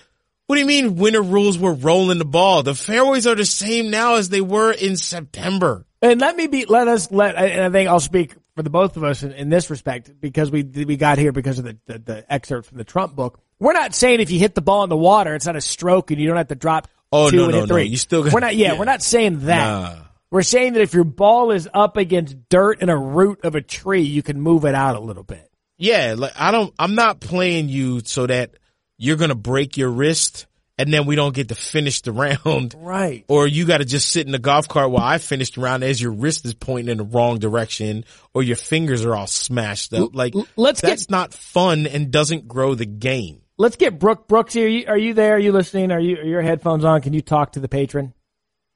what 0.47 0.57
do 0.57 0.61
you 0.61 0.67
mean 0.67 0.97
winter 0.97 1.23
rules 1.23 1.59
were 1.59 1.75
rolling 1.75 2.19
the 2.19 2.25
ball? 2.25 2.63
The 2.63 2.75
fairways 2.75 3.27
are 3.27 3.35
the 3.35 3.45
same 3.45 3.91
now 3.91 4.15
as 4.15 4.31
they 4.31 4.41
were 4.41 4.73
in 4.73 4.97
September. 4.97 5.85
And 6.01 6.21
let 6.21 6.37
me 6.37 6.47
be, 6.47 6.65
let 6.65 6.89
us, 6.89 7.11
let, 7.11 7.37
and 7.37 7.65
I 7.65 7.71
think 7.71 7.89
I'll 7.89 8.01
speak 8.01 8.35
for 8.57 8.63
the 8.63 8.71
both 8.71 8.97
of 8.97 9.05
us 9.05 9.23
in, 9.23 9.33
in 9.33 9.51
this 9.51 9.69
respect 9.69 10.11
because 10.21 10.51
we, 10.51 10.63
we 10.63 10.97
got 10.97 11.19
here 11.19 11.33
because 11.33 11.59
of 11.59 11.65
the, 11.65 11.77
the, 11.87 11.99
the 11.99 12.33
excerpt 12.33 12.69
from 12.69 12.79
the 12.79 12.85
Trump 12.85 13.15
book. 13.15 13.41
We're 13.61 13.73
not 13.73 13.95
saying 13.95 14.21
if 14.21 14.31
you 14.31 14.39
hit 14.39 14.55
the 14.55 14.63
ball 14.63 14.85
in 14.85 14.91
the 14.91 14.97
water, 14.97 15.35
it's 15.35 15.47
not 15.47 15.57
a 15.57 15.61
stroke 15.61 16.11
and 16.11 16.21
you 16.21 16.29
don't 16.29 16.37
have 16.37 16.49
to 16.49 16.55
drop 16.55 16.89
Oh, 17.13 17.31
two 17.31 17.37
no, 17.39 17.45
and 17.45 17.53
no, 17.53 17.59
hit 17.61 17.69
no. 17.69 17.75
three. 17.75 17.85
You 17.85 17.97
still 17.97 18.23
got- 18.25 18.33
we're 18.33 18.41
not, 18.41 18.57
yeah, 18.57 18.73
yeah. 18.73 18.79
we're 18.79 18.85
not 18.85 19.03
saying 19.03 19.41
that. 19.47 19.65
Nah. 19.65 19.95
We're 20.31 20.43
saying 20.43 20.75
that 20.75 20.83
if 20.83 20.93
your 20.93 21.05
ball 21.05 21.53
is 21.53 21.67
up 21.73 21.97
against 21.97 22.37
dirt 22.51 22.79
and 22.83 22.91
a 22.91 22.97
root 22.97 23.41
of 23.45 23.55
a 23.55 23.63
tree, 23.63 24.03
you 24.03 24.23
can 24.23 24.39
move 24.41 24.67
it 24.67 24.75
out 24.75 24.95
a 24.95 25.01
little 25.01 25.23
bit. 25.23 25.51
Yeah, 25.79 26.17
like 26.19 26.33
I 26.39 26.51
don't, 26.51 26.75
I'm 26.79 26.95
not 26.95 27.21
playing 27.21 27.69
you 27.71 28.01
so 28.05 28.27
that 28.27 28.51
you're 28.99 29.17
going 29.17 29.31
to 29.31 29.35
break 29.37 29.77
your 29.79 29.89
wrist 29.91 30.47
and 30.77 30.93
then 30.93 31.07
we 31.07 31.17
don't 31.17 31.35
get 31.35 31.49
to 31.49 31.55
finish 31.55 32.03
the 32.03 32.13
round. 32.45 32.75
Right. 32.77 33.25
Or 33.29 33.47
you 33.47 33.65
got 33.65 33.79
to 33.79 33.85
just 33.87 34.11
sit 34.11 34.27
in 34.27 34.33
the 34.33 34.39
golf 34.39 34.69
cart 34.69 34.91
while 34.91 35.03
I 35.03 35.17
finish 35.17 35.51
the 35.53 35.63
round 35.63 35.83
as 35.83 36.03
your 36.03 36.13
wrist 36.13 36.45
is 36.45 36.53
pointing 36.53 36.91
in 36.93 36.99
the 36.99 37.05
wrong 37.05 37.39
direction 37.39 38.05
or 38.35 38.43
your 38.43 38.57
fingers 38.57 39.05
are 39.07 39.17
all 39.17 39.27
smashed 39.27 39.95
up. 39.95 40.15
Like, 40.15 40.35
let's 40.57 40.83
get- 40.83 40.89
that's 40.89 41.09
not 41.09 41.33
fun 41.33 41.87
and 41.87 42.11
doesn't 42.11 42.49
grow 42.49 42.75
the 42.75 42.85
game. 42.87 43.41
Let's 43.59 43.77
get 43.77 43.99
Brooke. 43.99 44.29
Brooks 44.29 44.55
here. 44.55 44.67
Are 44.67 44.69
you, 44.69 44.85
are 44.87 44.99
you 44.99 45.15
there? 45.15 45.35
Are 45.35 45.39
you 45.39 45.51
listening? 45.53 45.91
Are 45.91 46.01
you, 46.01 46.17
are 46.17 46.25
your 46.25 46.43
headphones 46.43 46.85
on? 46.85 47.03
Can 47.03 47.13
you 47.13 47.21
talk 47.21 47.53
to 47.53 47.61
the 47.61 47.69
patron? 47.69 48.15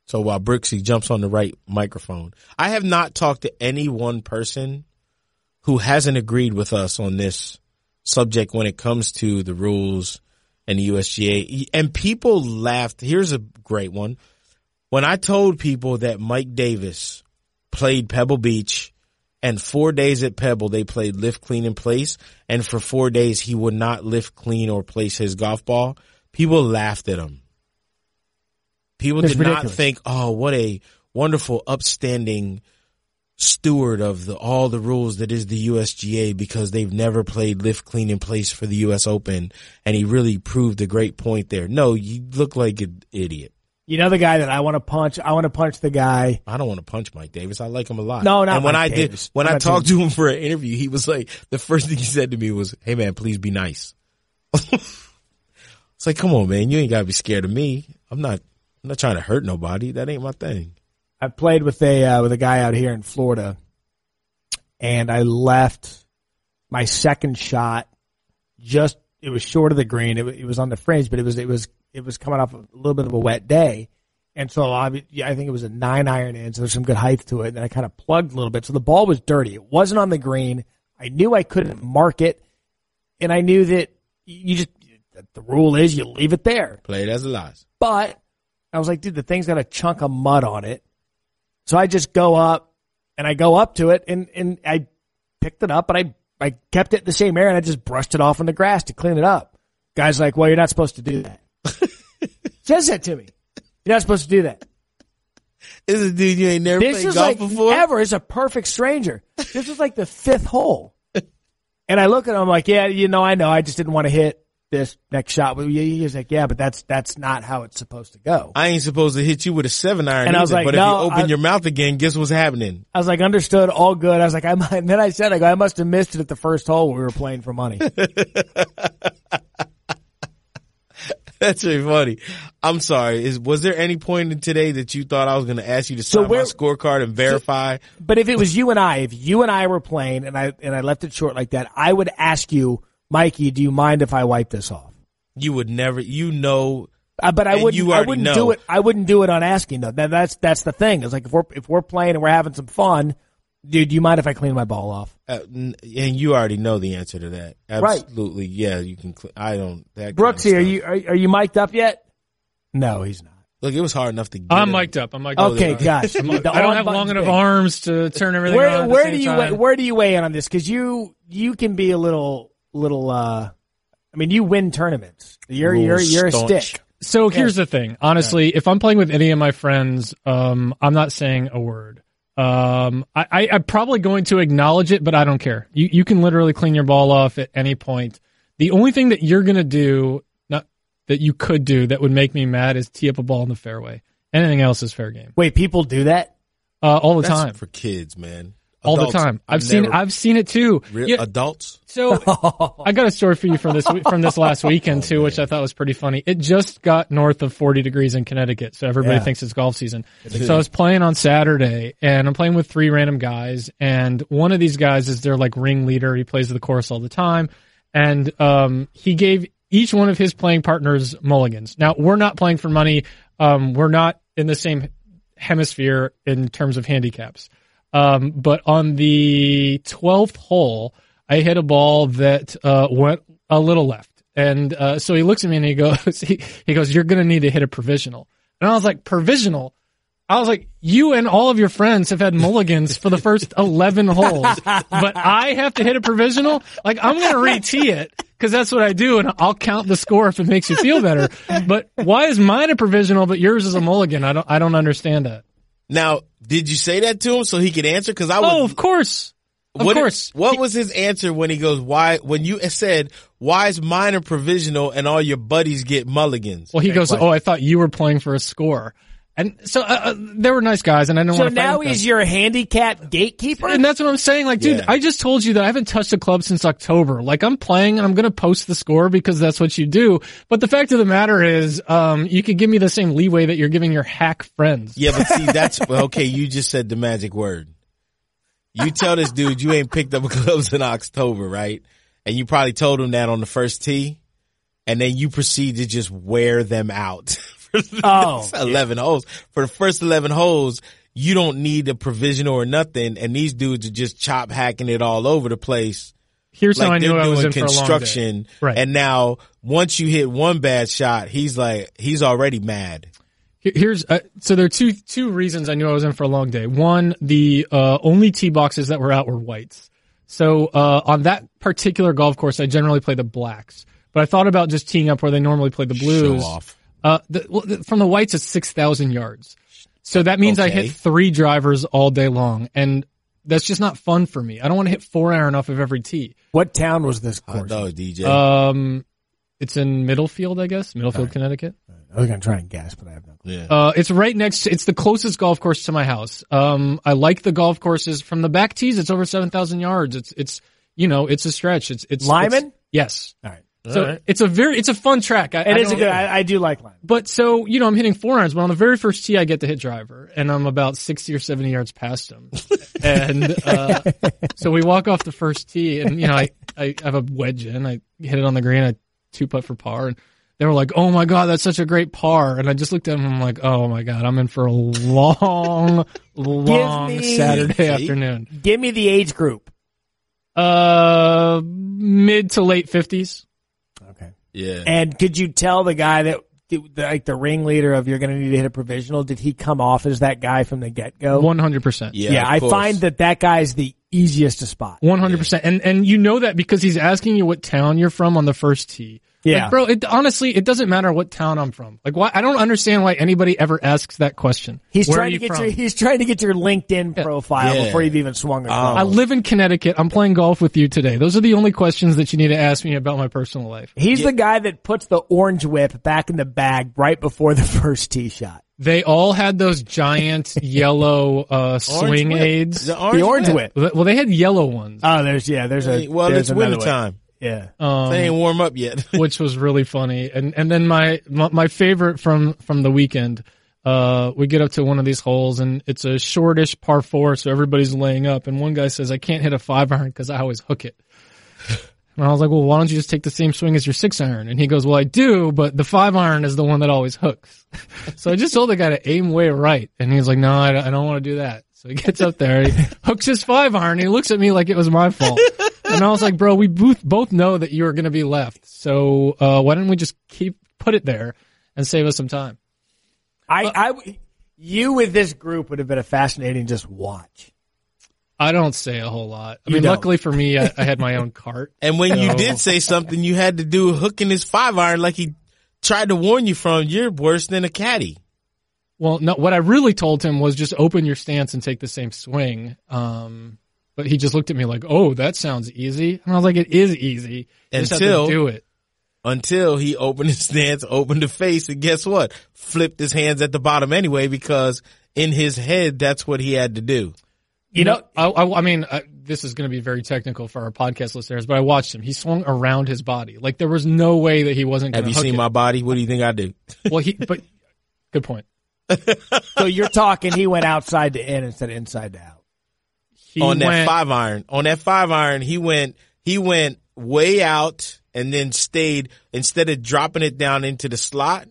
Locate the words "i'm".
58.10-58.20, 58.84-58.88, 112.40-112.48, 132.62-132.78, 164.50-164.68, 165.14-165.22, 166.16-166.26, 178.68-178.78, 180.80-180.92, 183.52-183.62, 212.26-212.34, 247.02-247.18, 274.08-274.16, 277.42-277.56, 278.06-278.12, 357.88-357.96, 360.52-360.66, 373.26-373.40, 374.24-374.38, 401.58-401.72, 409.98-410.08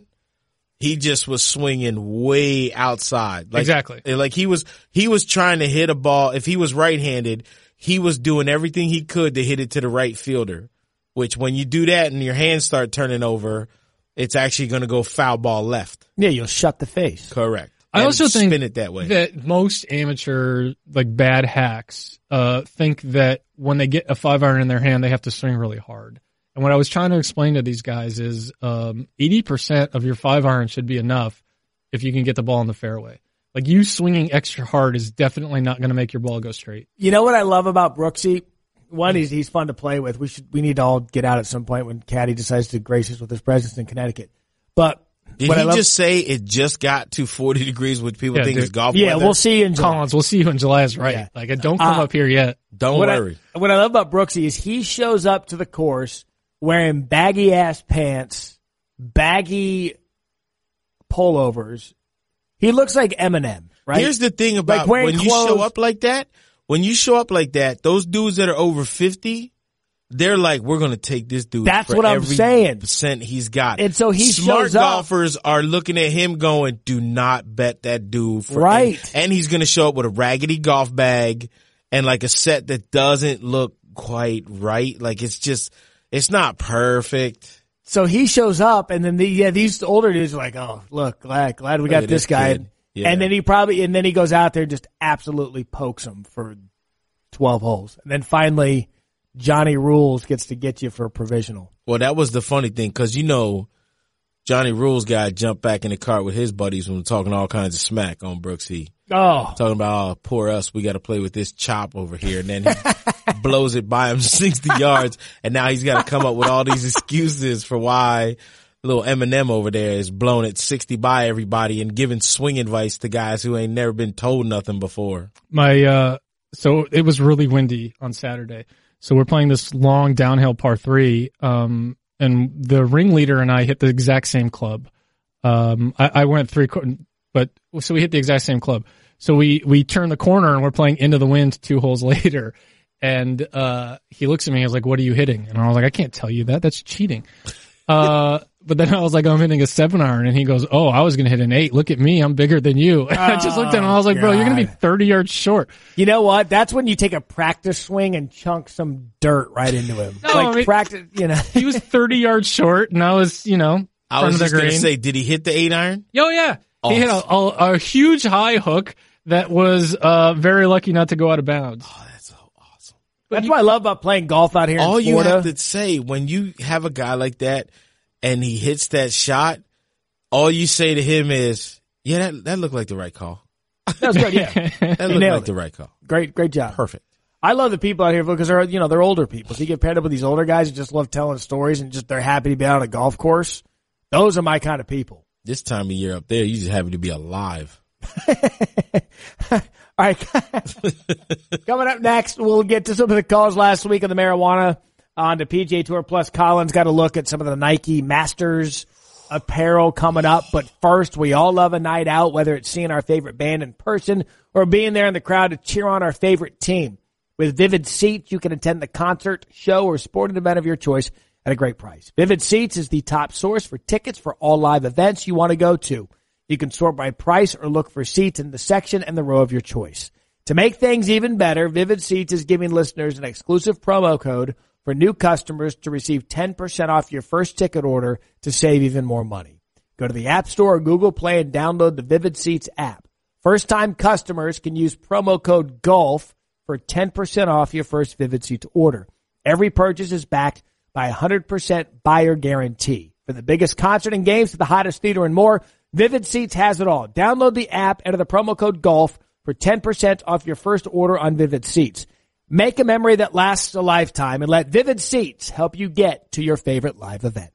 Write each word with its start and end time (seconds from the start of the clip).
He 0.79 0.95
just 0.95 1.27
was 1.27 1.43
swinging 1.43 2.23
way 2.23 2.73
outside. 2.73 3.53
Like, 3.53 3.61
Exactly. 3.61 4.01
Like 4.05 4.33
he 4.33 4.45
was 4.45 4.65
he 4.91 5.07
was 5.07 5.25
trying 5.25 5.59
to 5.59 5.67
hit 5.67 5.89
a 5.89 5.95
ball. 5.95 6.31
If 6.31 6.45
he 6.45 6.57
was 6.57 6.73
right 6.73 6.99
handed, 6.99 7.45
he 7.75 7.99
was 7.99 8.19
doing 8.19 8.47
everything 8.47 8.89
he 8.89 9.03
could 9.03 9.35
to 9.35 9.43
hit 9.43 9.59
it 9.59 9.71
to 9.71 9.81
the 9.81 9.89
right 9.89 10.17
fielder. 10.17 10.69
which 11.13 11.35
when 11.35 11.55
you 11.55 11.65
do 11.65 11.87
that 11.87 12.11
and 12.11 12.23
your 12.23 12.33
hands 12.33 12.63
start 12.65 12.91
turning 12.91 13.23
over, 13.23 13.67
it's 14.15 14.35
actually 14.35 14.67
going 14.67 14.81
to 14.81 14.87
go 14.87 15.03
foul 15.03 15.37
ball 15.37 15.63
left. 15.63 16.07
Yeah, 16.15 16.29
you'll 16.29 16.45
shut 16.45 16.79
the 16.79 16.85
face. 16.85 17.31
Correct. 17.31 17.71
I 17.93 17.99
And 17.99 18.05
also 18.07 18.27
think 18.27 18.51
spin 18.51 18.63
it 18.63 18.75
that 18.75 18.93
way. 18.93 19.07
that 19.07 19.45
most 19.45 19.85
amateur 19.91 20.73
like 20.91 21.13
bad 21.13 21.45
hacks 21.45 22.19
uh, 22.29 22.61
think 22.61 23.01
that 23.01 23.43
when 23.57 23.77
they 23.77 23.87
get 23.87 24.05
a 24.09 24.15
five 24.15 24.43
iron 24.43 24.61
in 24.61 24.67
their 24.67 24.79
hand, 24.79 25.03
they 25.03 25.09
have 25.09 25.23
to 25.23 25.31
swing 25.31 25.55
really 25.55 25.77
hard. 25.77 26.19
And 26.55 26.63
what 26.63 26.71
I 26.71 26.75
was 26.75 26.89
trying 26.89 27.11
to 27.11 27.17
explain 27.17 27.53
to 27.55 27.61
these 27.61 27.81
guys 27.81 28.19
is 28.19 28.51
um, 28.61 29.07
eighty 29.19 29.41
percent 29.41 29.91
of 29.93 30.03
your 30.05 30.15
five 30.15 30.45
iron 30.45 30.67
should 30.67 30.85
be 30.85 30.97
enough 30.97 31.43
if 31.91 32.03
you 32.03 32.13
can 32.13 32.23
get 32.23 32.35
the 32.35 32.43
ball 32.43 32.61
in 32.61 32.67
the 32.67 32.73
fairway. 32.73 33.19
Like 33.53 33.67
you 33.67 33.83
swinging 33.83 34.31
extra 34.31 34.65
hard 34.65 34.95
is 34.95 35.11
definitely 35.11 35.59
not 35.59 35.79
going 35.79 35.89
to 35.89 35.93
make 35.95 36.13
your 36.13 36.21
ball 36.21 36.39
go 36.39 36.51
straight. 36.53 36.87
You 36.95 37.11
know 37.11 37.23
what 37.23 37.35
I 37.35 37.41
love 37.41 37.65
about 37.65 37.97
Brooksy? 37.97 38.43
One, 38.87 39.15
he's 39.15 39.29
he's 39.29 39.49
fun 39.49 39.67
to 39.67 39.73
play 39.73 39.99
with. 39.99 40.17
We 40.19 40.27
should 40.27 40.47
we 40.53 40.61
need 40.61 40.77
to 40.77 40.83
all 40.83 40.99
get 41.01 41.25
out 41.25 41.37
at 41.39 41.45
some 41.45 41.65
point 41.65 41.85
when 41.85 42.01
Caddy 42.01 42.33
decides 42.33 42.69
to 42.69 42.79
grace 42.79 43.11
us 43.11 43.19
with 43.19 43.29
his 43.29 43.41
presence 43.41 43.77
in 43.77 43.85
Connecticut. 43.85 44.31
But 44.75 45.05
Did 45.37 45.49
what 45.49 45.57
he 45.57 45.61
I 45.63 45.65
love, 45.65 45.75
just 45.75 45.93
say 45.93 46.19
it 46.19 46.43
just 46.43 46.79
got 46.79 47.11
to 47.11 47.25
40 47.25 47.65
degrees, 47.65 48.01
which 48.01 48.17
people 48.17 48.37
Yeah, 48.37 48.43
think 48.43 48.55
dude. 48.55 48.63
is 48.65 48.69
golf 48.69 48.95
yeah, 48.95 49.13
weather? 49.13 49.25
we'll 49.25 49.33
see 49.33 49.59
you 49.59 49.65
in 49.65 49.75
July. 49.75 49.89
Collins, 49.89 50.13
we'll 50.13 50.23
see 50.23 50.39
you 50.39 50.49
in 50.49 50.57
July 50.57 50.83
is 50.83 50.97
right. 50.97 51.15
Yeah. 51.15 51.27
Like 51.35 51.49
don't 51.59 51.77
come 51.77 51.99
Uh, 51.99 52.03
up 52.03 52.11
here 52.11 52.27
yet. 52.27 52.57
Don't 52.75 52.97
what 52.99 53.09
worry. 53.09 53.37
I, 53.55 53.59
what 53.59 53.71
I 53.71 53.77
love 53.77 53.91
about 53.91 54.11
Brooksy 54.11 54.43
is 54.45 54.55
he 54.55 54.83
shows 54.83 55.25
up 55.25 55.47
to 55.47 55.57
the 55.57 55.65
course 55.65 56.25
wearing 56.61 57.01
baggy 57.03 57.53
ass 57.53 57.81
pants, 57.81 58.59
baggy 58.99 59.95
pullovers. 61.11 61.93
He 62.57 62.71
looks 62.71 62.95
like 62.95 63.11
Eminem, 63.17 63.69
right? 63.85 63.99
Here's 63.99 64.19
the 64.19 64.29
thing 64.29 64.57
about 64.57 64.79
Like 64.79 64.87
wearing 64.87 65.05
when 65.07 65.19
you 65.19 65.29
show 65.29 65.61
up 65.61 65.77
like 65.77 66.01
that, 66.01 66.27
when 66.67 66.83
you 66.83 66.93
show 66.93 67.15
up 67.15 67.31
like 67.31 67.53
that, 67.53 67.81
those 67.81 68.05
dudes 68.05 68.35
that 68.37 68.49
are 68.49 68.55
over 68.57 68.85
50, 68.85 69.51
they're 70.11 70.37
like, 70.37 70.61
we're 70.61 70.79
going 70.79 70.91
to 70.91 70.97
take 70.97 71.27
this 71.27 71.45
dude. 71.45 71.65
That's 71.65 71.89
for 71.89 71.95
what 71.95 72.05
I'm 72.05 72.17
every 72.17 72.35
saying. 72.35 72.79
Percent 72.79 73.23
he's 73.23 73.49
got. 73.49 73.79
And 73.79 73.95
so 73.95 74.11
he 74.11 74.25
Smart 74.31 74.65
shows 74.65 74.75
up- 74.75 74.81
golfers 74.81 75.37
are 75.37 75.63
looking 75.63 75.97
at 75.97 76.11
him 76.11 76.37
going, 76.37 76.79
do 76.85 77.01
not 77.01 77.43
bet 77.53 77.83
that 77.83 78.11
dude. 78.11 78.45
For, 78.45 78.59
Right. 78.59 78.99
And, 79.13 79.23
and 79.25 79.33
he's 79.33 79.47
going 79.47 79.61
to 79.61 79.65
show 79.65 79.89
up 79.89 79.95
with 79.95 80.05
a 80.05 80.09
raggedy 80.09 80.57
golf 80.57 80.93
bag 80.93 81.49
and 81.91 82.05
like 82.05 82.23
a 82.23 82.29
set 82.29 82.67
that 82.67 82.91
doesn't 82.91 83.43
look 83.43 83.75
quite 83.93 84.45
right. 84.47 85.01
Like 85.01 85.21
it's 85.21 85.39
just, 85.39 85.73
it's 86.11 86.29
not 86.29 86.57
perfect. 86.57 87.57
So 87.83 88.05
he 88.05 88.25
shows 88.25 88.61
up, 88.61 88.89
and 88.89 89.03
then 89.03 89.17
the, 89.17 89.27
yeah, 89.27 89.51
these 89.51 89.83
older 89.83 90.13
dudes 90.13 90.33
are 90.33 90.37
like, 90.37 90.55
"Oh, 90.55 90.81
look, 90.91 91.19
glad 91.19 91.57
glad 91.57 91.81
we 91.81 91.89
oh, 91.89 91.91
got 91.91 92.01
this 92.01 92.09
this 92.09 92.25
guy." 92.25 92.59
Yeah. 92.93 93.09
And 93.09 93.21
then 93.21 93.31
he 93.31 93.41
probably, 93.41 93.83
and 93.83 93.93
then 93.93 94.05
he 94.05 94.13
goes 94.13 94.31
out 94.31 94.53
there 94.53 94.63
and 94.63 94.69
just 94.69 94.87
absolutely 95.01 95.65
pokes 95.65 96.05
him 96.05 96.23
for 96.23 96.55
twelve 97.33 97.61
holes, 97.61 97.99
and 98.01 98.09
then 98.09 98.21
finally 98.21 98.87
Johnny 99.37 99.77
Rules 99.77 100.25
gets 100.25 100.47
to 100.47 100.55
get 100.55 100.81
you 100.81 100.89
for 100.89 101.05
a 101.05 101.09
provisional. 101.09 101.71
Well, 101.85 101.99
that 101.99 102.15
was 102.15 102.31
the 102.31 102.41
funny 102.41 102.69
thing 102.69 102.89
because 102.89 103.15
you 103.15 103.23
know 103.23 103.67
Johnny 104.45 104.71
Rules 104.71 105.05
guy 105.05 105.29
jumped 105.29 105.61
back 105.61 105.85
in 105.85 105.91
the 105.91 105.97
cart 105.97 106.25
with 106.25 106.35
his 106.35 106.51
buddies 106.51 106.89
when 106.89 107.03
talking 107.03 107.33
all 107.33 107.47
kinds 107.47 107.75
of 107.75 107.81
smack 107.81 108.23
on 108.23 108.41
Brooksy, 108.41 108.89
Oh, 109.11 109.53
talking 109.57 109.73
about 109.73 110.11
oh, 110.11 110.19
poor 110.21 110.49
us, 110.49 110.73
we 110.73 110.81
got 110.81 110.93
to 110.93 110.99
play 110.99 111.19
with 111.19 111.33
this 111.33 111.51
chop 111.51 111.95
over 111.95 112.17
here, 112.17 112.39
and 112.39 112.49
then 112.49 112.63
he 112.63 113.33
blows 113.41 113.75
it 113.75 113.87
by 113.87 114.09
him 114.09 114.19
sixty 114.21 114.69
yards, 114.79 115.17
and 115.43 115.53
now 115.53 115.69
he's 115.69 115.83
got 115.83 116.05
to 116.05 116.09
come 116.09 116.25
up 116.25 116.35
with 116.35 116.47
all 116.47 116.63
these 116.63 116.85
excuses 116.85 117.63
for 117.63 117.77
why 117.77 118.37
little 118.83 119.03
Eminem 119.03 119.51
over 119.51 119.69
there 119.69 119.91
is 119.91 120.09
blowing 120.09 120.47
it 120.47 120.57
sixty 120.57 120.95
by 120.95 121.27
everybody 121.27 121.81
and 121.81 121.95
giving 121.95 122.19
swing 122.21 122.57
advice 122.57 122.99
to 122.99 123.09
guys 123.09 123.43
who 123.43 123.55
ain't 123.55 123.73
never 123.73 123.93
been 123.93 124.13
told 124.13 124.47
nothing 124.47 124.79
before. 124.79 125.31
My 125.49 125.83
uh 125.83 126.17
so 126.53 126.85
it 126.91 127.03
was 127.03 127.21
really 127.21 127.47
windy 127.47 127.93
on 128.01 128.13
Saturday. 128.13 128.65
So 129.01 129.15
we're 129.15 129.25
playing 129.25 129.49
this 129.49 129.73
long 129.73 130.13
downhill 130.13 130.53
par 130.53 130.77
three. 130.77 131.31
Um 131.41 131.97
and 132.19 132.51
the 132.55 132.85
ringleader 132.85 133.41
and 133.41 133.51
I 133.51 133.63
hit 133.63 133.79
the 133.79 133.87
exact 133.87 134.27
same 134.27 134.49
club. 134.49 134.87
Um 135.43 135.93
I, 135.99 136.11
I 136.21 136.25
went 136.25 136.49
three 136.49 136.67
but 137.33 137.49
so 137.79 137.93
we 137.93 138.01
hit 138.01 138.11
the 138.11 138.17
exact 138.17 138.43
same 138.43 138.59
club. 138.59 138.85
So 139.17 139.35
we 139.35 139.61
we 139.65 139.83
turn 139.83 140.09
the 140.09 140.17
corner 140.17 140.53
and 140.53 140.63
we're 140.63 140.71
playing 140.71 140.97
into 140.97 141.17
the 141.17 141.27
wind 141.27 141.61
two 141.61 141.79
holes 141.79 142.01
later. 142.15 142.53
And 143.01 143.45
uh 143.53 143.97
he 144.09 144.27
looks 144.27 144.47
at 144.47 144.53
me, 144.53 144.59
and 144.59 144.69
he's 144.69 144.73
like, 144.73 144.85
What 144.85 144.99
are 144.99 145.03
you 145.03 145.13
hitting? 145.13 145.47
And 145.49 145.57
I 145.57 145.67
was 145.67 145.75
like, 145.75 145.85
I 145.85 145.89
can't 145.89 146.13
tell 146.13 146.29
you 146.29 146.45
that, 146.45 146.61
that's 146.61 146.81
cheating. 146.81 147.25
Uh 147.87 148.39
but 148.63 148.77
then 148.77 148.93
I 148.93 149.01
was 149.01 149.13
like, 149.13 149.25
I'm 149.25 149.39
hitting 149.39 149.61
a 149.61 149.67
seven 149.67 150.01
iron, 150.01 150.27
and 150.27 150.37
he 150.37 150.43
goes, 150.43 150.65
"Oh, 150.71 150.87
I 150.87 151.01
was 151.01 151.17
gonna 151.17 151.29
hit 151.29 151.39
an 151.39 151.51
eight. 151.51 151.73
Look 151.73 151.89
at 151.89 151.99
me, 151.99 152.21
I'm 152.21 152.35
bigger 152.35 152.61
than 152.61 152.77
you." 152.77 153.07
And 153.09 153.17
I 153.17 153.39
just 153.39 153.57
looked 153.57 153.73
at 153.73 153.79
him, 153.79 153.85
I 153.85 153.95
was 153.97 154.05
like, 154.05 154.19
"Bro, 154.19 154.33
you're 154.33 154.43
gonna 154.43 154.55
be 154.55 154.65
30 154.65 155.05
yards 155.05 155.31
short." 155.31 155.69
you 155.95 156.05
know 156.05 156.21
what? 156.21 156.49
That's 156.49 156.71
when 156.71 156.87
you 156.87 156.95
take 156.95 157.13
a 157.13 157.21
practice 157.21 157.79
swing 157.79 158.15
and 158.15 158.31
chunk 158.31 158.69
some 158.69 159.11
dirt 159.19 159.49
right 159.51 159.73
into 159.73 159.93
him. 159.95 160.15
No, 160.23 160.33
like 160.33 160.47
I 160.47 160.53
mean- 160.55 160.65
practice, 160.65 161.03
you 161.13 161.27
know. 161.27 161.35
He 161.53 161.65
was 161.65 161.77
30 161.77 162.17
yards 162.17 162.47
short, 162.47 162.91
and 162.91 163.03
I 163.03 163.13
was, 163.13 163.45
you 163.45 163.57
know, 163.57 163.87
I 164.09 164.25
was 164.25 164.39
just 164.39 164.53
gonna 164.53 164.71
say, 164.71 164.95
did 164.95 165.15
he 165.15 165.23
hit 165.23 165.43
the 165.43 165.57
eight 165.57 165.73
iron? 165.73 166.05
oh 166.17 166.29
yeah, 166.29 166.57
he 166.87 166.95
hit 166.95 167.09
a, 167.09 167.25
a, 167.29 167.73
a 167.73 167.77
huge 167.77 168.23
high 168.23 168.57
hook 168.57 168.95
that 169.25 169.49
was 169.49 169.95
uh, 169.95 170.33
very 170.33 170.65
lucky 170.67 170.93
not 170.93 171.09
to 171.09 171.15
go 171.15 171.31
out 171.31 171.39
of 171.39 171.45
bounds. 171.45 171.85
Oh, 171.87 172.07
that's 173.31 173.43
awesome. 173.43 173.49
What 173.49 173.59
I 173.59 173.61
love 173.61 173.81
about 173.81 174.01
playing 174.01 174.27
golf 174.27 174.55
out 174.55 174.69
here 174.69 174.79
all 174.79 174.99
you 174.99 175.17
have 175.19 175.43
to 175.43 175.55
say 175.57 175.99
when 175.99 176.27
you 176.27 176.53
have 176.59 176.85
a 176.85 176.89
guy 176.89 177.15
like 177.15 177.39
that 177.39 177.69
and 178.21 178.43
he 178.43 178.57
hits 178.57 178.89
that 178.89 179.11
shot, 179.11 179.59
all 180.29 180.51
you 180.51 180.67
say 180.67 180.93
to 180.95 181.01
him 181.01 181.31
is, 181.31 181.79
"Yeah, 182.03 182.19
that 182.31 182.43
that 182.45 182.59
looked 182.59 182.73
like 182.75 182.87
the 182.87 182.95
right 182.95 183.13
call. 183.13 183.43
that 183.87 184.01
was 184.01 184.17
good. 184.17 184.33
Yeah, 184.33 184.51
That 184.79 185.09
looked 185.09 185.21
like 185.21 185.41
it. 185.41 185.45
the 185.45 185.53
right 185.55 185.73
call. 185.73 185.89
great, 186.05 186.35
great 186.35 186.51
job. 186.51 186.75
Perfect." 186.75 187.05
I 187.43 187.53
love 187.53 187.71
the 187.71 187.79
people 187.79 188.05
out 188.05 188.13
here 188.13 188.23
because 188.23 188.47
they're 188.49 188.61
you 188.63 188.79
know 188.79 188.87
they're 188.87 189.01
older 189.01 189.25
people. 189.25 189.55
So 189.55 189.61
you 189.61 189.65
get 189.65 189.81
paired 189.81 189.97
up 189.97 190.03
with 190.03 190.11
these 190.11 190.23
older 190.23 190.45
guys 190.45 190.69
who 190.69 190.75
just 190.75 190.93
love 190.93 191.09
telling 191.09 191.39
stories 191.39 191.81
and 191.81 191.91
just 191.91 192.07
they're 192.07 192.21
happy 192.21 192.51
to 192.51 192.55
be 192.55 192.65
out 192.65 192.75
on 192.77 192.81
a 192.83 192.87
golf 192.87 193.17
course. 193.17 193.63
Those 194.11 194.37
are 194.37 194.41
my 194.43 194.59
kind 194.59 194.79
of 194.79 194.85
people. 194.87 195.25
This 195.43 195.63
time 195.63 195.87
of 195.87 195.91
year 195.91 196.15
up 196.15 196.27
there, 196.27 196.43
you 196.43 196.55
just 196.57 196.69
happy 196.69 196.91
to 196.91 196.99
be 196.99 197.09
alive. 197.09 197.81
All 200.01 200.07
right, 200.07 200.17
coming 201.67 201.87
up 201.87 201.99
next, 202.01 202.39
we'll 202.39 202.63
get 202.63 202.85
to 202.85 202.95
some 202.95 203.11
of 203.11 203.15
the 203.15 203.21
calls 203.21 203.55
last 203.55 203.85
week 203.85 204.03
on 204.03 204.09
the 204.09 204.15
marijuana 204.15 204.77
on 205.15 205.37
the 205.37 205.45
PGA 205.45 205.85
Tour. 205.85 206.01
Plus, 206.01 206.31
Colin's 206.31 206.71
got 206.71 206.87
a 206.87 206.91
look 206.91 207.17
at 207.17 207.27
some 207.27 207.39
of 207.39 207.45
the 207.45 207.55
Nike 207.55 208.01
Masters 208.01 208.87
apparel 209.29 209.91
coming 209.91 210.25
up. 210.25 210.45
But 210.51 210.67
first, 210.81 211.17
we 211.17 211.33
all 211.33 211.53
love 211.53 211.73
a 211.73 211.79
night 211.79 212.07
out, 212.07 212.33
whether 212.33 212.55
it's 212.55 212.67
seeing 212.67 212.89
our 212.89 213.03
favorite 213.03 213.37
band 213.37 213.61
in 213.61 213.73
person 213.73 214.25
or 214.55 214.65
being 214.65 214.93
there 214.93 215.05
in 215.05 215.13
the 215.13 215.21
crowd 215.21 215.51
to 215.51 215.57
cheer 215.57 215.87
on 215.87 216.01
our 216.01 216.13
favorite 216.13 216.59
team. 216.59 216.97
With 217.37 217.55
Vivid 217.55 217.85
Seats, 217.85 218.31
you 218.31 218.39
can 218.39 218.53
attend 218.53 218.81
the 218.81 218.87
concert, 218.87 219.45
show, 219.51 219.85
or 219.85 219.99
sporting 219.99 220.35
event 220.35 220.57
of 220.57 220.65
your 220.65 220.77
choice 220.77 221.11
at 221.45 221.53
a 221.53 221.55
great 221.55 221.77
price. 221.77 222.11
Vivid 222.17 222.41
Seats 222.41 222.75
is 222.75 222.89
the 222.89 223.01
top 223.01 223.33
source 223.33 223.67
for 223.67 223.77
tickets 223.77 224.17
for 224.17 224.33
all 224.39 224.57
live 224.57 224.83
events 224.83 225.27
you 225.27 225.35
want 225.35 225.51
to 225.51 225.55
go 225.57 225.77
to. 225.77 226.09
You 226.51 226.57
can 226.57 226.69
sort 226.69 226.97
by 226.97 227.11
price 227.11 227.55
or 227.55 227.69
look 227.69 227.89
for 227.89 228.03
seats 228.03 228.37
in 228.37 228.51
the 228.51 228.57
section 228.57 229.03
and 229.03 229.17
the 229.17 229.23
row 229.23 229.41
of 229.41 229.53
your 229.53 229.61
choice. 229.61 230.11
To 230.47 230.53
make 230.53 230.75
things 230.75 231.09
even 231.09 231.37
better, 231.37 231.69
Vivid 231.69 232.03
Seats 232.03 232.33
is 232.33 232.43
giving 232.43 232.71
listeners 232.71 233.17
an 233.17 233.23
exclusive 233.23 233.79
promo 233.79 234.19
code 234.19 234.55
for 234.83 234.93
new 234.93 235.13
customers 235.13 235.75
to 235.75 235.91
receive 235.91 236.27
10% 236.27 236.89
off 236.89 237.09
your 237.09 237.21
first 237.21 237.57
ticket 237.57 237.85
order 237.85 238.19
to 238.41 238.51
save 238.51 238.83
even 238.83 239.05
more 239.05 239.23
money. 239.23 239.61
Go 239.95 240.09
to 240.09 240.13
the 240.13 240.27
App 240.27 240.49
Store 240.49 240.75
or 240.75 240.79
Google 240.81 241.13
Play 241.13 241.39
and 241.39 241.53
download 241.53 241.95
the 241.95 242.01
Vivid 242.01 242.35
Seats 242.35 242.67
app. 242.77 243.07
First 243.41 243.69
time 243.69 243.95
customers 243.95 244.59
can 244.59 244.75
use 244.75 244.93
promo 244.93 245.41
code 245.41 245.81
GOLF 245.81 246.33
for 246.65 246.77
10% 246.77 247.47
off 247.47 247.73
your 247.73 247.85
first 247.85 248.17
Vivid 248.17 248.43
Seats 248.43 248.67
order. 248.73 249.07
Every 249.45 249.69
purchase 249.69 250.11
is 250.11 250.25
backed 250.25 250.63
by 250.93 251.07
a 251.07 251.13
100% 251.13 251.85
buyer 252.03 252.35
guarantee. 252.35 253.13
For 253.25 253.31
the 253.31 253.41
biggest 253.41 253.77
concert 253.77 254.13
and 254.13 254.25
games 254.25 254.51
to 254.51 254.57
the 254.57 254.65
hottest 254.65 255.01
theater 255.01 255.23
and 255.23 255.33
more, 255.33 255.63
Vivid 255.93 256.25
Seats 256.25 256.53
has 256.53 256.79
it 256.79 256.87
all. 256.87 257.09
Download 257.09 257.53
the 257.53 257.69
app, 257.69 257.99
and 257.99 258.13
enter 258.13 258.17
the 258.17 258.25
promo 258.25 258.57
code 258.57 258.81
GOLF 258.81 259.17
for 259.43 259.53
10% 259.53 260.21
off 260.25 260.47
your 260.47 260.55
first 260.55 260.87
order 260.89 261.17
on 261.17 261.35
Vivid 261.35 261.65
Seats. 261.65 262.05
Make 262.49 262.79
a 262.79 262.85
memory 262.85 263.17
that 263.17 263.35
lasts 263.35 263.75
a 263.75 263.81
lifetime 263.81 264.41
and 264.41 264.49
let 264.49 264.69
Vivid 264.69 265.01
Seats 265.01 265.49
help 265.49 265.77
you 265.77 265.89
get 265.89 266.31
to 266.33 266.43
your 266.43 266.55
favorite 266.55 266.97
live 266.97 267.25
event. 267.25 267.51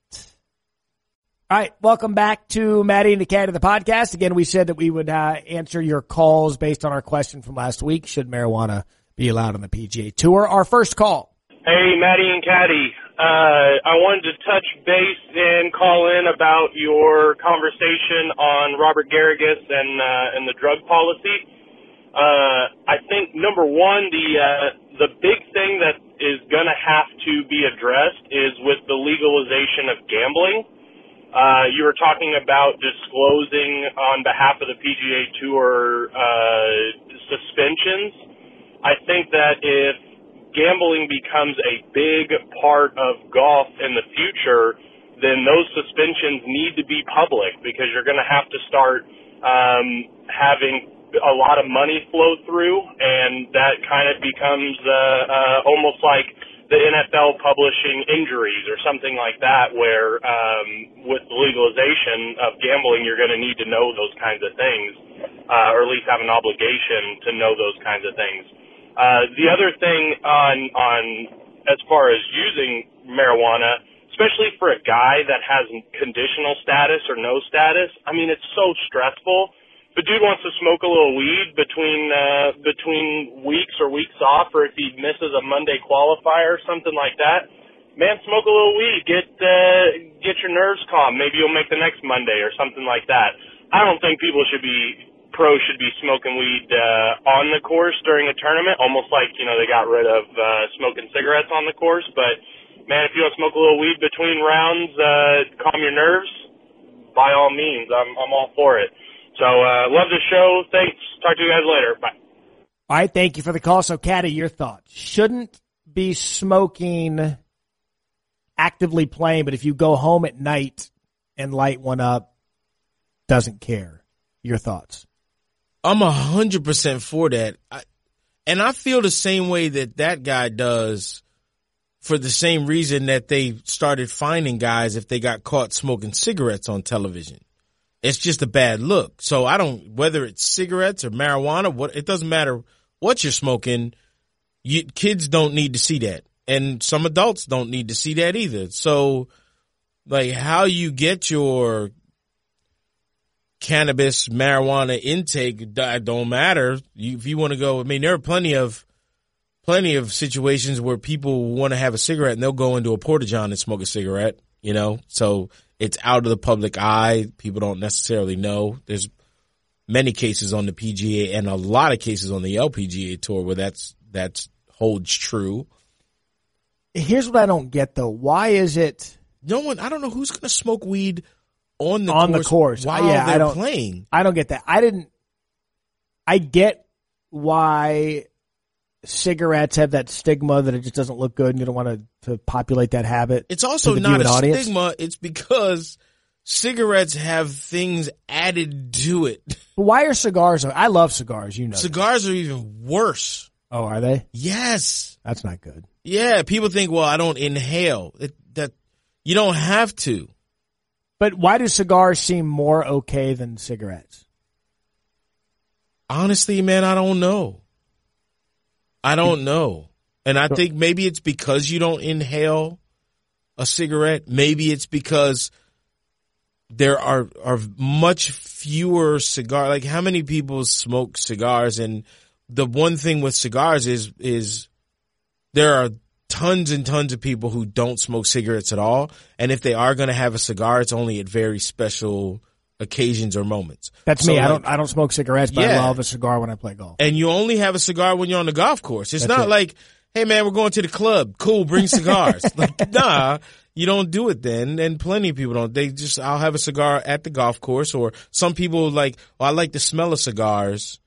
All 1.49 1.57
right, 1.57 1.73
welcome 1.81 2.13
back 2.13 2.49
to 2.49 2.85
Maddie 2.85 3.13
and 3.13 3.23
the 3.23 3.27
Caddy 3.27 3.53
the 3.53 3.61
podcast. 3.61 4.13
Again, 4.15 4.35
we 4.35 4.45
said 4.45 4.67
that 4.67 4.77
we 4.77 4.91
would 4.91 5.09
uh, 5.09 5.37
answer 5.49 5.81
your 5.81 6.03
calls 6.03 6.57
based 6.57 6.85
on 6.85 6.93
our 6.93 7.03
question 7.03 7.41
from 7.41 7.55
last 7.55 7.83
week. 7.83 8.07
Should 8.07 8.29
marijuana 8.29 8.85
be 9.17 9.29
allowed 9.29 9.55
on 9.55 9.61
the 9.63 9.69
PGA 9.69 10.15
Tour? 10.15 10.47
Our 10.47 10.65
first 10.65 10.97
call. 10.97 11.35
Hey, 11.49 11.95
Maddie 11.99 12.33
and 12.35 12.45
Caddy. 12.45 12.93
Uh, 13.17 13.81
I 13.81 13.97
wanted 13.97 14.29
to 14.29 14.37
touch 14.45 14.69
base 14.85 15.25
and 15.33 15.73
call 15.73 16.13
in 16.13 16.29
about 16.29 16.77
your 16.77 17.33
conversation 17.41 18.29
on 18.37 18.77
Robert 18.77 19.09
Garrigus 19.09 19.57
and 19.57 19.91
uh, 19.97 20.37
and 20.37 20.45
the 20.45 20.53
drug 20.61 20.85
policy. 20.85 21.49
Uh, 22.13 22.77
I 22.85 23.01
think 23.09 23.33
number 23.33 23.65
one, 23.65 24.13
the 24.13 24.29
uh, 24.37 24.69
the 25.01 25.09
big 25.25 25.41
thing 25.57 25.81
that 25.81 25.97
is 26.21 26.45
going 26.53 26.69
to 26.69 26.77
have 26.77 27.09
to 27.09 27.35
be 27.49 27.65
addressed 27.65 28.21
is 28.29 28.53
with 28.69 28.85
the 28.85 28.99
legalization 29.01 29.97
of 29.97 30.05
gambling. 30.13 30.69
Uh, 31.33 31.73
you 31.73 31.89
were 31.89 31.97
talking 31.97 32.37
about 32.37 32.77
disclosing 32.85 33.97
on 33.97 34.29
behalf 34.29 34.61
of 34.61 34.69
the 34.69 34.77
PGA 34.77 35.23
Tour 35.41 36.13
uh, 36.13 36.21
suspensions. 37.33 38.13
I 38.85 38.93
think 39.09 39.33
that 39.33 39.57
if 39.65 40.06
gambling 40.57 41.07
becomes 41.07 41.55
a 41.69 41.85
big 41.93 42.33
part 42.59 42.97
of 42.97 43.29
golf 43.29 43.69
in 43.79 43.93
the 43.93 44.07
future, 44.17 44.81
then 45.21 45.45
those 45.45 45.69
suspensions 45.77 46.45
need 46.49 46.73
to 46.81 46.85
be 46.89 47.05
public 47.13 47.61
because 47.61 47.93
you're 47.93 48.05
going 48.05 48.21
to 48.21 48.27
have 48.27 48.49
to 48.49 48.59
start 48.69 49.05
um, 49.45 49.89
having 50.33 50.97
a 51.17 51.35
lot 51.37 51.57
of 51.57 51.69
money 51.69 52.05
flow 52.11 52.37
through, 52.45 52.77
and 52.77 53.49
that 53.57 53.81
kind 53.89 54.11
of 54.11 54.21
becomes 54.21 54.77
uh, 54.85 54.93
uh, 54.93 55.59
almost 55.71 56.03
like 56.03 56.29
the 56.67 56.77
NFL 56.77 57.39
publishing 57.39 58.03
injuries 58.11 58.67
or 58.67 58.77
something 58.83 59.15
like 59.15 59.39
that, 59.39 59.71
where 59.71 60.19
um, 60.27 60.69
with 61.07 61.23
the 61.31 61.37
legalization 61.39 62.37
of 62.43 62.59
gambling, 62.59 63.07
you're 63.07 63.17
going 63.17 63.33
to 63.33 63.39
need 63.39 63.55
to 63.63 63.69
know 63.71 63.95
those 63.95 64.11
kinds 64.19 64.43
of 64.43 64.51
things, 64.59 64.91
uh, 65.47 65.73
or 65.79 65.87
at 65.87 65.89
least 65.89 66.05
have 66.11 66.21
an 66.21 66.29
obligation 66.29 67.23
to 67.23 67.31
know 67.39 67.55
those 67.55 67.79
kinds 67.87 68.03
of 68.03 68.13
things. 68.19 68.66
Uh, 68.97 69.29
the 69.37 69.47
other 69.53 69.71
thing 69.79 70.03
on 70.25 70.57
on 70.73 71.03
as 71.69 71.79
far 71.89 72.11
as 72.11 72.21
using 72.33 72.89
marijuana, 73.07 73.85
especially 74.11 74.57
for 74.59 74.73
a 74.73 74.81
guy 74.83 75.23
that 75.29 75.45
has 75.45 75.69
conditional 76.01 76.57
status 76.63 77.05
or 77.09 77.17
no 77.21 77.41
status, 77.49 77.93
I 78.07 78.13
mean, 78.13 78.31
it's 78.31 78.45
so 78.57 78.73
stressful 78.89 79.53
the 79.97 80.05
dude 80.05 80.21
wants 80.21 80.45
to 80.45 80.53
smoke 80.61 80.85
a 80.85 80.91
little 80.93 81.17
weed 81.17 81.57
between 81.57 82.13
uh, 82.13 82.53
between 82.61 83.41
weeks 83.49 83.73
or 83.81 83.89
weeks 83.89 84.15
off, 84.21 84.53
or 84.53 84.69
if 84.69 84.77
he 84.77 84.93
misses 85.01 85.33
a 85.33 85.41
Monday 85.41 85.81
qualifier 85.81 86.61
or 86.61 86.63
something 86.69 86.93
like 86.93 87.17
that, 87.17 87.49
man, 87.97 88.21
smoke 88.29 88.45
a 88.45 88.53
little 88.53 88.77
weed. 88.77 89.09
Get 89.09 89.25
uh, 89.41 90.21
get 90.21 90.37
your 90.45 90.53
nerves 90.53 90.85
calm. 90.93 91.17
Maybe 91.17 91.41
you'll 91.41 91.57
make 91.57 91.73
the 91.73 91.81
next 91.81 92.05
Monday 92.05 92.45
or 92.45 92.53
something 92.61 92.85
like 92.85 93.09
that. 93.09 93.41
I 93.73 93.89
don't 93.89 93.97
think 94.05 94.21
people 94.21 94.45
should 94.53 94.61
be 94.61 95.16
pros 95.37 95.61
should 95.69 95.79
be 95.79 95.93
smoking 96.01 96.41
weed 96.41 96.67
uh, 96.73 97.21
on 97.29 97.53
the 97.53 97.61
course 97.61 97.95
during 98.09 98.27
a 98.27 98.35
tournament, 98.35 98.81
almost 98.81 99.13
like 99.13 99.31
you 99.37 99.45
know 99.45 99.55
they 99.61 99.69
got 99.69 99.87
rid 99.87 100.09
of 100.09 100.25
uh, 100.33 100.65
smoking 100.81 101.07
cigarettes 101.13 101.53
on 101.53 101.69
the 101.69 101.77
course. 101.77 102.09
But 102.17 102.41
man, 102.89 103.05
if 103.05 103.13
you 103.13 103.23
want 103.23 103.37
to 103.37 103.39
smoke 103.39 103.55
a 103.55 103.61
little 103.61 103.79
weed 103.79 104.01
between 104.01 104.41
rounds, 104.41 104.93
uh, 104.97 105.37
calm 105.61 105.79
your 105.79 105.95
nerves. 105.95 106.33
By 107.13 107.37
all 107.37 107.53
means, 107.53 107.93
I'm 107.93 108.17
I'm 108.17 108.33
all 108.33 108.51
for 108.57 108.81
it. 108.81 108.91
So 109.39 109.45
uh, 109.45 109.93
love 109.93 110.09
the 110.09 110.21
show. 110.33 110.65
Thanks. 110.73 110.97
Talk 111.21 111.37
to 111.37 111.43
you 111.45 111.53
guys 111.53 111.65
later. 111.69 112.01
Bye. 112.01 112.17
All 112.89 112.97
right, 112.97 113.13
thank 113.13 113.37
you 113.37 113.43
for 113.43 113.53
the 113.53 113.61
call. 113.61 113.83
So, 113.83 113.99
Caddy, 113.99 114.31
your 114.31 114.49
thoughts? 114.49 114.93
Shouldn't 114.93 115.61
be 115.93 116.15
smoking 116.15 117.37
actively 118.57 119.07
playing, 119.07 119.45
but 119.45 119.55
if 119.55 119.65
you 119.65 119.75
go 119.75 119.97
home 119.97 120.25
at 120.25 120.41
night 120.41 120.91
and 121.37 121.53
light 121.53 121.81
one 121.81 122.01
up, 122.01 122.35
doesn't 123.29 123.61
care. 123.61 124.05
Your 124.43 124.59
thoughts? 124.59 125.06
I'm 125.87 126.03
a 126.03 126.11
hundred 126.11 126.65
percent 126.65 127.03
for 127.03 127.31
that, 127.31 127.57
I, 127.71 127.83
and 128.47 128.61
I 128.61 128.73
feel 128.73 129.03
the 129.03 129.11
same 129.11 129.49
way 129.49 129.69
that 129.69 129.97
that 129.99 130.23
guy 130.23 130.49
does. 130.49 131.23
For 132.01 132.19
the 132.19 132.31
same 132.31 132.67
reason 132.67 133.07
that 133.07 133.27
they 133.27 133.57
started 133.65 134.09
finding 134.09 134.59
guys 134.59 134.95
if 134.95 135.09
they 135.09 135.19
got 135.19 135.43
caught 135.43 135.73
smoking 135.73 136.13
cigarettes 136.13 136.69
on 136.69 136.83
television 136.83 137.39
it's 138.07 138.19
just 138.19 138.43
a 138.43 138.47
bad 138.47 138.81
look. 138.81 139.21
So 139.21 139.45
I 139.45 139.57
don't 139.57 139.95
whether 139.95 140.25
it's 140.25 140.49
cigarettes 140.49 141.05
or 141.05 141.11
marijuana, 141.11 141.73
what 141.75 141.97
it 141.97 142.07
doesn't 142.07 142.29
matter 142.29 142.63
what 143.01 143.25
you're 143.25 143.33
smoking. 143.33 143.95
You, 144.63 144.85
kids 144.85 145.29
don't 145.29 145.55
need 145.55 145.75
to 145.75 145.79
see 145.79 146.01
that, 146.01 146.25
and 146.49 146.83
some 146.83 147.07
adults 147.07 147.47
don't 147.47 147.71
need 147.71 147.89
to 147.89 147.95
see 147.95 148.15
that 148.15 148.35
either. 148.35 148.71
So, 148.71 149.29
like 150.07 150.33
how 150.33 150.65
you 150.65 150.91
get 150.91 151.31
your 151.31 151.91
cannabis 153.67 154.29
marijuana 154.29 154.97
intake 155.03 155.75
don't 155.75 156.29
matter. 156.29 156.79
You, 156.95 157.17
if 157.17 157.27
you 157.27 157.37
want 157.37 157.53
to 157.53 157.59
go, 157.59 157.81
I 157.81 157.83
mean, 157.83 158.01
there 158.01 158.15
are 158.15 158.19
plenty 158.19 158.55
of 158.55 158.87
plenty 159.65 159.97
of 159.97 160.13
situations 160.13 160.81
where 160.81 160.97
people 160.97 161.53
want 161.53 161.73
to 161.73 161.77
have 161.77 161.93
a 161.93 161.99
cigarette 161.99 162.35
and 162.35 162.43
they'll 162.43 162.53
go 162.53 162.77
into 162.77 162.93
a 162.93 162.99
porta 162.99 163.27
john 163.27 163.51
and 163.51 163.59
smoke 163.59 163.83
a 163.83 163.87
cigarette. 163.87 164.39
You 164.63 164.73
know, 164.73 165.01
so 165.09 165.51
it's 165.81 165.99
out 166.05 166.25
of 166.25 166.31
the 166.31 166.37
public 166.37 166.79
eye. 166.79 167.27
People 167.39 167.59
don't 167.59 167.81
necessarily 167.81 168.37
know. 168.37 168.79
There's 168.87 169.09
many 169.89 170.13
cases 170.13 170.55
on 170.55 170.67
the 170.67 170.73
PGA 170.73 171.35
and 171.35 171.49
a 171.49 171.57
lot 171.57 171.93
of 171.93 171.99
cases 171.99 172.31
on 172.31 172.43
the 172.43 172.57
LPGA 172.57 173.21
tour 173.21 173.43
where 173.43 173.57
that's 173.57 173.97
that's 174.13 174.49
holds 174.71 175.13
true. 175.13 175.67
Here's 176.95 177.29
what 177.29 177.43
I 177.43 177.47
don't 177.47 177.71
get 177.71 177.97
though. 177.97 178.11
Why 178.11 178.49
is 178.49 178.77
it 178.77 179.19
no 179.43 179.59
one 179.59 179.81
I 179.81 179.89
don't 179.89 180.03
know 180.03 180.11
who's 180.11 180.31
gonna 180.31 180.49
smoke 180.49 180.85
weed 180.85 181.25
on 181.79 182.07
the 182.07 182.13
on 182.13 182.33
course 182.33 182.45
the 182.45 182.49
course 182.49 182.87
while 182.87 183.05
yeah, 183.05 183.27
they're 183.27 183.35
I 183.35 183.39
don't, 183.39 183.55
playing. 183.55 184.07
I 184.13 184.23
don't 184.23 184.35
get 184.35 184.49
that. 184.49 184.63
I 184.67 184.81
didn't 184.81 185.09
I 186.27 186.39
get 186.39 186.87
why 187.31 188.27
cigarettes 189.05 189.77
have 189.77 189.93
that 189.93 190.09
stigma 190.09 190.63
that 190.63 190.75
it 190.75 190.81
just 190.81 190.95
doesn't 190.95 191.19
look 191.19 191.37
good 191.37 191.51
and 191.51 191.59
you 191.59 191.67
don't 191.67 191.75
want 191.75 191.89
to, 191.89 192.31
to 192.31 192.39
populate 192.39 192.93
that 192.93 193.05
habit. 193.05 193.47
It's 193.49 193.65
also 193.65 193.95
not 193.95 194.21
a 194.21 194.29
audience. 194.29 194.63
stigma. 194.63 194.95
It's 194.99 195.17
because 195.17 195.99
cigarettes 196.45 197.15
have 197.15 197.53
things 197.53 198.11
added 198.29 198.93
to 198.95 199.27
it. 199.27 199.43
But 199.77 199.83
why 199.83 200.05
are 200.05 200.15
cigars? 200.15 200.65
I 200.65 200.89
love 200.89 201.13
cigars, 201.13 201.57
you 201.57 201.69
know. 201.69 201.77
Cigars 201.77 202.25
that. 202.25 202.33
are 202.33 202.35
even 202.35 202.83
worse. 202.85 203.51
Oh, 203.71 203.85
are 203.85 204.01
they? 204.01 204.27
Yes. 204.33 205.19
That's 205.25 205.45
not 205.45 205.61
good. 205.61 205.85
Yeah, 206.03 206.43
people 206.45 206.69
think, 206.69 206.91
well, 206.91 207.05
I 207.05 207.17
don't 207.17 207.37
inhale. 207.37 208.15
It, 208.19 208.35
that 208.55 208.73
you 209.25 209.35
don't 209.35 209.55
have 209.55 209.95
to. 209.97 210.29
But 211.19 211.35
why 211.35 211.59
do 211.59 211.69
cigars 211.69 212.19
seem 212.19 212.47
more 212.47 212.87
okay 212.87 213.35
than 213.35 213.57
cigarettes? 213.57 214.25
Honestly, 216.09 216.61
man, 216.63 216.85
I 216.85 216.95
don't 216.95 217.21
know. 217.21 217.63
I 219.03 219.15
don't 219.17 219.45
know. 219.45 219.89
And 220.25 220.39
I 220.39 220.49
think 220.49 220.75
maybe 220.75 221.07
it's 221.07 221.21
because 221.21 221.71
you 221.71 221.79
don't 221.79 222.03
inhale 222.03 222.81
a 223.57 223.65
cigarette. 223.65 224.29
Maybe 224.29 224.73
it's 224.73 224.87
because 224.87 225.51
there 226.69 226.99
are 226.99 227.29
are 227.43 227.61
much 227.79 228.33
fewer 228.33 229.21
cigar. 229.21 229.69
Like 229.69 229.85
how 229.85 230.01
many 230.01 230.23
people 230.23 230.65
smoke 230.65 231.17
cigars? 231.17 231.79
And 231.79 232.05
the 232.49 232.67
one 232.67 232.97
thing 232.97 233.21
with 233.21 233.35
cigars 233.35 233.87
is 233.87 234.13
is 234.19 234.69
there 235.55 235.75
are 235.75 235.91
tons 236.29 236.71
and 236.71 236.85
tons 236.85 237.13
of 237.13 237.21
people 237.21 237.51
who 237.51 237.65
don't 237.65 237.99
smoke 237.99 238.27
cigarettes 238.27 238.73
at 238.73 238.79
all. 238.79 239.11
And 239.39 239.53
if 239.53 239.61
they 239.61 239.75
are 239.75 239.95
going 239.95 240.09
to 240.09 240.15
have 240.15 240.35
a 240.35 240.39
cigar, 240.39 240.81
it's 240.81 240.93
only 240.93 241.21
at 241.21 241.29
very 241.29 241.59
special 241.59 242.43
occasions 242.81 243.37
or 243.37 243.45
moments. 243.45 243.91
That's 244.05 244.25
so 244.25 244.33
me. 244.33 244.39
Like, 244.39 244.45
I 244.45 244.49
don't 244.49 244.67
I 244.67 244.77
don't 244.77 244.87
smoke 244.87 245.13
cigarettes, 245.13 245.51
but 245.51 245.63
yeah. 245.63 245.81
I 245.81 245.87
love 245.87 245.99
a 245.99 246.05
cigar 246.05 246.41
when 246.41 246.51
I 246.51 246.55
play 246.57 246.75
golf. 246.75 246.97
And 246.99 247.17
you 247.17 247.31
only 247.31 247.59
have 247.59 247.75
a 247.75 247.79
cigar 247.79 248.17
when 248.17 248.29
you're 248.29 248.41
on 248.41 248.47
the 248.47 248.53
golf 248.53 248.83
course. 248.83 249.13
It's 249.15 249.27
That's 249.27 249.39
not 249.39 249.47
it. 249.47 249.51
like, 249.51 249.75
hey 250.15 250.25
man, 250.25 250.45
we're 250.45 250.51
going 250.51 250.73
to 250.73 250.83
the 250.83 250.89
club. 250.89 251.39
Cool, 251.39 251.65
bring 251.65 251.87
cigars. 251.87 252.45
like, 252.57 252.93
nah, 252.93 253.39
you 253.75 253.87
don't 253.87 254.11
do 254.11 254.29
it 254.29 254.43
then. 254.43 254.79
And 254.79 254.99
plenty 255.01 255.31
of 255.31 255.37
people 255.37 255.55
don't. 255.55 255.73
They 255.73 255.89
just 255.89 256.19
I'll 256.19 256.39
have 256.39 256.55
a 256.55 256.59
cigar 256.59 257.03
at 257.05 257.25
the 257.25 257.31
golf 257.31 257.61
course 257.61 257.95
or 257.95 258.13
some 258.31 258.55
people 258.55 258.91
like, 258.91 259.17
oh, 259.41 259.47
I 259.47 259.51
like 259.51 259.73
the 259.73 259.81
smell 259.81 260.13
of 260.13 260.21
cigars. 260.21 261.01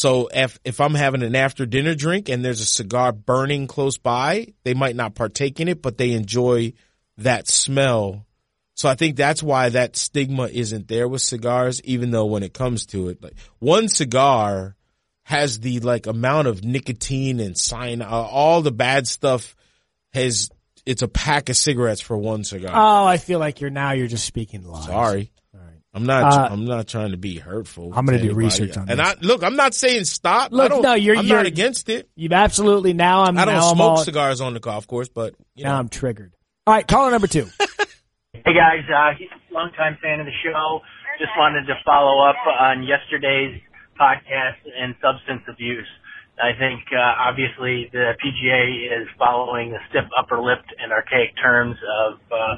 So 0.00 0.28
if 0.32 0.58
if 0.64 0.80
I'm 0.80 0.94
having 0.94 1.22
an 1.22 1.36
after 1.36 1.66
dinner 1.66 1.94
drink 1.94 2.28
and 2.28 2.44
there's 2.44 2.60
a 2.60 2.66
cigar 2.66 3.12
burning 3.12 3.66
close 3.66 3.98
by, 3.98 4.54
they 4.64 4.74
might 4.74 4.96
not 4.96 5.14
partake 5.14 5.60
in 5.60 5.68
it, 5.68 5.82
but 5.82 5.98
they 5.98 6.12
enjoy 6.12 6.72
that 7.18 7.48
smell 7.48 8.26
so 8.80 8.88
I 8.88 8.94
think 8.94 9.16
that's 9.16 9.42
why 9.42 9.68
that 9.68 9.94
stigma 9.94 10.44
isn't 10.44 10.88
there 10.88 11.06
with 11.06 11.20
cigars, 11.20 11.82
even 11.82 12.12
though 12.12 12.24
when 12.24 12.42
it 12.42 12.54
comes 12.54 12.86
to 12.86 13.10
it, 13.10 13.22
like 13.22 13.34
one 13.58 13.90
cigar 13.90 14.74
has 15.24 15.60
the 15.60 15.80
like 15.80 16.06
amount 16.06 16.48
of 16.48 16.64
nicotine 16.64 17.40
and 17.40 17.58
sign, 17.58 18.00
uh, 18.00 18.08
all 18.08 18.62
the 18.62 18.72
bad 18.72 19.06
stuff 19.06 19.54
has, 20.14 20.48
it's 20.86 21.02
a 21.02 21.08
pack 21.08 21.50
of 21.50 21.58
cigarettes 21.58 22.00
for 22.00 22.16
one 22.16 22.42
cigar. 22.42 22.72
Oh, 22.74 23.06
I 23.06 23.18
feel 23.18 23.38
like 23.38 23.60
you're 23.60 23.68
now 23.68 23.92
you're 23.92 24.06
just 24.06 24.24
speaking 24.24 24.64
lies. 24.64 24.86
Sorry. 24.86 25.30
All 25.92 26.00
right. 26.00 26.02
I'm 26.02 26.06
not. 26.06 26.32
Uh, 26.32 26.52
I'm 26.52 26.64
not 26.64 26.86
trying 26.86 27.10
to 27.10 27.16
be 27.16 27.38
hurtful. 27.38 27.92
I'm 27.94 28.06
going 28.06 28.18
to 28.18 28.28
do 28.28 28.34
research 28.34 28.76
on 28.76 28.88
and 28.88 29.00
this. 29.00 29.08
And 29.08 29.22
I 29.22 29.26
look. 29.26 29.42
I'm 29.42 29.56
not 29.56 29.74
saying 29.74 30.04
stop. 30.04 30.52
Look, 30.52 30.82
no, 30.82 30.94
you're. 30.94 31.16
I'm 31.16 31.26
you're, 31.26 31.36
not 31.36 31.46
against 31.46 31.88
it. 31.88 32.08
You've 32.14 32.32
absolutely 32.32 32.92
now. 32.92 33.22
I'm. 33.22 33.36
I 33.36 33.44
don't 33.44 33.54
now 33.54 33.72
smoke 33.72 33.90
all, 33.90 34.04
cigars 34.04 34.40
on 34.40 34.54
the 34.54 34.60
golf 34.60 34.86
course, 34.86 35.08
but 35.08 35.34
now 35.56 35.72
know. 35.72 35.78
I'm 35.78 35.88
triggered. 35.88 36.34
All 36.66 36.74
right, 36.74 36.86
caller 36.86 37.10
number 37.10 37.26
two. 37.26 37.48
Hey 38.32 38.54
guys, 38.54 38.86
uh, 38.88 39.12
he's 39.18 39.28
a 39.28 39.52
longtime 39.52 39.98
fan 40.00 40.20
of 40.20 40.24
the 40.24 40.32
show. 40.42 40.80
Just 41.18 41.32
wanted 41.36 41.66
to 41.66 41.74
follow 41.84 42.24
up 42.24 42.40
on 42.46 42.84
yesterday's 42.84 43.60
podcast 44.00 44.64
and 44.64 44.94
substance 45.02 45.42
abuse. 45.44 45.88
I 46.40 46.56
think 46.56 46.88
uh, 46.88 47.28
obviously 47.28 47.90
the 47.92 48.16
PGA 48.16 49.02
is 49.02 49.08
following 49.18 49.70
the 49.76 49.78
stiff 49.90 50.08
upper 50.16 50.40
lip 50.40 50.64
and 50.78 50.90
archaic 50.90 51.36
terms 51.36 51.76
of 52.06 52.14
uh, 52.32 52.54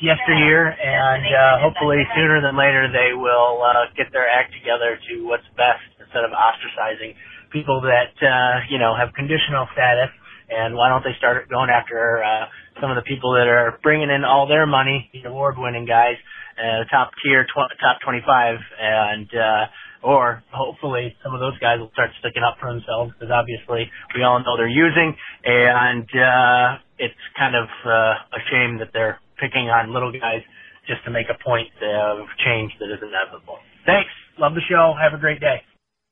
yesteryear, 0.00 0.72
and 0.72 1.24
uh, 1.28 1.60
hopefully 1.60 2.02
sooner 2.16 2.40
than 2.40 2.56
later 2.56 2.88
they 2.88 3.12
will 3.12 3.60
uh, 3.62 3.88
get 3.96 4.08
their 4.12 4.26
act 4.26 4.52
together 4.56 4.96
to 4.96 5.28
what's 5.28 5.46
best 5.56 5.84
instead 6.00 6.24
of 6.24 6.32
ostracizing 6.32 7.14
people 7.52 7.80
that 7.84 8.16
uh, 8.24 8.64
you 8.72 8.78
know 8.78 8.96
have 8.96 9.12
conditional 9.14 9.68
status. 9.72 10.10
And 10.50 10.74
why 10.74 10.88
don't 10.90 11.04
they 11.06 11.14
start 11.14 11.46
going 11.48 11.70
after 11.70 12.24
uh, 12.26 12.50
some 12.82 12.90
of 12.90 12.96
the 12.96 13.06
people 13.06 13.38
that 13.38 13.46
are 13.46 13.78
bringing 13.84 14.10
in 14.10 14.24
all 14.24 14.48
their 14.48 14.66
money, 14.66 15.06
the 15.14 15.28
award-winning 15.30 15.86
guys, 15.86 16.18
uh, 16.58 16.82
top 16.90 17.12
tier, 17.22 17.46
tw- 17.46 17.70
top 17.78 18.02
25, 18.02 18.58
and 18.80 19.30
uh, 19.30 19.64
or 20.02 20.42
hopefully 20.50 21.14
some 21.22 21.34
of 21.34 21.40
those 21.40 21.56
guys 21.60 21.78
will 21.78 21.92
start 21.92 22.10
sticking 22.18 22.42
up 22.42 22.56
for 22.58 22.72
themselves 22.72 23.12
because 23.14 23.30
obviously 23.30 23.86
we 24.16 24.24
all 24.24 24.40
know 24.40 24.56
they're 24.56 24.66
using, 24.66 25.14
and 25.44 26.08
uh, 26.18 26.82
it's 26.98 27.22
kind 27.38 27.54
of 27.54 27.68
uh, 27.86 28.36
a 28.36 28.40
shame 28.50 28.78
that 28.78 28.90
they're 28.92 29.20
picking 29.40 29.70
on 29.70 29.92
little 29.92 30.12
guys 30.12 30.42
just 30.86 31.04
to 31.04 31.10
make 31.10 31.26
a 31.30 31.42
point 31.42 31.68
of 31.82 32.26
change 32.44 32.72
that 32.78 32.86
is 32.92 33.00
inevitable. 33.02 33.58
Thanks. 33.86 34.10
Love 34.38 34.54
the 34.54 34.62
show. 34.68 34.94
Have 35.00 35.14
a 35.14 35.20
great 35.20 35.40
day. 35.40 35.62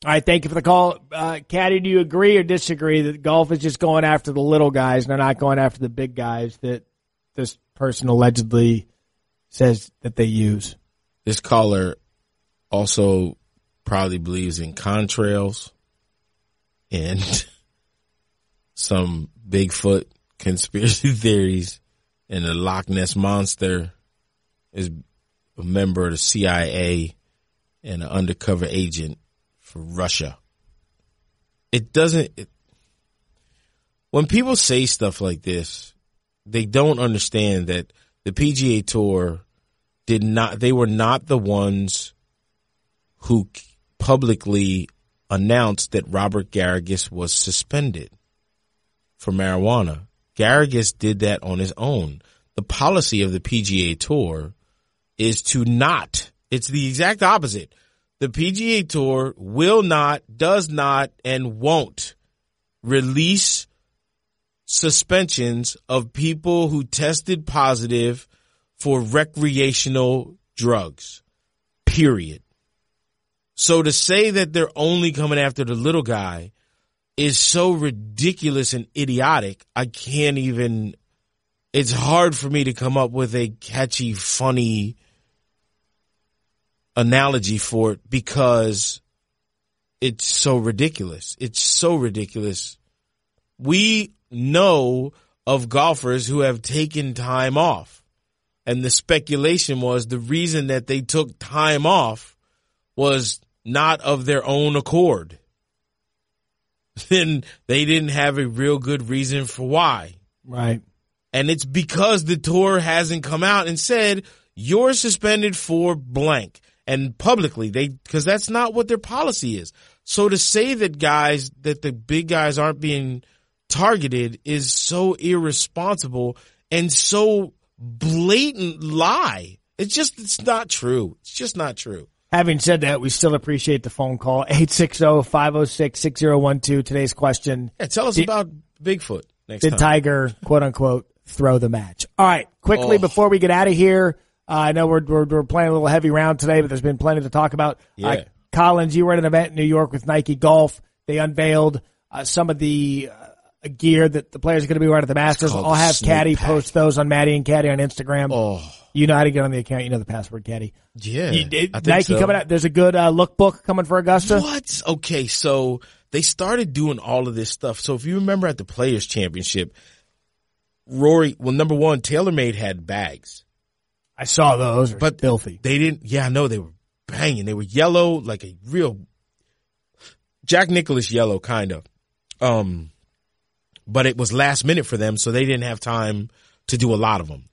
All 0.05 0.13
right, 0.13 0.25
thank 0.25 0.45
you 0.45 0.49
for 0.49 0.55
the 0.55 0.63
call. 0.63 0.99
Uh, 1.11 1.41
Caddy, 1.49 1.81
do 1.81 1.91
you 1.91 1.99
agree 1.99 2.37
or 2.37 2.45
disagree 2.45 3.03
that 3.03 3.21
golf 3.21 3.51
is 3.51 3.59
just 3.59 3.81
going 3.81 4.05
after 4.05 4.33
the 4.33 4.41
little 4.41 4.71
guys 4.71 5.05
and 5.05 5.11
they're 5.11 5.19
not 5.19 5.39
going 5.39 5.59
after 5.59 5.81
the 5.81 5.89
big 5.89 6.15
guys 6.15 6.57
that 6.59 6.85
this 7.35 7.59
person 7.75 8.09
allegedly 8.09 8.87
says 9.51 9.91
that 10.03 10.15
they 10.15 10.25
use? 10.25 10.77
This 11.25 11.41
caller 11.41 11.97
also 12.71 13.37
probably 13.85 14.19
believes 14.19 14.61
in 14.61 14.75
contrails 14.75 15.73
and 16.93 17.21
some 18.75 19.31
Bigfoot 19.49 20.05
conspiracy 20.39 21.11
theories 21.13 21.81
and 22.29 22.45
the 22.45 22.55
Loch 22.55 22.89
Ness 22.89 23.17
monster 23.17 23.93
is 24.73 24.91
a 25.57 25.63
member 25.63 26.07
of 26.07 26.13
the 26.13 26.19
CIA 26.19 27.15
and 27.83 28.03
an 28.03 28.09
undercover 28.09 28.67
agent 28.69 29.19
for 29.59 29.81
Russia. 29.81 30.39
It 31.73 31.93
doesn't, 31.93 32.31
it, 32.37 32.49
when 34.11 34.27
people 34.27 34.57
say 34.57 34.87
stuff 34.87 35.21
like 35.21 35.43
this, 35.43 35.95
they 36.47 36.65
don't 36.65 36.99
understand 36.99 37.67
that 37.67 37.93
the 38.25 38.33
PGA 38.33 38.85
Tour 38.85 39.41
did 40.07 40.23
not, 40.23 40.61
they 40.61 40.73
were 40.73 40.87
not 40.87 41.27
the 41.27 41.39
ones 41.39 42.15
who 43.23 43.49
publicly 43.99 44.89
announced 45.29 45.93
that 45.93 46.09
Robert 46.09 46.51
Garrigus 46.51 47.11
was 47.11 47.33
suspended 47.33 48.11
for 49.19 49.33
marijuana. 49.33 50.08
Garrigus 50.39 50.97
did 50.97 51.21
that 51.21 51.43
on 51.43 51.59
his 51.59 51.73
own. 51.77 52.23
The 52.55 52.63
policy 52.63 53.23
of 53.23 53.33
the 53.33 53.41
PGA 53.41 53.99
Tour 53.99 54.55
is 55.17 55.43
to 55.43 55.65
not, 55.65 56.31
it's 56.51 56.69
the 56.69 56.87
exact 56.87 57.23
opposite. 57.23 57.75
The 58.21 58.29
PGA 58.29 58.89
Tour 58.89 59.35
will 59.37 59.83
not, 59.83 60.23
does 60.35 60.69
not, 60.69 61.11
and 61.25 61.59
won't 61.59 62.15
release 62.83 63.67
suspensions 64.65 65.77
of 65.89 66.13
people 66.13 66.69
who 66.69 66.85
tested 66.85 67.47
positive 67.47 68.29
for 68.79 69.01
recreational 69.01 70.37
drugs. 70.57 71.23
Period. 71.85 72.43
So 73.55 73.83
to 73.83 73.91
say 73.91 74.31
that 74.31 74.53
they're 74.53 74.71
only 74.77 75.11
coming 75.11 75.39
after 75.39 75.65
the 75.65 75.75
little 75.75 76.03
guy 76.03 76.53
is 77.19 77.37
so 77.37 77.73
ridiculous 77.73 78.75
and 78.75 78.87
idiotic. 78.97 79.67
I 79.75 79.87
can't 79.87 80.39
even, 80.39 80.95
it's 81.73 81.91
hard 81.91 82.37
for 82.37 82.49
me 82.49 82.63
to 82.65 82.73
come 82.73 82.97
up 82.97 83.11
with 83.11 83.35
a 83.35 83.49
catchy, 83.49 84.13
funny 84.13 84.97
analogy 86.95 87.59
for 87.59 87.93
it 87.93 88.01
because 88.09 89.01
it's 90.01 90.25
so 90.25 90.59
ridiculous. 90.59 91.37
It's 91.41 91.61
so 91.61 91.97
ridiculous. 91.97 92.79
We 93.59 94.13
know 94.31 95.13
of 95.45 95.69
golfers 95.69 96.29
who 96.29 96.41
have 96.41 96.63
taken 96.63 97.15
time 97.15 97.59
off. 97.59 98.05
And 98.65 98.85
the 98.85 98.91
speculation 98.91 99.81
was 99.81 100.07
the 100.07 100.19
reason 100.21 100.69
that 100.69 100.87
they 100.87 101.01
took 101.01 101.37
time 101.41 101.85
off 101.85 102.37
was 102.95 103.41
not 103.65 104.03
of 104.03 104.25
their 104.25 104.47
own 104.47 104.77
accord. 104.77 105.38
Then 107.09 107.45
they 107.67 107.85
didn't 107.85 108.11
have 108.11 108.39
a 108.39 108.47
real 108.47 108.79
good 108.79 109.09
reason 109.09 109.47
for 109.47 109.69
why. 109.69 110.15
Right. 110.45 110.81
And 111.33 111.51
it's 111.51 111.65
because 111.65 112.25
the 112.25 112.37
tour 112.37 112.79
hasn't 112.79 113.23
come 113.23 113.43
out 113.43 113.67
and 113.67 113.79
said, 113.79 114.25
you're 114.55 114.95
suspended 114.95 115.57
for 115.57 115.95
blank 115.95 116.61
and 116.87 117.17
publicly 117.17 117.71
they, 117.71 117.91
cause 118.09 118.25
that's 118.25 118.49
not 118.49 118.75
what 118.75 118.89
their 118.89 118.99
policy 118.99 119.59
is. 119.59 119.73
So 120.05 120.29
to 120.29 120.39
say 120.39 120.75
that 120.75 120.99
guys, 120.99 121.51
that 121.61 121.83
the 121.83 121.93
big 121.93 122.29
guys 122.29 122.59
aren't 122.59 122.81
being 122.81 123.23
targeted 123.69 124.41
is 124.45 124.73
so 124.73 125.13
irresponsible 125.15 126.39
and 126.71 126.91
so 126.91 127.53
blatant 127.79 128.83
lie. 128.83 129.59
It's 129.77 129.95
just, 129.95 130.19
it's 130.19 130.41
not 130.41 130.69
true. 130.69 131.17
It's 131.21 131.33
just 131.33 131.57
not 131.57 131.77
true. 131.77 132.09
Having 132.31 132.59
said 132.59 132.81
that, 132.83 133.01
we 133.01 133.09
still 133.09 133.35
appreciate 133.35 133.83
the 133.83 133.89
phone 133.91 134.19
call. 134.19 134.45
860-506-6012. 134.51 136.85
Today's 136.85 137.15
question. 137.15 137.71
Yeah, 137.81 137.87
tell 137.87 138.09
us 138.09 138.17
Did- 138.17 138.25
about 138.25 138.51
Bigfoot 138.83 139.23
next 139.49 139.63
Did 139.63 139.71
time. 139.71 139.79
Tiger, 139.79 140.35
quote 140.45 140.63
unquote, 140.63 141.07
throw 141.27 141.59
the 141.59 141.69
match? 141.69 142.07
All 142.19 142.27
right. 142.27 142.47
Quickly 142.61 142.97
Oh. 142.97 143.01
before 143.01 143.29
we 143.29 143.39
get 143.39 143.51
out 143.51 143.69
of 143.69 143.75
here, 143.75 144.19
uh, 144.49 144.53
I 144.53 144.73
know 144.73 144.87
we're, 144.87 145.03
we're, 145.05 145.25
we're 145.25 145.43
playing 145.45 145.71
a 145.71 145.73
little 145.73 145.87
heavy 145.89 146.11
round 146.11 146.39
today, 146.39 146.61
but 146.61 146.69
there's 146.69 146.81
been 146.83 146.99
plenty 146.99 147.23
to 147.23 147.31
talk 147.31 147.55
about. 147.55 147.79
Uh, 148.03 148.07
Yeah. 148.09 148.25
Collins, 148.53 148.97
you 148.97 149.05
were 149.07 149.13
at 149.13 149.19
an 149.19 149.25
event 149.27 149.51
in 149.51 149.55
New 149.57 149.65
York 149.65 149.93
with 149.93 150.07
Nike 150.07 150.35
Golf. 150.35 150.81
They 151.07 151.19
unveiled 151.19 151.81
uh, 152.11 152.25
some 152.25 152.49
of 152.51 152.59
the 152.59 153.11
uh, 153.65 153.69
gear 153.77 154.09
that 154.09 154.33
the 154.33 154.39
players 154.39 154.65
are 154.65 154.67
going 154.67 154.77
to 154.77 154.81
be 154.81 154.89
wearing 154.89 155.03
at 155.03 155.09
the 155.09 155.15
Masters. 155.15 155.53
I'll 155.55 155.75
have 155.75 155.99
Caddy 156.01 156.37
Pack. 156.37 156.47
post 156.47 156.75
those 156.75 156.99
on 156.99 157.09
Maddie 157.09 157.35
and 157.37 157.45
Caddy 157.45 157.69
on 157.71 157.79
Instagram. 157.79 158.29
Oh, 158.33 158.63
You 158.93 159.07
know 159.07 159.17
how 159.17 159.25
to 159.25 159.31
get 159.31 159.45
on 159.45 159.51
the 159.51 159.59
account. 159.59 159.85
You 159.85 159.91
know 159.91 159.99
the 159.99 160.05
password, 160.05 160.45
Caddy. 160.45 160.73
yeah. 160.95 161.31
You- 161.33 161.49
it- 161.51 161.87
Nike 161.87 162.03
so. 162.15 162.19
coming 162.19 162.37
out. 162.37 162.49
There's 162.49 162.65
a 162.65 162.71
good 162.71 162.95
uh, 162.97 163.11
lookbook 163.11 163.63
coming 163.65 163.85
for 163.85 163.99
Augusta. 163.99 164.41
What? 164.41 164.83
Okay, 164.87 165.27
so 165.27 165.81
they 166.11 166.23
started 166.23 166.73
doing 166.73 166.99
all 166.99 167.29
of 167.29 167.35
this 167.35 167.51
stuff. 167.51 167.81
So 167.81 167.95
if 167.95 168.05
you 168.07 168.17
remember 168.17 168.47
at 168.47 168.59
the 168.59 168.65
Players 168.65 169.07
Championship, 169.07 169.75
Rory, 170.87 171.37
well, 171.39 171.53
number 171.53 171.75
one, 171.75 172.01
TaylorMade 172.01 172.55
had 172.55 172.87
bags. 172.87 173.45
I 174.17 174.25
saw 174.25 174.57
those. 174.57 174.93
But 174.93 175.01
But- 175.01 175.21
filthy. 175.21 175.59
They 175.63 175.79
didn't, 175.79 176.05
yeah, 176.05 176.27
I 176.27 176.29
know 176.29 176.49
they 176.49 176.59
were 176.59 176.73
banging. 177.07 177.45
They 177.45 177.55
were 177.55 177.63
yellow, 177.63 178.15
like 178.15 178.43
a 178.45 178.55
real 178.67 178.99
Jack 180.45 180.71
Nicklaus 180.71 181.11
yellow, 181.13 181.39
kind 181.39 181.73
of. 181.73 181.85
Um, 182.41 182.91
but 183.89 184.07
it 184.07 184.17
was 184.17 184.33
last 184.33 184.65
minute 184.65 184.87
for 184.87 184.97
them, 184.97 185.17
so 185.17 185.33
they 185.33 185.45
didn't 185.45 185.65
have 185.65 185.81
time 185.81 186.29
to 186.69 186.77
do 186.77 186.95
a 186.95 186.97
lot 186.97 187.21
of 187.21 187.29
them. 187.29 187.45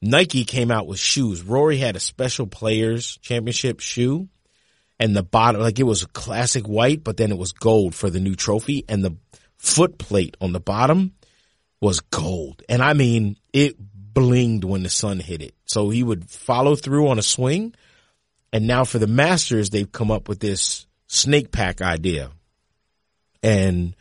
Nike 0.00 0.44
came 0.44 0.70
out 0.70 0.86
with 0.86 0.98
shoes. 0.98 1.42
Rory 1.42 1.78
had 1.78 1.96
a 1.96 2.00
special 2.00 2.46
players 2.46 3.18
championship 3.22 3.80
shoe 3.80 4.28
and 5.00 5.16
the 5.16 5.22
bottom, 5.22 5.60
like 5.60 5.78
it 5.78 5.84
was 5.84 6.02
a 6.02 6.08
classic 6.08 6.66
white, 6.66 7.02
but 7.02 7.16
then 7.16 7.32
it 7.32 7.38
was 7.38 7.52
gold 7.52 7.94
for 7.94 8.10
the 8.10 8.20
new 8.20 8.34
trophy 8.34 8.84
and 8.88 9.04
the 9.04 9.16
foot 9.56 9.98
plate 9.98 10.36
on 10.40 10.52
the 10.52 10.60
bottom 10.60 11.14
was 11.80 12.00
gold. 12.00 12.62
And 12.68 12.82
I 12.82 12.92
mean, 12.92 13.36
it 13.52 13.76
blinged 14.12 14.64
when 14.64 14.82
the 14.82 14.88
sun 14.88 15.20
hit 15.20 15.42
it. 15.42 15.54
So 15.64 15.90
he 15.90 16.02
would 16.02 16.30
follow 16.30 16.76
through 16.76 17.08
on 17.08 17.18
a 17.18 17.22
swing. 17.22 17.74
And 18.52 18.66
now 18.66 18.84
for 18.84 18.98
the 18.98 19.06
masters, 19.06 19.70
they've 19.70 19.90
come 19.90 20.10
up 20.10 20.28
with 20.28 20.40
this 20.40 20.86
snake 21.06 21.52
pack 21.52 21.80
idea. 21.80 22.30
And 23.42 23.94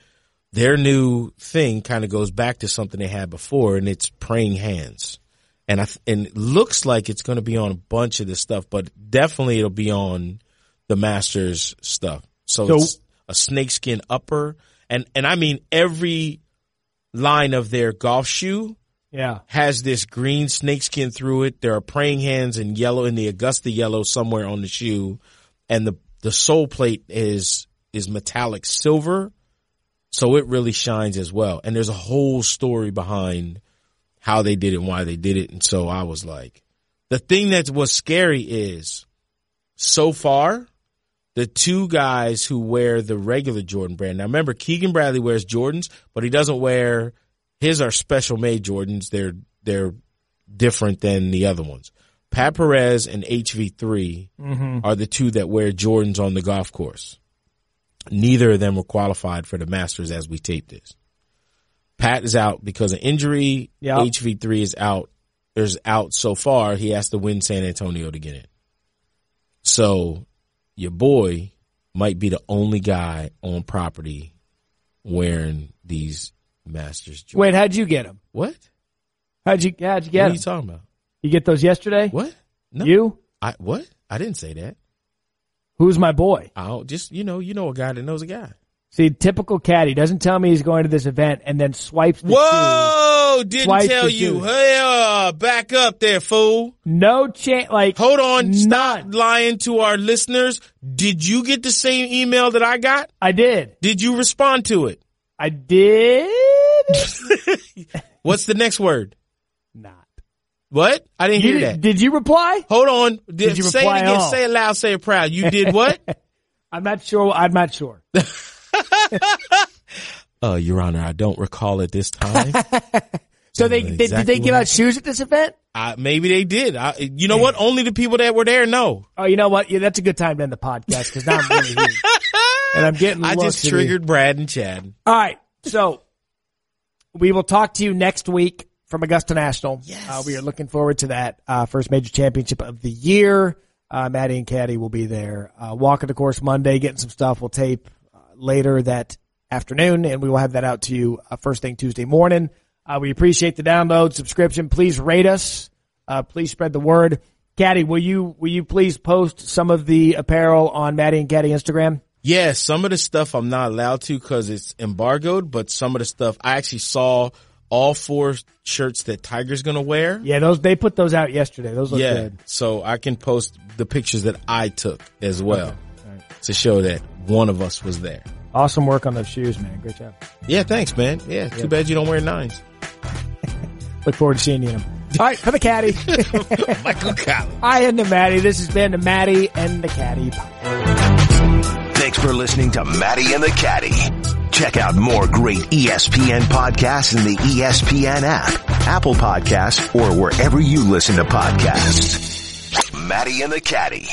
their 0.53 0.77
new 0.77 1.31
thing 1.39 1.81
kind 1.81 2.03
of 2.03 2.09
goes 2.09 2.31
back 2.31 2.59
to 2.59 2.67
something 2.67 2.99
they 2.99 3.07
had 3.07 3.29
before 3.29 3.77
and 3.77 3.87
it's 3.87 4.09
praying 4.09 4.55
hands. 4.55 5.19
And 5.67 5.81
I, 5.81 5.85
th- 5.85 5.99
and 6.07 6.27
it 6.27 6.37
looks 6.37 6.85
like 6.85 7.09
it's 7.09 7.21
going 7.21 7.35
to 7.35 7.41
be 7.41 7.57
on 7.57 7.71
a 7.71 7.75
bunch 7.75 8.21
of 8.21 8.27
this 8.27 8.39
stuff, 8.39 8.69
but 8.69 8.89
definitely 9.09 9.57
it'll 9.59 9.69
be 9.69 9.91
on 9.91 10.39
the 10.87 10.95
masters 10.95 11.75
stuff. 11.81 12.23
So, 12.45 12.67
So- 12.67 12.75
it's 12.77 12.99
a 13.27 13.35
snakeskin 13.35 14.01
upper 14.09 14.55
and, 14.89 15.05
and 15.13 15.27
I 15.27 15.35
mean 15.35 15.59
every 15.71 16.39
line 17.13 17.53
of 17.53 17.69
their 17.69 17.91
golf 17.91 18.25
shoe 18.25 18.77
Yeah. 19.11 19.39
has 19.47 19.83
this 19.83 20.05
green 20.05 20.47
snakeskin 20.47 21.11
through 21.11 21.43
it. 21.43 21.59
There 21.61 21.73
are 21.75 21.81
praying 21.81 22.21
hands 22.21 22.57
in 22.57 22.75
yellow 22.77 23.03
in 23.03 23.15
the 23.15 23.27
Augusta 23.27 23.69
yellow 23.69 24.03
somewhere 24.03 24.45
on 24.47 24.61
the 24.61 24.67
shoe. 24.69 25.19
And 25.67 25.85
the, 25.85 25.97
the 26.21 26.31
sole 26.31 26.67
plate 26.67 27.03
is, 27.09 27.67
is 27.91 28.07
metallic 28.07 28.65
silver. 28.65 29.33
So 30.09 30.35
it 30.37 30.47
really 30.47 30.71
shines 30.71 31.17
as 31.17 31.31
well. 31.33 31.61
And 31.63 31.75
there's 31.75 31.89
a 31.89 31.93
whole 31.93 32.41
story 32.43 32.91
behind 32.91 33.61
how 34.19 34.41
they 34.41 34.55
did 34.55 34.73
it 34.73 34.77
and 34.77 34.87
why 34.87 35.03
they 35.03 35.15
did 35.15 35.37
it. 35.37 35.51
And 35.51 35.63
so 35.63 35.87
I 35.87 36.03
was 36.03 36.25
like, 36.25 36.63
the 37.09 37.19
thing 37.19 37.51
that 37.51 37.69
was 37.69 37.91
scary 37.91 38.41
is 38.41 39.05
so 39.75 40.11
far, 40.11 40.67
the 41.35 41.45
two 41.45 41.87
guys 41.87 42.43
who 42.43 42.59
wear 42.59 43.01
the 43.01 43.17
regular 43.17 43.61
Jordan 43.61 43.95
brand. 43.95 44.17
Now 44.17 44.25
remember, 44.25 44.53
Keegan 44.53 44.91
Bradley 44.91 45.19
wears 45.19 45.45
Jordans, 45.45 45.89
but 46.13 46.23
he 46.23 46.29
doesn't 46.29 46.59
wear 46.59 47.13
his 47.59 47.81
are 47.81 47.91
special 47.91 48.37
made 48.37 48.63
Jordans. 48.63 49.09
They're 49.09 49.33
they're 49.63 49.93
different 50.53 51.01
than 51.01 51.31
the 51.31 51.47
other 51.47 51.63
ones. 51.63 51.91
Pat 52.31 52.55
Perez 52.55 53.07
and 53.07 53.23
HV3 53.23 54.29
mm-hmm. 54.39 54.79
are 54.83 54.95
the 54.95 55.07
two 55.07 55.31
that 55.31 55.49
wear 55.49 55.71
Jordans 55.71 56.19
on 56.19 56.33
the 56.33 56.41
golf 56.41 56.71
course. 56.71 57.19
Neither 58.11 58.51
of 58.51 58.59
them 58.59 58.75
were 58.75 58.83
qualified 58.83 59.47
for 59.47 59.57
the 59.57 59.65
Masters 59.65 60.11
as 60.11 60.27
we 60.27 60.39
tape 60.39 60.67
this. 60.67 60.95
Pat 61.97 62.23
is 62.23 62.35
out 62.35 62.63
because 62.63 62.93
of 62.93 62.99
injury. 62.99 63.71
Yep. 63.81 63.97
HV3 63.97 64.61
is 64.61 64.75
out. 64.77 65.09
There's 65.55 65.77
out 65.83 66.13
so 66.13 66.35
far. 66.35 66.75
He 66.75 66.91
has 66.91 67.09
to 67.09 67.17
win 67.17 67.41
San 67.41 67.63
Antonio 67.63 68.11
to 68.11 68.19
get 68.19 68.35
in. 68.35 68.45
So 69.63 70.25
your 70.75 70.91
boy 70.91 71.51
might 71.93 72.19
be 72.19 72.29
the 72.29 72.41
only 72.47 72.79
guy 72.79 73.31
on 73.41 73.63
property 73.63 74.35
wearing 75.03 75.73
these 75.83 76.31
Masters. 76.65 77.25
Wait, 77.33 77.53
how'd 77.53 77.73
you 77.73 77.85
get 77.85 78.05
them? 78.05 78.19
what? 78.31 78.55
How'd 79.45 79.63
you 79.63 79.73
how'd 79.79 80.05
you 80.05 80.11
get 80.11 80.23
What 80.23 80.27
get 80.27 80.31
are 80.31 80.33
you 80.33 80.39
talking 80.39 80.69
about? 80.69 80.81
You 81.21 81.29
get 81.31 81.45
those 81.45 81.63
yesterday? 81.63 82.09
What? 82.09 82.35
No. 82.71 82.85
You? 82.85 83.17
I 83.41 83.55
what? 83.57 83.87
I 84.09 84.17
didn't 84.17 84.35
say 84.35 84.53
that. 84.53 84.75
Who's 85.77 85.99
my 85.99 86.11
boy? 86.11 86.51
Don't 86.55 86.87
just 86.87 87.11
you 87.11 87.23
know 87.23 87.39
you 87.39 87.53
know 87.53 87.69
a 87.69 87.73
guy 87.73 87.93
that 87.93 88.03
knows 88.03 88.21
a 88.21 88.27
guy. 88.27 88.53
See, 88.89 89.09
typical 89.09 89.59
caddy 89.59 89.93
doesn't 89.93 90.19
tell 90.19 90.39
me 90.39 90.49
he's 90.49 90.63
going 90.63 90.83
to 90.83 90.89
this 90.89 91.05
event 91.05 91.41
and 91.45 91.59
then 91.59 91.73
swipes 91.73 92.21
the. 92.21 92.33
Whoa! 92.33 93.43
Didn't 93.43 93.65
Twice 93.65 93.87
tell 93.87 94.09
you. 94.09 94.39
Hey, 94.39 94.79
uh, 94.81 95.33
back 95.33 95.73
up 95.73 95.99
there, 95.99 96.19
fool. 96.19 96.73
No 96.85 97.27
chance. 97.27 97.69
Like, 97.69 97.97
Hold 97.97 98.19
on. 98.19 98.53
Stop 98.53 99.13
lying 99.13 99.57
to 99.59 99.79
our 99.79 99.97
listeners. 99.97 100.61
Did 100.95 101.27
you 101.27 101.43
get 101.43 101.63
the 101.63 101.71
same 101.71 102.11
email 102.11 102.51
that 102.51 102.63
I 102.63 102.77
got? 102.77 103.11
I 103.21 103.33
did. 103.33 103.75
Did 103.81 104.01
you 104.01 104.17
respond 104.17 104.65
to 104.65 104.87
it? 104.87 105.03
I 105.37 105.49
did. 105.49 106.31
What's 108.23 108.45
the 108.45 108.55
next 108.55 108.79
word? 108.79 109.16
Not. 110.71 110.77
What? 110.77 111.05
I 111.19 111.27
didn't 111.27 111.43
You 111.43 111.49
hear 111.49 111.59
did, 111.59 111.69
that. 111.69 111.81
did 111.81 112.01
you 112.01 112.11
reply? 112.11 112.61
Hold 112.69 112.87
on. 112.87 113.19
Did 113.33 113.57
you 113.57 113.63
say 113.63 113.79
it 113.79 113.83
reply 113.83 113.99
again. 113.99 114.15
all? 114.15 114.31
Say 114.31 114.45
it 114.45 114.49
loud. 114.49 114.77
Say 114.77 114.93
it 114.93 115.01
proud. 115.01 115.31
You 115.31 115.49
did 115.49 115.73
what? 115.73 115.99
I'm 116.71 116.83
not 116.83 117.01
sure. 117.01 117.31
I'm 117.31 117.53
not 117.53 117.73
sure. 117.73 118.01
uh, 120.43 120.55
Your 120.55 120.81
Honor, 120.81 121.01
I 121.01 121.13
don't 121.13 121.37
recall 121.37 121.81
at 121.81 121.91
this 121.91 122.11
time. 122.11 122.53
So 123.57 123.67
they 123.67 123.81
know 123.81 123.95
did, 123.95 124.11
did 124.11 124.27
they 124.27 124.37
give 124.37 124.53
out 124.53 124.67
shoes 124.67 124.99
at 124.99 125.03
this 125.03 125.19
event? 125.19 125.55
I, 125.73 125.95
maybe 125.97 126.29
they 126.29 126.43
did. 126.43 126.75
I, 126.75 126.93
you 126.99 127.27
know 127.27 127.37
what? 127.37 127.55
Only 127.57 127.81
the 127.81 127.91
people 127.91 128.17
that 128.17 128.35
were 128.35 128.45
there 128.45 128.67
know. 128.67 129.07
Oh, 129.17 129.25
you 129.25 129.35
know 129.35 129.49
what? 129.49 129.71
Yeah, 129.71 129.79
that's 129.79 129.97
a 129.97 130.03
good 130.03 130.15
time 130.15 130.37
to 130.37 130.43
end 130.43 130.51
the 130.51 130.57
podcast 130.57 131.11
because 131.11 131.25
now 131.25 131.39
I'm 131.39 131.49
really 131.49 131.73
here. 131.73 131.87
and 132.75 132.85
I'm 132.85 132.93
getting. 132.93 133.23
I 133.23 133.35
just 133.35 133.67
triggered 133.67 134.05
Brad 134.05 134.37
and 134.37 134.47
Chad. 134.47 134.93
All 135.07 135.15
right, 135.15 135.39
so 135.63 136.03
we 137.15 137.31
will 137.31 137.43
talk 137.43 137.73
to 137.75 137.83
you 137.83 137.95
next 137.95 138.29
week 138.29 138.69
from 138.87 139.03
Augusta 139.03 139.33
National. 139.33 139.81
Yes. 139.83 140.05
Uh, 140.09 140.23
we 140.25 140.35
are 140.35 140.41
looking 140.41 140.67
forward 140.67 140.99
to 140.99 141.07
that 141.07 141.41
uh, 141.47 141.65
first 141.65 141.91
major 141.91 142.09
championship 142.09 142.61
of 142.61 142.81
the 142.81 142.89
year. 142.89 143.57
Uh, 143.89 144.09
Maddie 144.09 144.37
and 144.37 144.47
Caddy 144.47 144.77
will 144.77 144.89
be 144.89 145.05
there. 145.05 145.51
Uh, 145.57 145.75
walking 145.75 146.07
the 146.07 146.13
course 146.13 146.41
Monday, 146.41 146.79
getting 146.79 146.97
some 146.97 147.09
stuff. 147.09 147.41
We'll 147.41 147.49
tape 147.49 147.89
uh, 148.13 148.19
later 148.35 148.81
that 148.81 149.17
afternoon, 149.51 150.05
and 150.05 150.21
we 150.21 150.29
will 150.29 150.37
have 150.37 150.53
that 150.53 150.63
out 150.63 150.83
to 150.83 150.95
you 150.95 151.19
uh, 151.29 151.37
first 151.37 151.61
thing 151.61 151.75
Tuesday 151.75 152.05
morning. 152.05 152.49
Uh, 152.85 152.99
we 153.01 153.11
appreciate 153.11 153.55
the 153.55 153.63
download, 153.63 154.13
subscription. 154.13 154.69
Please 154.69 154.99
rate 154.99 155.25
us. 155.25 155.69
Uh, 156.07 156.23
please 156.23 156.51
spread 156.51 156.73
the 156.73 156.79
word. 156.79 157.21
Caddy, 157.57 157.83
will 157.83 157.97
you 157.97 158.35
will 158.37 158.51
you 158.51 158.63
please 158.63 158.97
post 158.97 159.41
some 159.41 159.71
of 159.71 159.85
the 159.85 160.13
apparel 160.13 160.69
on 160.69 160.95
Maddie 160.95 161.19
and 161.19 161.27
Caddy 161.27 161.49
Instagram? 161.49 162.01
Yeah, 162.21 162.51
some 162.53 162.85
of 162.85 162.91
the 162.91 162.97
stuff 162.97 163.35
I'm 163.35 163.49
not 163.49 163.71
allowed 163.71 164.01
to 164.01 164.19
because 164.19 164.49
it's 164.49 164.75
embargoed, 164.79 165.49
but 165.49 165.69
some 165.69 165.95
of 165.95 165.99
the 165.99 166.05
stuff 166.05 166.37
I 166.41 166.57
actually 166.57 166.79
saw 166.79 167.31
all 167.69 167.93
four 167.93 168.35
shirts 168.63 169.03
that 169.03 169.23
Tiger's 169.23 169.61
gonna 169.63 169.81
wear. 169.81 170.19
Yeah, 170.23 170.39
those 170.39 170.59
they 170.61 170.75
put 170.75 170.95
those 170.95 171.13
out 171.13 171.31
yesterday. 171.33 171.73
Those 171.73 171.91
look 171.91 172.01
Yeah, 172.01 172.13
good. 172.13 172.37
so 172.45 172.83
I 172.83 172.97
can 172.97 173.15
post 173.15 173.57
the 173.77 173.85
pictures 173.85 174.23
that 174.23 174.37
I 174.47 174.69
took 174.69 175.01
as 175.21 175.41
well 175.43 175.75
to 176.43 176.53
show 176.53 176.81
that 176.83 177.01
one 177.27 177.49
of 177.49 177.61
us 177.61 177.83
was 177.83 177.99
there. 178.01 178.23
Awesome 178.53 178.85
work 178.87 179.05
on 179.05 179.13
those 179.13 179.27
shoes, 179.27 179.59
man. 179.59 179.79
Great 179.81 179.97
job. 179.97 180.13
Yeah, 180.47 180.63
thanks, 180.63 180.95
man. 180.97 181.21
Yeah, 181.27 181.49
too 181.49 181.67
bad 181.67 181.89
you 181.89 181.95
don't 181.95 182.07
wear 182.07 182.21
nines. 182.21 182.59
Look 184.05 184.15
forward 184.15 184.37
to 184.37 184.43
seeing 184.43 184.63
you 184.63 184.69
in 184.69 184.77
them. 184.77 184.91
All 185.19 185.25
right, 185.25 185.37
for 185.37 185.51
the 185.51 185.59
caddy. 185.59 185.93
Michael 186.83 187.13
Collins. 187.13 187.55
I 187.63 187.81
am 187.81 187.95
the 187.97 188.05
Maddie. 188.05 188.39
This 188.39 188.59
has 188.59 188.69
been 188.73 188.91
the 188.91 188.97
Maddie 188.97 189.49
and 189.55 189.83
the 189.83 189.87
Caddy. 189.89 190.31
Thanks 191.93 192.17
for 192.19 192.33
listening 192.33 192.71
to 192.71 192.83
Maddie 192.85 193.33
and 193.33 193.43
the 193.43 193.49
Caddy. 193.49 194.36
Check 194.57 194.75
out 194.75 194.95
more 194.95 195.27
great 195.27 195.69
ESPN 195.69 196.41
podcasts 196.41 197.15
in 197.15 197.23
the 197.23 197.35
ESPN 197.37 198.23
app, 198.23 198.67
Apple 198.87 199.13
Podcasts, 199.13 199.93
or 199.93 200.19
wherever 200.19 200.59
you 200.59 200.83
listen 200.83 201.17
to 201.17 201.25
podcasts. 201.25 202.91
Maddie 203.07 203.43
and 203.43 203.53
the 203.53 203.61
Caddy. 203.61 204.09